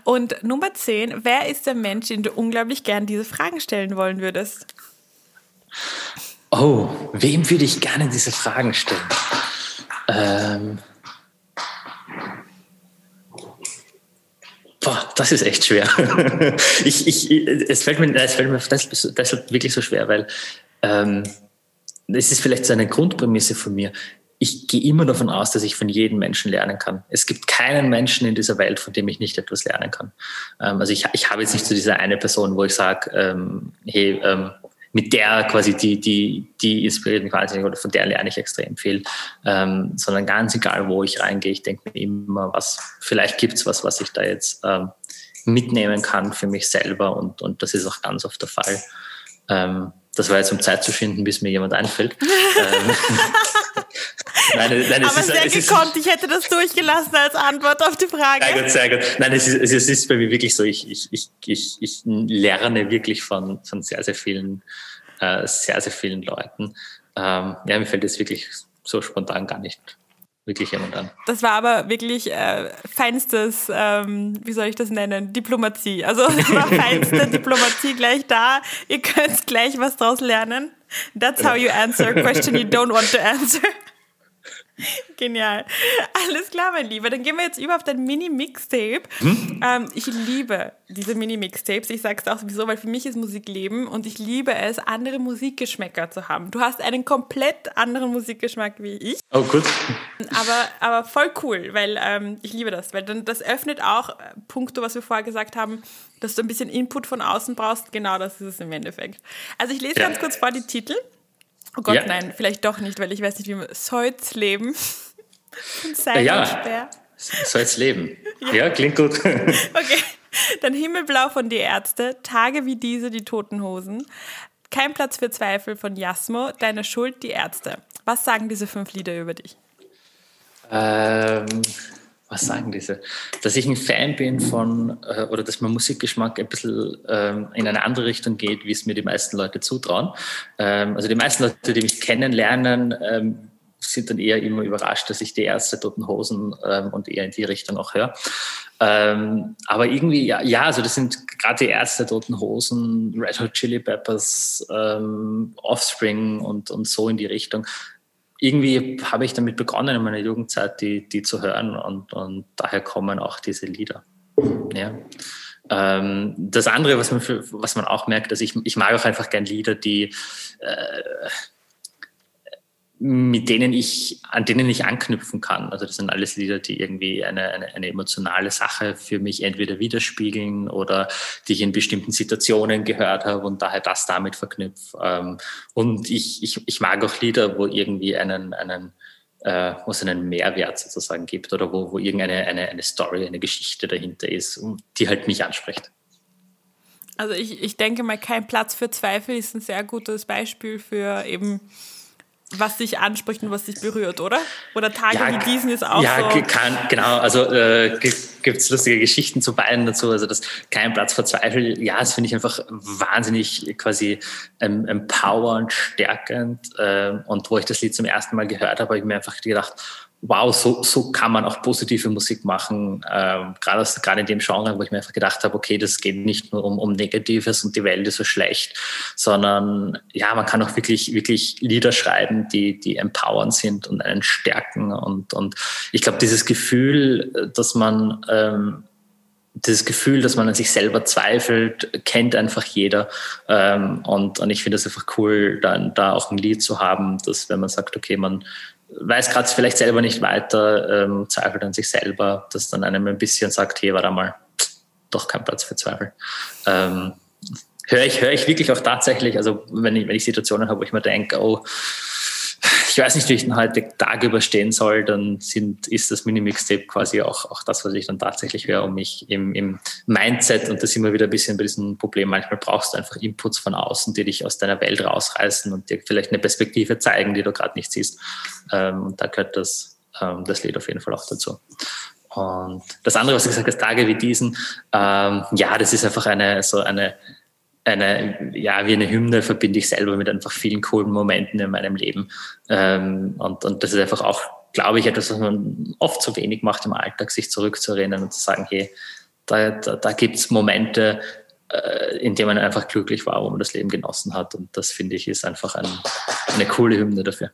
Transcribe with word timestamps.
Und 0.03 0.43
Nummer 0.43 0.73
10, 0.73 1.23
wer 1.23 1.47
ist 1.47 1.67
der 1.67 1.75
Mensch, 1.75 2.07
den 2.07 2.23
du 2.23 2.31
unglaublich 2.31 2.83
gern 2.83 3.05
diese 3.05 3.25
Fragen 3.25 3.59
stellen 3.59 3.95
wollen 3.95 4.21
würdest? 4.21 4.65
Oh, 6.49 6.89
wem 7.13 7.49
würde 7.49 7.65
ich 7.65 7.79
gerne 7.79 8.09
diese 8.09 8.31
Fragen 8.31 8.73
stellen? 8.73 9.01
Ähm 10.07 10.79
Boah, 14.81 15.09
das 15.15 15.31
ist 15.31 15.43
echt 15.43 15.65
schwer. 15.65 15.87
ich, 16.85 17.07
ich, 17.07 17.31
es 17.31 17.83
fällt 17.83 17.99
mir, 17.99 18.13
es 18.15 18.33
fällt 18.33 18.49
mir 18.49 18.57
deshalb 18.57 19.51
wirklich 19.51 19.73
so 19.73 19.81
schwer, 19.81 20.07
weil 20.07 20.27
ähm, 20.81 21.23
es 22.07 22.31
ist 22.31 22.41
vielleicht 22.41 22.65
so 22.65 22.73
eine 22.73 22.87
Grundprämisse 22.87 23.53
von 23.53 23.75
mir 23.75 23.93
ich 24.43 24.67
gehe 24.67 24.81
immer 24.81 25.05
davon 25.05 25.29
aus, 25.29 25.51
dass 25.51 25.61
ich 25.61 25.75
von 25.75 25.87
jedem 25.87 26.17
Menschen 26.17 26.49
lernen 26.49 26.79
kann. 26.79 27.03
Es 27.09 27.27
gibt 27.27 27.45
keinen 27.45 27.89
Menschen 27.89 28.27
in 28.27 28.33
dieser 28.33 28.57
Welt, 28.57 28.79
von 28.79 28.91
dem 28.91 29.07
ich 29.07 29.19
nicht 29.19 29.37
etwas 29.37 29.65
lernen 29.65 29.91
kann. 29.91 30.13
Ähm, 30.59 30.79
also 30.79 30.91
ich, 30.91 31.05
ich 31.13 31.29
habe 31.29 31.43
jetzt 31.43 31.53
nicht 31.53 31.63
so 31.63 31.75
diese 31.75 31.97
eine 31.97 32.17
Person, 32.17 32.55
wo 32.55 32.63
ich 32.63 32.73
sage, 32.73 33.11
ähm, 33.11 33.73
hey, 33.85 34.19
ähm, 34.23 34.49
mit 34.93 35.13
der 35.13 35.43
quasi 35.43 35.77
die, 35.77 35.99
die, 35.99 36.47
die 36.59 36.85
inspiriert 36.85 37.23
mich 37.23 37.31
wahnsinnig 37.31 37.63
oder 37.63 37.75
von 37.75 37.91
der 37.91 38.07
lerne 38.07 38.29
ich 38.29 38.37
extrem 38.39 38.75
viel. 38.77 39.03
Ähm, 39.45 39.91
sondern 39.95 40.25
ganz 40.25 40.55
egal, 40.55 40.87
wo 40.89 41.03
ich 41.03 41.19
reingehe, 41.19 41.51
ich 41.51 41.61
denke 41.61 41.91
mir 41.93 42.01
immer, 42.01 42.51
was, 42.51 42.97
vielleicht 42.99 43.37
gibt's 43.37 43.67
was, 43.67 43.83
was 43.83 44.01
ich 44.01 44.09
da 44.09 44.23
jetzt 44.23 44.61
ähm, 44.63 44.89
mitnehmen 45.45 46.01
kann 46.01 46.33
für 46.33 46.47
mich 46.47 46.67
selber 46.67 47.15
und, 47.15 47.43
und 47.43 47.61
das 47.61 47.75
ist 47.75 47.85
auch 47.85 48.01
ganz 48.01 48.25
oft 48.25 48.41
der 48.41 48.49
Fall. 48.49 48.81
Ähm, 49.49 49.93
das 50.15 50.31
war 50.31 50.39
jetzt 50.39 50.51
um 50.51 50.59
Zeit 50.59 50.83
zu 50.83 50.91
finden, 50.91 51.23
bis 51.23 51.43
mir 51.43 51.49
jemand 51.49 51.73
einfällt. 51.73 52.17
nein, 54.55 54.85
nein, 54.89 55.05
Aber 55.05 55.19
ist, 55.19 55.27
sehr 55.27 55.47
gekonnt, 55.47 55.95
ich 55.95 56.05
hätte 56.05 56.27
das 56.27 56.47
durchgelassen 56.47 57.15
als 57.15 57.35
Antwort 57.35 57.81
auf 57.83 57.97
die 57.97 58.07
Frage. 58.07 58.45
Sehr 58.45 58.61
gut, 58.61 58.69
sehr 58.69 58.89
gut. 58.89 59.19
Nein, 59.19 59.33
es 59.33 59.47
ist, 59.47 59.73
es 59.73 59.89
ist 59.89 60.07
bei 60.07 60.15
mir 60.15 60.29
wirklich 60.29 60.55
so, 60.55 60.63
ich, 60.63 60.89
ich, 60.89 61.07
ich, 61.11 61.29
ich, 61.45 61.77
ich 61.79 62.01
lerne 62.05 62.89
wirklich 62.89 63.23
von, 63.23 63.63
von 63.63 63.81
sehr, 63.81 64.03
sehr 64.03 64.15
vielen, 64.15 64.63
äh, 65.19 65.47
sehr, 65.47 65.79
sehr 65.81 65.91
vielen 65.91 66.23
Leuten. 66.23 66.75
Ähm, 67.15 67.55
ja, 67.67 67.79
mir 67.79 67.85
fällt 67.85 68.03
das 68.03 68.19
wirklich 68.19 68.47
so 68.83 69.01
spontan 69.01 69.47
gar 69.47 69.59
nicht 69.59 69.97
wirklich 70.45 70.71
jemand 70.71 70.95
an. 70.95 71.09
Das 71.27 71.43
war 71.43 71.51
aber 71.51 71.89
wirklich 71.89 72.31
äh, 72.31 72.71
feinstes, 72.91 73.71
ähm, 73.73 74.39
wie 74.43 74.53
soll 74.53 74.65
ich 74.65 74.75
das 74.75 74.89
nennen, 74.89 75.33
Diplomatie. 75.33 76.03
Also 76.03 76.23
es 76.23 76.53
war 76.53 76.67
feinste 76.83 77.27
Diplomatie 77.27 77.93
gleich 77.95 78.25
da. 78.27 78.61
Ihr 78.87 79.01
könnt 79.01 79.45
gleich 79.45 79.77
was 79.77 79.97
draus 79.97 80.19
lernen. 80.19 80.71
That's 81.17 81.43
how 81.43 81.55
you 81.55 81.69
answer 81.69 82.09
a 82.09 82.21
question 82.21 82.55
you 82.55 82.65
don't 82.65 82.91
want 82.91 83.11
to 83.11 83.19
answer. 83.19 83.61
Genial. 85.17 85.65
Alles 86.25 86.49
klar, 86.49 86.71
mein 86.71 86.89
Lieber. 86.89 87.09
Dann 87.09 87.23
gehen 87.23 87.35
wir 87.35 87.43
jetzt 87.43 87.59
über 87.59 87.75
auf 87.75 87.83
dein 87.83 88.03
Mini-Mixtape. 88.03 89.03
Hm? 89.19 89.61
Ähm, 89.63 89.89
ich 89.93 90.07
liebe 90.07 90.73
diese 90.89 91.15
Mini-Mixtapes. 91.15 91.89
Ich 91.89 92.01
sage 92.01 92.21
es 92.23 92.31
auch 92.31 92.39
sowieso, 92.39 92.67
weil 92.67 92.77
für 92.77 92.87
mich 92.87 93.05
ist 93.05 93.15
Musik 93.15 93.47
Leben 93.47 93.87
und 93.87 94.05
ich 94.05 94.19
liebe 94.19 94.53
es, 94.53 94.79
andere 94.79 95.19
Musikgeschmäcker 95.19 96.11
zu 96.11 96.29
haben. 96.29 96.51
Du 96.51 96.61
hast 96.61 96.81
einen 96.81 97.05
komplett 97.05 97.77
anderen 97.77 98.11
Musikgeschmack 98.11 98.75
wie 98.79 98.95
ich. 98.95 99.19
Oh, 99.31 99.43
gut. 99.43 99.63
Aber, 100.29 100.69
aber 100.79 101.07
voll 101.07 101.31
cool, 101.43 101.69
weil 101.73 101.99
ähm, 102.01 102.37
ich 102.41 102.53
liebe 102.53 102.71
das, 102.71 102.93
weil 102.93 103.03
dann 103.03 103.25
das 103.25 103.41
öffnet 103.41 103.81
auch 103.81 104.09
äh, 104.09 104.13
Punkte, 104.47 104.81
was 104.81 104.95
wir 104.95 105.01
vorher 105.01 105.23
gesagt 105.23 105.55
haben, 105.55 105.81
dass 106.19 106.35
du 106.35 106.41
ein 106.41 106.47
bisschen 106.47 106.69
Input 106.69 107.07
von 107.07 107.21
außen 107.21 107.55
brauchst. 107.55 107.91
Genau 107.91 108.17
das 108.17 108.35
ist 108.35 108.47
es 108.47 108.59
im 108.59 108.71
Endeffekt. 108.71 109.21
Also 109.57 109.73
ich 109.73 109.81
lese 109.81 109.99
ja. 109.99 110.07
ganz 110.07 110.19
kurz 110.19 110.35
vor 110.35 110.51
die 110.51 110.61
Titel. 110.61 110.95
Oh 111.77 111.81
Gott, 111.81 111.95
ja. 111.95 112.05
nein, 112.05 112.33
vielleicht 112.35 112.65
doch 112.65 112.79
nicht, 112.79 112.99
weil 112.99 113.11
ich 113.11 113.21
weiß 113.21 113.37
nicht, 113.39 113.47
wie 113.47 113.55
man. 113.55 113.67
Soll's 113.71 114.35
leben. 114.35 114.75
Sei 115.93 116.23
ja, 116.23 116.45
schwer. 116.45 116.89
Soll's 117.17 117.77
leben. 117.77 118.17
Ja. 118.41 118.53
ja, 118.53 118.69
klingt 118.71 118.95
gut. 118.95 119.19
okay. 119.19 120.01
Dann 120.61 120.73
Himmelblau 120.73 121.29
von 121.29 121.47
Die 121.47 121.57
Ärzte, 121.57 122.17
Tage 122.23 122.65
wie 122.65 122.75
diese, 122.75 123.11
die 123.11 123.23
Toten 123.23 123.61
Hosen. 123.61 124.03
Kein 124.71 124.95
Platz 124.95 125.17
für 125.17 125.29
Zweifel 125.29 125.77
von 125.77 125.95
Jasmo, 125.95 126.49
Deine 126.57 126.83
Schuld, 126.83 127.21
die 127.21 127.29
Ärzte. 127.29 127.77
Was 128.03 128.25
sagen 128.25 128.49
diese 128.49 128.65
fünf 128.65 128.93
Lieder 128.93 129.21
über 129.21 129.35
dich? 129.35 129.57
Ähm, 130.71 131.45
was 132.31 132.45
sagen 132.45 132.71
diese? 132.71 133.01
Dass 133.43 133.57
ich 133.57 133.67
ein 133.67 133.75
Fan 133.75 134.15
bin 134.15 134.39
von, 134.39 134.97
äh, 135.03 135.23
oder 135.23 135.43
dass 135.43 135.61
mein 135.61 135.71
Musikgeschmack 135.71 136.39
ein 136.39 136.47
bisschen 136.47 136.97
ähm, 137.07 137.49
in 137.53 137.67
eine 137.67 137.83
andere 137.83 138.05
Richtung 138.05 138.37
geht, 138.37 138.65
wie 138.65 138.71
es 138.71 138.85
mir 138.85 138.93
die 138.93 139.01
meisten 139.01 139.37
Leute 139.37 139.59
zutrauen. 139.59 140.13
Ähm, 140.57 140.95
also 140.95 141.09
die 141.09 141.15
meisten 141.15 141.43
Leute, 141.43 141.73
die 141.73 141.81
mich 141.81 141.99
kennenlernen, 141.99 142.95
ähm, 143.01 143.51
sind 143.79 144.09
dann 144.09 144.19
eher 144.19 144.41
immer 144.41 144.61
überrascht, 144.61 145.09
dass 145.09 145.21
ich 145.21 145.33
die 145.33 145.43
erste 145.43 145.79
Toten 145.79 146.07
Hosen 146.07 146.55
ähm, 146.63 146.93
und 146.93 147.09
eher 147.09 147.25
in 147.25 147.31
die 147.31 147.43
Richtung 147.43 147.77
auch 147.77 147.93
höre. 147.93 148.13
Ähm, 148.79 149.55
aber 149.67 149.87
irgendwie, 149.87 150.25
ja, 150.25 150.41
ja, 150.41 150.63
also 150.63 150.81
das 150.81 150.95
sind 150.95 151.27
gerade 151.37 151.65
die 151.65 151.71
erste 151.71 152.05
Toten 152.05 152.39
Hosen, 152.39 153.13
Red 153.17 153.39
Hot 153.39 153.53
Chili 153.53 153.79
Peppers, 153.79 154.65
ähm, 154.71 155.53
Offspring 155.57 156.39
und, 156.39 156.71
und 156.71 156.87
so 156.87 157.09
in 157.09 157.17
die 157.17 157.25
Richtung 157.25 157.67
irgendwie 158.41 158.97
habe 159.03 159.23
ich 159.23 159.33
damit 159.33 159.55
begonnen 159.55 159.95
in 159.95 160.01
meiner 160.01 160.17
Jugendzeit, 160.17 160.81
die, 160.81 161.07
die 161.07 161.21
zu 161.21 161.43
hören 161.43 161.77
und, 161.77 162.11
und 162.11 162.45
daher 162.55 162.81
kommen 162.81 163.19
auch 163.19 163.39
diese 163.39 163.67
Lieder. 163.67 164.03
Ja. 164.73 164.97
Ähm, 165.69 166.33
das 166.37 166.65
andere, 166.65 166.97
was 166.97 167.11
man, 167.11 167.21
für, 167.21 167.43
was 167.53 167.75
man 167.75 167.85
auch 167.85 168.07
merkt, 168.07 168.31
dass 168.31 168.41
ich, 168.41 168.55
ich 168.63 168.75
mag 168.75 168.95
auch 168.95 169.05
einfach 169.05 169.29
gern 169.29 169.45
Lieder, 169.45 169.75
die 169.75 170.13
äh, 170.59 171.03
mit 173.03 173.49
denen 173.49 173.73
ich, 173.73 174.19
an 174.29 174.45
denen 174.45 174.69
ich 174.69 174.85
anknüpfen 174.85 175.41
kann. 175.41 175.69
Also 175.71 175.87
das 175.87 175.95
sind 175.95 176.11
alles 176.11 176.35
Lieder, 176.35 176.59
die 176.59 176.79
irgendwie 176.79 177.25
eine, 177.25 177.49
eine, 177.49 177.73
eine, 177.73 177.87
emotionale 177.87 178.51
Sache 178.51 178.95
für 178.95 179.17
mich 179.17 179.41
entweder 179.41 179.79
widerspiegeln 179.79 180.69
oder 180.69 181.07
die 181.47 181.53
ich 181.53 181.61
in 181.61 181.71
bestimmten 181.71 182.11
Situationen 182.11 182.83
gehört 182.83 183.25
habe 183.25 183.47
und 183.47 183.63
daher 183.63 183.79
das 183.79 184.05
damit 184.05 184.35
verknüpfe. 184.35 184.99
Ähm, 185.01 185.39
und 185.73 186.11
ich, 186.11 186.43
ich, 186.43 186.61
ich 186.67 186.79
mag 186.79 187.03
auch 187.03 187.19
Lieder, 187.21 187.57
wo 187.57 187.65
irgendwie 187.65 188.15
einen, 188.15 188.53
einen 188.53 188.93
äh, 189.39 189.73
wo 189.83 189.89
es 189.89 190.03
einen 190.03 190.29
Mehrwert 190.29 190.77
sozusagen 190.77 191.25
gibt 191.25 191.51
oder 191.53 191.73
wo, 191.73 191.91
wo 191.91 191.97
irgendeine 191.97 192.45
eine, 192.45 192.69
eine 192.69 192.83
Story, 192.83 193.25
eine 193.25 193.39
Geschichte 193.39 193.87
dahinter 193.87 194.31
ist, 194.31 194.63
die 194.99 195.09
halt 195.09 195.25
mich 195.25 195.43
anspricht. 195.43 195.91
Also 197.17 197.33
ich, 197.33 197.63
ich 197.63 197.77
denke 197.77 198.03
mal, 198.03 198.19
kein 198.19 198.45
Platz 198.45 198.75
für 198.75 198.91
Zweifel 198.91 199.35
ist 199.35 199.55
ein 199.55 199.61
sehr 199.61 199.83
gutes 199.83 200.25
Beispiel 200.25 200.77
für 200.77 201.25
eben 201.25 201.61
was 202.57 202.77
dich 202.77 202.99
anspricht 202.99 203.43
und 203.43 203.51
was 203.51 203.65
dich 203.65 203.79
berührt, 203.81 204.19
oder? 204.19 204.39
Oder 204.75 204.91
Tage 204.91 205.17
ja, 205.17 205.31
wie 205.31 205.51
diesen 205.51 205.69
ist 205.69 205.85
auch 205.85 206.03
ja, 206.03 206.29
so. 206.31 206.37
Ja, 206.37 206.87
genau. 206.89 207.17
Also 207.17 207.51
äh, 207.51 207.97
gibt 207.99 208.57
es 208.57 208.69
lustige 208.69 208.99
Geschichten 208.99 209.41
zu 209.41 209.55
beiden 209.55 209.85
dazu. 209.85 210.11
Also 210.11 210.25
das 210.25 210.41
kein 210.69 210.93
Platz 210.93 211.13
für 211.13 211.23
Zweifel. 211.23 211.81
Ja, 211.81 211.99
das 211.99 212.13
finde 212.13 212.27
ich 212.27 212.33
einfach 212.33 212.59
wahnsinnig 212.69 213.75
quasi 213.77 214.19
ähm, 214.59 214.85
empowernd, 214.87 215.71
stärkend. 215.73 216.69
Äh, 216.77 217.13
und 217.25 217.49
wo 217.49 217.57
ich 217.57 217.65
das 217.65 217.81
Lied 217.81 217.95
zum 217.95 218.05
ersten 218.05 218.35
Mal 218.35 218.47
gehört 218.47 218.79
habe, 218.79 218.89
habe 218.89 218.97
ich 218.97 219.03
mir 219.03 219.15
einfach 219.15 219.39
gedacht, 219.41 219.73
wow, 220.21 220.53
so, 220.53 220.83
so 220.83 221.11
kann 221.11 221.31
man 221.31 221.45
auch 221.45 221.61
positive 221.63 222.09
Musik 222.09 222.45
machen, 222.45 223.03
ähm, 223.11 223.55
gerade, 223.59 223.83
gerade 224.01 224.21
in 224.21 224.27
dem 224.27 224.39
Genre, 224.39 224.77
wo 224.77 224.83
ich 224.83 224.91
mir 224.91 224.97
einfach 224.97 225.13
gedacht 225.13 225.43
habe, 225.43 225.55
okay, 225.55 225.79
das 225.79 225.99
geht 225.99 226.15
nicht 226.15 226.53
nur 226.53 226.63
um, 226.63 226.77
um 226.77 226.93
Negatives 226.93 227.63
und 227.65 227.75
die 227.75 227.83
Welt 227.83 228.07
ist 228.07 228.17
so 228.17 228.23
schlecht, 228.23 228.77
sondern 229.15 229.97
ja, 230.13 230.33
man 230.35 230.45
kann 230.45 230.61
auch 230.61 230.75
wirklich, 230.75 231.13
wirklich 231.13 231.59
Lieder 231.61 231.91
schreiben, 231.91 232.47
die, 232.49 232.79
die 232.79 232.97
empowernd 232.97 233.53
sind 233.53 233.87
und 233.87 234.01
einen 234.01 234.21
stärken 234.21 234.93
und, 234.93 235.33
und 235.33 235.55
ich 235.91 236.01
glaube, 236.01 236.19
dieses 236.19 236.45
Gefühl, 236.45 237.51
dass 237.55 237.73
man 237.73 238.23
ähm, 238.29 238.83
dieses 239.53 239.85
Gefühl, 239.85 240.21
dass 240.21 240.35
man 240.35 240.47
an 240.47 240.53
sich 240.53 240.71
selber 240.71 241.03
zweifelt, 241.03 242.05
kennt 242.05 242.35
einfach 242.35 242.63
jeder. 242.63 243.09
Ähm, 243.49 244.01
und, 244.05 244.39
und 244.39 244.49
ich 244.49 244.63
finde 244.63 244.77
es 244.77 244.85
einfach 244.85 245.05
cool, 245.17 245.59
dann 245.59 245.93
da 245.93 246.13
auch 246.13 246.31
ein 246.31 246.37
Lied 246.37 246.63
zu 246.63 246.79
haben, 246.79 247.17
dass 247.25 247.49
wenn 247.49 247.59
man 247.59 247.69
sagt, 247.69 247.97
okay, 247.97 248.15
man 248.15 248.45
weiß 248.99 249.29
gerade 249.29 249.47
vielleicht 249.47 249.77
selber 249.77 250.01
nicht 250.01 250.21
weiter, 250.21 251.03
ähm, 251.03 251.29
zweifelt 251.29 251.63
an 251.63 251.73
sich 251.73 251.89
selber, 251.89 252.47
dass 252.51 252.69
dann 252.69 252.83
einem 252.83 253.07
ein 253.07 253.17
bisschen 253.17 253.51
sagt, 253.51 253.81
hey, 253.81 253.93
warte 253.93 254.11
mal, 254.11 254.35
doch 255.09 255.27
kein 255.27 255.43
Platz 255.43 255.63
für 255.63 255.75
Zweifel. 255.75 256.13
Ähm, 256.65 257.13
höre 257.87 258.05
ich, 258.05 258.21
höre 258.21 258.31
ich 258.31 258.47
wirklich 258.47 258.71
auch 258.71 258.79
tatsächlich, 258.79 259.37
also 259.37 259.65
wenn 259.71 259.95
ich, 259.95 260.07
wenn 260.07 260.15
ich 260.15 260.23
Situationen 260.23 260.69
habe, 260.69 260.79
wo 260.79 260.83
ich 260.83 260.93
mir 260.93 261.01
denke, 261.01 261.41
oh, 261.41 261.63
ich 262.89 262.97
weiß 262.97 263.15
nicht, 263.15 263.27
wie 263.29 263.33
ich 263.33 263.43
den 263.43 263.55
heutigen 263.55 263.91
Tag 263.97 264.23
überstehen 264.23 264.71
soll, 264.71 265.03
dann 265.03 265.39
sind, 265.39 265.87
ist 265.87 266.11
das 266.11 266.25
Mini-Mixtape 266.25 266.85
quasi 266.85 267.21
auch, 267.21 267.45
auch 267.49 267.63
das, 267.63 267.83
was 267.85 267.93
ich 267.93 268.07
dann 268.07 268.19
tatsächlich 268.19 268.67
höre, 268.67 268.83
um 268.83 268.93
mich 268.93 269.29
im, 269.29 269.53
im 269.53 269.79
Mindset, 270.05 270.69
und 270.69 270.83
das 270.83 270.95
immer 270.95 271.13
wieder 271.13 271.25
ein 271.25 271.29
bisschen 271.29 271.57
bei 271.57 271.63
diesem 271.63 271.97
Problem, 271.97 272.29
manchmal 272.29 272.59
brauchst 272.59 272.93
du 272.93 272.97
einfach 272.97 273.15
Inputs 273.15 273.57
von 273.57 273.73
außen, 273.73 274.13
die 274.13 274.25
dich 274.25 274.45
aus 274.45 274.57
deiner 274.57 274.79
Welt 274.81 275.03
rausreißen 275.03 275.73
und 275.73 275.89
dir 275.89 276.01
vielleicht 276.05 276.31
eine 276.31 276.39
Perspektive 276.39 276.99
zeigen, 276.99 277.33
die 277.33 277.43
du 277.43 277.51
gerade 277.51 277.73
nicht 277.75 277.91
siehst. 277.91 278.19
Ähm, 278.71 279.03
und 279.03 279.21
da 279.21 279.27
gehört 279.27 279.55
das, 279.57 279.97
ähm, 280.21 280.43
das 280.45 280.63
Lied 280.63 280.77
auf 280.77 280.87
jeden 280.87 281.01
Fall 281.01 281.13
auch 281.13 281.25
dazu. 281.27 281.59
Und 282.29 282.83
das 283.03 283.15
andere, 283.15 283.35
was 283.35 283.43
du 283.43 283.49
gesagt 283.49 283.67
hast, 283.67 283.79
Tage 283.79 284.07
wie 284.07 284.15
diesen, 284.15 284.55
ähm, 284.93 285.43
ja, 285.53 285.77
das 285.77 285.93
ist 285.93 286.05
einfach 286.05 286.25
eine, 286.27 286.63
so 286.63 286.79
eine, 286.79 287.15
eine, 287.83 288.51
ja, 288.53 288.85
wie 288.85 288.93
eine 288.93 289.09
Hymne 289.09 289.41
verbinde 289.41 289.79
ich 289.79 289.89
selber 289.89 290.15
mit 290.15 290.29
einfach 290.29 290.51
vielen 290.51 290.81
coolen 290.81 291.11
Momenten 291.11 291.59
in 291.59 291.71
meinem 291.71 291.95
Leben. 291.95 292.29
Ähm, 292.69 293.35
und, 293.37 293.65
und 293.65 293.83
das 293.83 293.93
ist 293.93 293.99
einfach 293.99 294.21
auch, 294.21 294.41
glaube 294.73 294.99
ich, 294.99 295.07
etwas, 295.07 295.31
was 295.31 295.39
man 295.39 295.95
oft 295.99 296.21
zu 296.21 296.35
wenig 296.35 296.63
macht 296.63 296.85
im 296.85 296.93
Alltag, 296.93 297.31
sich 297.31 297.49
zurückzuerinnern 297.49 298.23
und 298.23 298.33
zu 298.33 298.39
sagen, 298.39 298.67
hey, 298.69 298.89
da, 299.45 299.71
da, 299.71 299.95
da 299.95 300.11
gibt 300.13 300.35
es 300.35 300.51
Momente, 300.51 301.21
äh, 301.69 302.17
in 302.17 302.35
denen 302.35 302.47
man 302.47 302.57
einfach 302.57 302.87
glücklich 302.87 303.25
war, 303.25 303.43
wo 303.43 303.49
man 303.49 303.59
das 303.59 303.73
Leben 303.73 303.89
genossen 303.89 304.33
hat. 304.33 304.55
Und 304.55 304.75
das 304.77 304.91
finde 304.91 305.15
ich 305.15 305.27
ist 305.27 305.45
einfach 305.45 305.75
ein, 305.75 305.87
eine 306.53 306.65
coole 306.65 306.97
Hymne 306.97 307.23
dafür. 307.23 307.51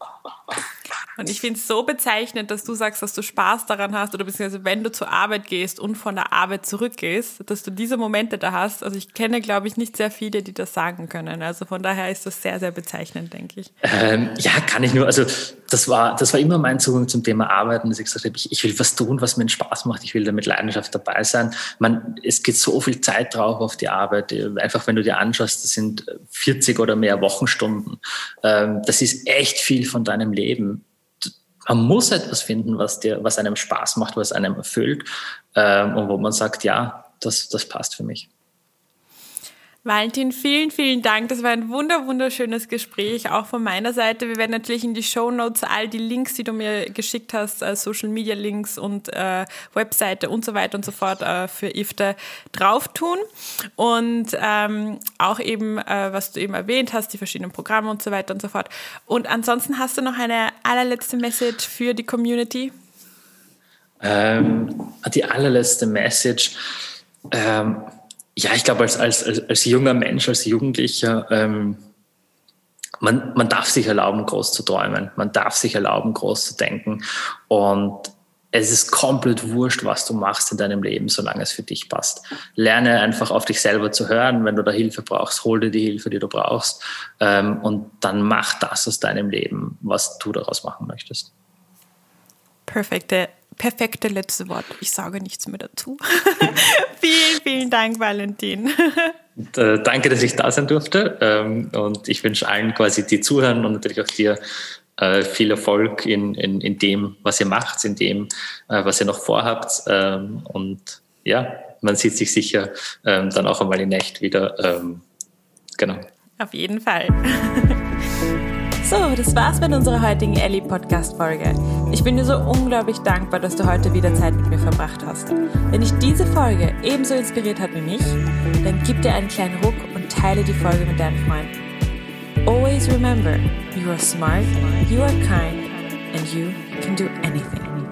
Und 1.17 1.29
ich 1.29 1.41
finde 1.41 1.59
es 1.59 1.67
so 1.67 1.83
bezeichnend, 1.83 2.51
dass 2.51 2.63
du 2.63 2.75
sagst, 2.75 3.01
dass 3.01 3.13
du 3.13 3.21
Spaß 3.21 3.65
daran 3.65 3.95
hast 3.95 4.13
oder 4.13 4.23
beziehungsweise 4.23 4.63
wenn 4.63 4.83
du 4.83 4.91
zur 4.91 5.09
Arbeit 5.09 5.47
gehst 5.47 5.79
und 5.79 5.95
von 5.95 6.15
der 6.15 6.31
Arbeit 6.31 6.65
zurückgehst, 6.65 7.43
dass 7.47 7.63
du 7.63 7.71
diese 7.71 7.97
Momente 7.97 8.37
da 8.37 8.51
hast. 8.51 8.83
Also 8.83 8.97
ich 8.97 9.13
kenne, 9.13 9.41
glaube 9.41 9.67
ich, 9.67 9.77
nicht 9.77 9.97
sehr 9.97 10.11
viele, 10.11 10.43
die 10.43 10.53
das 10.53 10.73
sagen 10.73 11.09
können. 11.09 11.41
Also 11.41 11.65
von 11.65 11.81
daher 11.81 12.11
ist 12.11 12.25
das 12.25 12.41
sehr, 12.41 12.59
sehr 12.59 12.71
bezeichnend, 12.71 13.33
denke 13.33 13.61
ich. 13.61 13.71
Ähm, 13.81 14.29
ja, 14.37 14.51
kann 14.61 14.83
ich 14.83 14.93
nur. 14.93 15.07
Also 15.07 15.25
das 15.69 15.87
war, 15.87 16.15
das 16.15 16.33
war 16.33 16.39
immer 16.39 16.57
mein 16.57 16.79
Zugang 16.79 17.07
zum 17.07 17.23
Thema 17.23 17.49
Arbeiten, 17.49 17.89
dass 17.89 17.99
ich 17.99 18.05
gesagt 18.05 18.25
habe, 18.25 18.35
ich, 18.37 18.51
ich 18.51 18.63
will 18.63 18.77
was 18.79 18.95
tun, 18.95 19.19
was 19.19 19.37
mir 19.37 19.47
Spaß 19.49 19.85
macht, 19.85 20.03
ich 20.03 20.13
will 20.13 20.23
da 20.23 20.31
mit 20.31 20.45
Leidenschaft 20.45 20.93
dabei 20.93 21.23
sein. 21.23 21.53
Man, 21.79 22.15
es 22.23 22.43
geht 22.43 22.57
so 22.57 22.79
viel 22.79 23.01
Zeit 23.01 23.33
drauf 23.33 23.59
auf 23.59 23.75
die 23.75 23.89
Arbeit. 23.89 24.33
Einfach 24.57 24.85
wenn 24.87 24.95
du 24.95 25.03
dir 25.03 25.17
anschaust, 25.17 25.63
das 25.63 25.71
sind 25.71 26.05
40 26.29 26.79
oder 26.79 26.95
mehr 26.95 27.21
Wochenstunden. 27.21 27.97
Ähm, 28.43 28.81
das 28.85 29.01
ist 29.01 29.27
echt 29.27 29.57
viel 29.57 29.85
von 29.85 30.03
deinem 30.03 30.31
Leben. 30.31 30.83
Man 31.67 31.79
muss 31.79 32.11
etwas 32.11 32.41
finden, 32.41 32.77
was 32.77 32.99
dir, 32.99 33.23
was 33.23 33.37
einem 33.37 33.55
Spaß 33.55 33.97
macht, 33.97 34.15
was 34.15 34.31
einem 34.31 34.55
erfüllt 34.55 35.03
ähm, 35.55 35.97
und 35.97 36.07
wo 36.07 36.17
man 36.17 36.31
sagt, 36.31 36.63
ja, 36.63 37.05
das, 37.19 37.49
das 37.49 37.67
passt 37.67 37.95
für 37.95 38.03
mich. 38.03 38.29
Valentin, 39.87 40.33
vielen, 40.33 40.69
vielen 40.69 41.01
Dank. 41.01 41.29
Das 41.29 41.43
war 41.43 41.51
ein 41.51 41.69
wunder, 41.69 42.05
wunderschönes 42.07 42.67
Gespräch, 42.67 43.31
auch 43.31 43.45
von 43.45 43.63
meiner 43.63 43.93
Seite. 43.93 44.27
Wir 44.27 44.35
werden 44.35 44.51
natürlich 44.51 44.83
in 44.83 44.93
die 44.93 45.01
Show 45.01 45.31
Notes 45.31 45.63
all 45.63 45.87
die 45.87 45.97
Links, 45.97 46.33
die 46.33 46.43
du 46.43 46.51
mir 46.51 46.89
geschickt 46.89 47.33
hast, 47.33 47.61
äh, 47.61 47.73
Social 47.75 48.09
Media 48.09 48.35
Links 48.35 48.77
und 48.77 49.07
äh, 49.13 49.45
Webseite 49.73 50.29
und 50.29 50.43
so 50.43 50.53
weiter 50.53 50.77
und 50.77 50.83
so 50.83 50.91
fort 50.91 51.21
äh, 51.21 51.47
für 51.47 51.73
IFTE 51.73 52.17
drauf 52.51 52.89
tun. 52.89 53.17
Und 53.77 54.37
ähm, 54.37 54.99
auch 55.19 55.39
eben, 55.39 55.77
äh, 55.77 56.09
was 56.11 56.33
du 56.33 56.41
eben 56.41 56.53
erwähnt 56.53 56.91
hast, 56.91 57.13
die 57.13 57.17
verschiedenen 57.17 57.51
Programme 57.51 57.89
und 57.89 58.03
so 58.03 58.11
weiter 58.11 58.33
und 58.33 58.41
so 58.41 58.49
fort. 58.49 58.67
Und 59.05 59.27
ansonsten 59.27 59.79
hast 59.79 59.97
du 59.97 60.01
noch 60.01 60.19
eine 60.19 60.49
allerletzte 60.63 61.15
Message 61.15 61.65
für 61.65 61.93
die 61.93 62.05
Community? 62.05 62.73
Ähm, 64.01 64.91
die 65.13 65.23
allerletzte 65.23 65.85
Message. 65.85 66.57
Ähm, 67.31 67.81
ja, 68.37 68.53
ich 68.53 68.63
glaube, 68.63 68.81
als, 68.81 68.97
als, 68.97 69.23
als, 69.23 69.49
als 69.49 69.65
junger 69.65 69.95
Mensch, 69.95 70.29
als 70.29 70.45
Jugendlicher, 70.45 71.25
ähm, 71.31 71.75
man, 72.99 73.33
man 73.35 73.49
darf 73.49 73.65
sich 73.65 73.87
erlauben, 73.87 74.25
groß 74.25 74.53
zu 74.53 74.61
träumen. 74.61 75.09
Man 75.15 75.31
darf 75.31 75.55
sich 75.55 75.73
erlauben, 75.73 76.13
groß 76.13 76.45
zu 76.45 76.55
denken. 76.55 77.03
Und 77.47 78.11
es 78.51 78.71
ist 78.71 78.91
komplett 78.91 79.49
wurscht, 79.49 79.83
was 79.85 80.05
du 80.05 80.13
machst 80.13 80.51
in 80.51 80.59
deinem 80.59 80.83
Leben, 80.83 81.09
solange 81.09 81.41
es 81.41 81.51
für 81.51 81.63
dich 81.63 81.89
passt. 81.89 82.25
Lerne 82.53 82.99
einfach 83.01 83.31
auf 83.31 83.45
dich 83.45 83.59
selber 83.59 83.91
zu 83.91 84.07
hören. 84.07 84.45
Wenn 84.45 84.55
du 84.55 84.63
da 84.63 84.71
Hilfe 84.71 85.01
brauchst, 85.01 85.43
hol 85.43 85.59
dir 85.59 85.71
die 85.71 85.85
Hilfe, 85.85 86.11
die 86.11 86.19
du 86.19 86.27
brauchst. 86.27 86.83
Ähm, 87.19 87.59
und 87.63 87.89
dann 88.01 88.21
mach 88.21 88.59
das 88.59 88.87
aus 88.87 88.99
deinem 88.99 89.31
Leben, 89.31 89.79
was 89.81 90.19
du 90.19 90.31
daraus 90.31 90.63
machen 90.63 90.85
möchtest. 90.85 91.33
Perfekte 92.67 93.29
perfekte 93.57 94.07
letzte 94.07 94.47
Wort. 94.49 94.65
Ich 94.81 94.91
sage 94.91 95.21
nichts 95.21 95.47
mehr 95.47 95.57
dazu. 95.57 95.97
vielen, 96.99 97.41
vielen 97.43 97.69
Dank, 97.69 97.99
Valentin. 97.99 98.71
Äh, 99.55 99.79
danke, 99.83 100.09
dass 100.09 100.23
ich 100.23 100.35
da 100.35 100.49
sein 100.51 100.67
durfte. 100.67 101.17
Ähm, 101.21 101.69
und 101.73 102.07
ich 102.07 102.23
wünsche 102.23 102.47
allen 102.47 102.73
quasi, 102.73 103.05
die 103.05 103.21
zuhören 103.21 103.65
und 103.65 103.73
natürlich 103.73 104.01
auch 104.01 104.07
dir 104.07 104.39
äh, 104.97 105.23
viel 105.23 105.51
Erfolg 105.51 106.05
in, 106.05 106.33
in, 106.35 106.61
in 106.61 106.79
dem, 106.79 107.17
was 107.23 107.39
ihr 107.39 107.45
macht, 107.45 107.83
in 107.85 107.95
dem, 107.95 108.27
äh, 108.69 108.83
was 108.85 108.99
ihr 108.99 109.05
noch 109.05 109.19
vorhabt. 109.19 109.83
Ähm, 109.87 110.41
und 110.45 111.01
ja, 111.23 111.53
man 111.81 111.95
sieht 111.95 112.17
sich 112.17 112.33
sicher 112.33 112.71
ähm, 113.05 113.29
dann 113.29 113.47
auch 113.47 113.61
einmal 113.61 113.79
in 113.79 113.91
echt 113.91 114.21
wieder. 114.21 114.81
Genau. 115.77 115.99
Auf 116.39 116.53
jeden 116.53 116.81
Fall. 116.81 117.07
So, 118.89 118.95
das 119.17 119.35
war's 119.35 119.59
mit 119.59 119.73
unserer 119.73 120.01
heutigen 120.01 120.37
Ellie 120.37 120.61
Podcast 120.61 121.17
Folge. 121.17 121.53
Ich 121.91 122.05
bin 122.05 122.15
dir 122.15 122.23
so 122.23 122.37
unglaublich 122.37 122.97
dankbar, 122.99 123.41
dass 123.41 123.57
du 123.57 123.69
heute 123.69 123.93
wieder 123.93 124.13
Zeit 124.15 124.33
mit 124.33 124.47
mir 124.47 124.59
verbracht 124.59 125.05
hast. 125.05 125.29
Wenn 125.71 125.81
dich 125.81 125.91
diese 125.99 126.25
Folge 126.25 126.73
ebenso 126.83 127.15
inspiriert 127.15 127.59
hat 127.59 127.75
wie 127.75 127.81
mich, 127.81 128.01
dann 128.63 128.81
gib 128.85 129.01
dir 129.01 129.13
einen 129.13 129.27
kleinen 129.27 129.61
Ruck 129.61 129.75
und 129.93 130.09
teile 130.09 130.41
die 130.41 130.53
Folge 130.53 130.85
mit 130.85 130.97
deinen 130.97 131.17
Freunden. 131.27 132.47
Always 132.47 132.89
remember, 132.89 133.35
you 133.75 133.89
are 133.89 133.99
smart, 133.99 134.45
you 134.89 135.01
are 135.01 135.11
kind, 135.11 135.69
and 136.15 136.33
you 136.33 136.53
can 136.81 136.95
do 136.95 137.09
anything. 137.23 137.86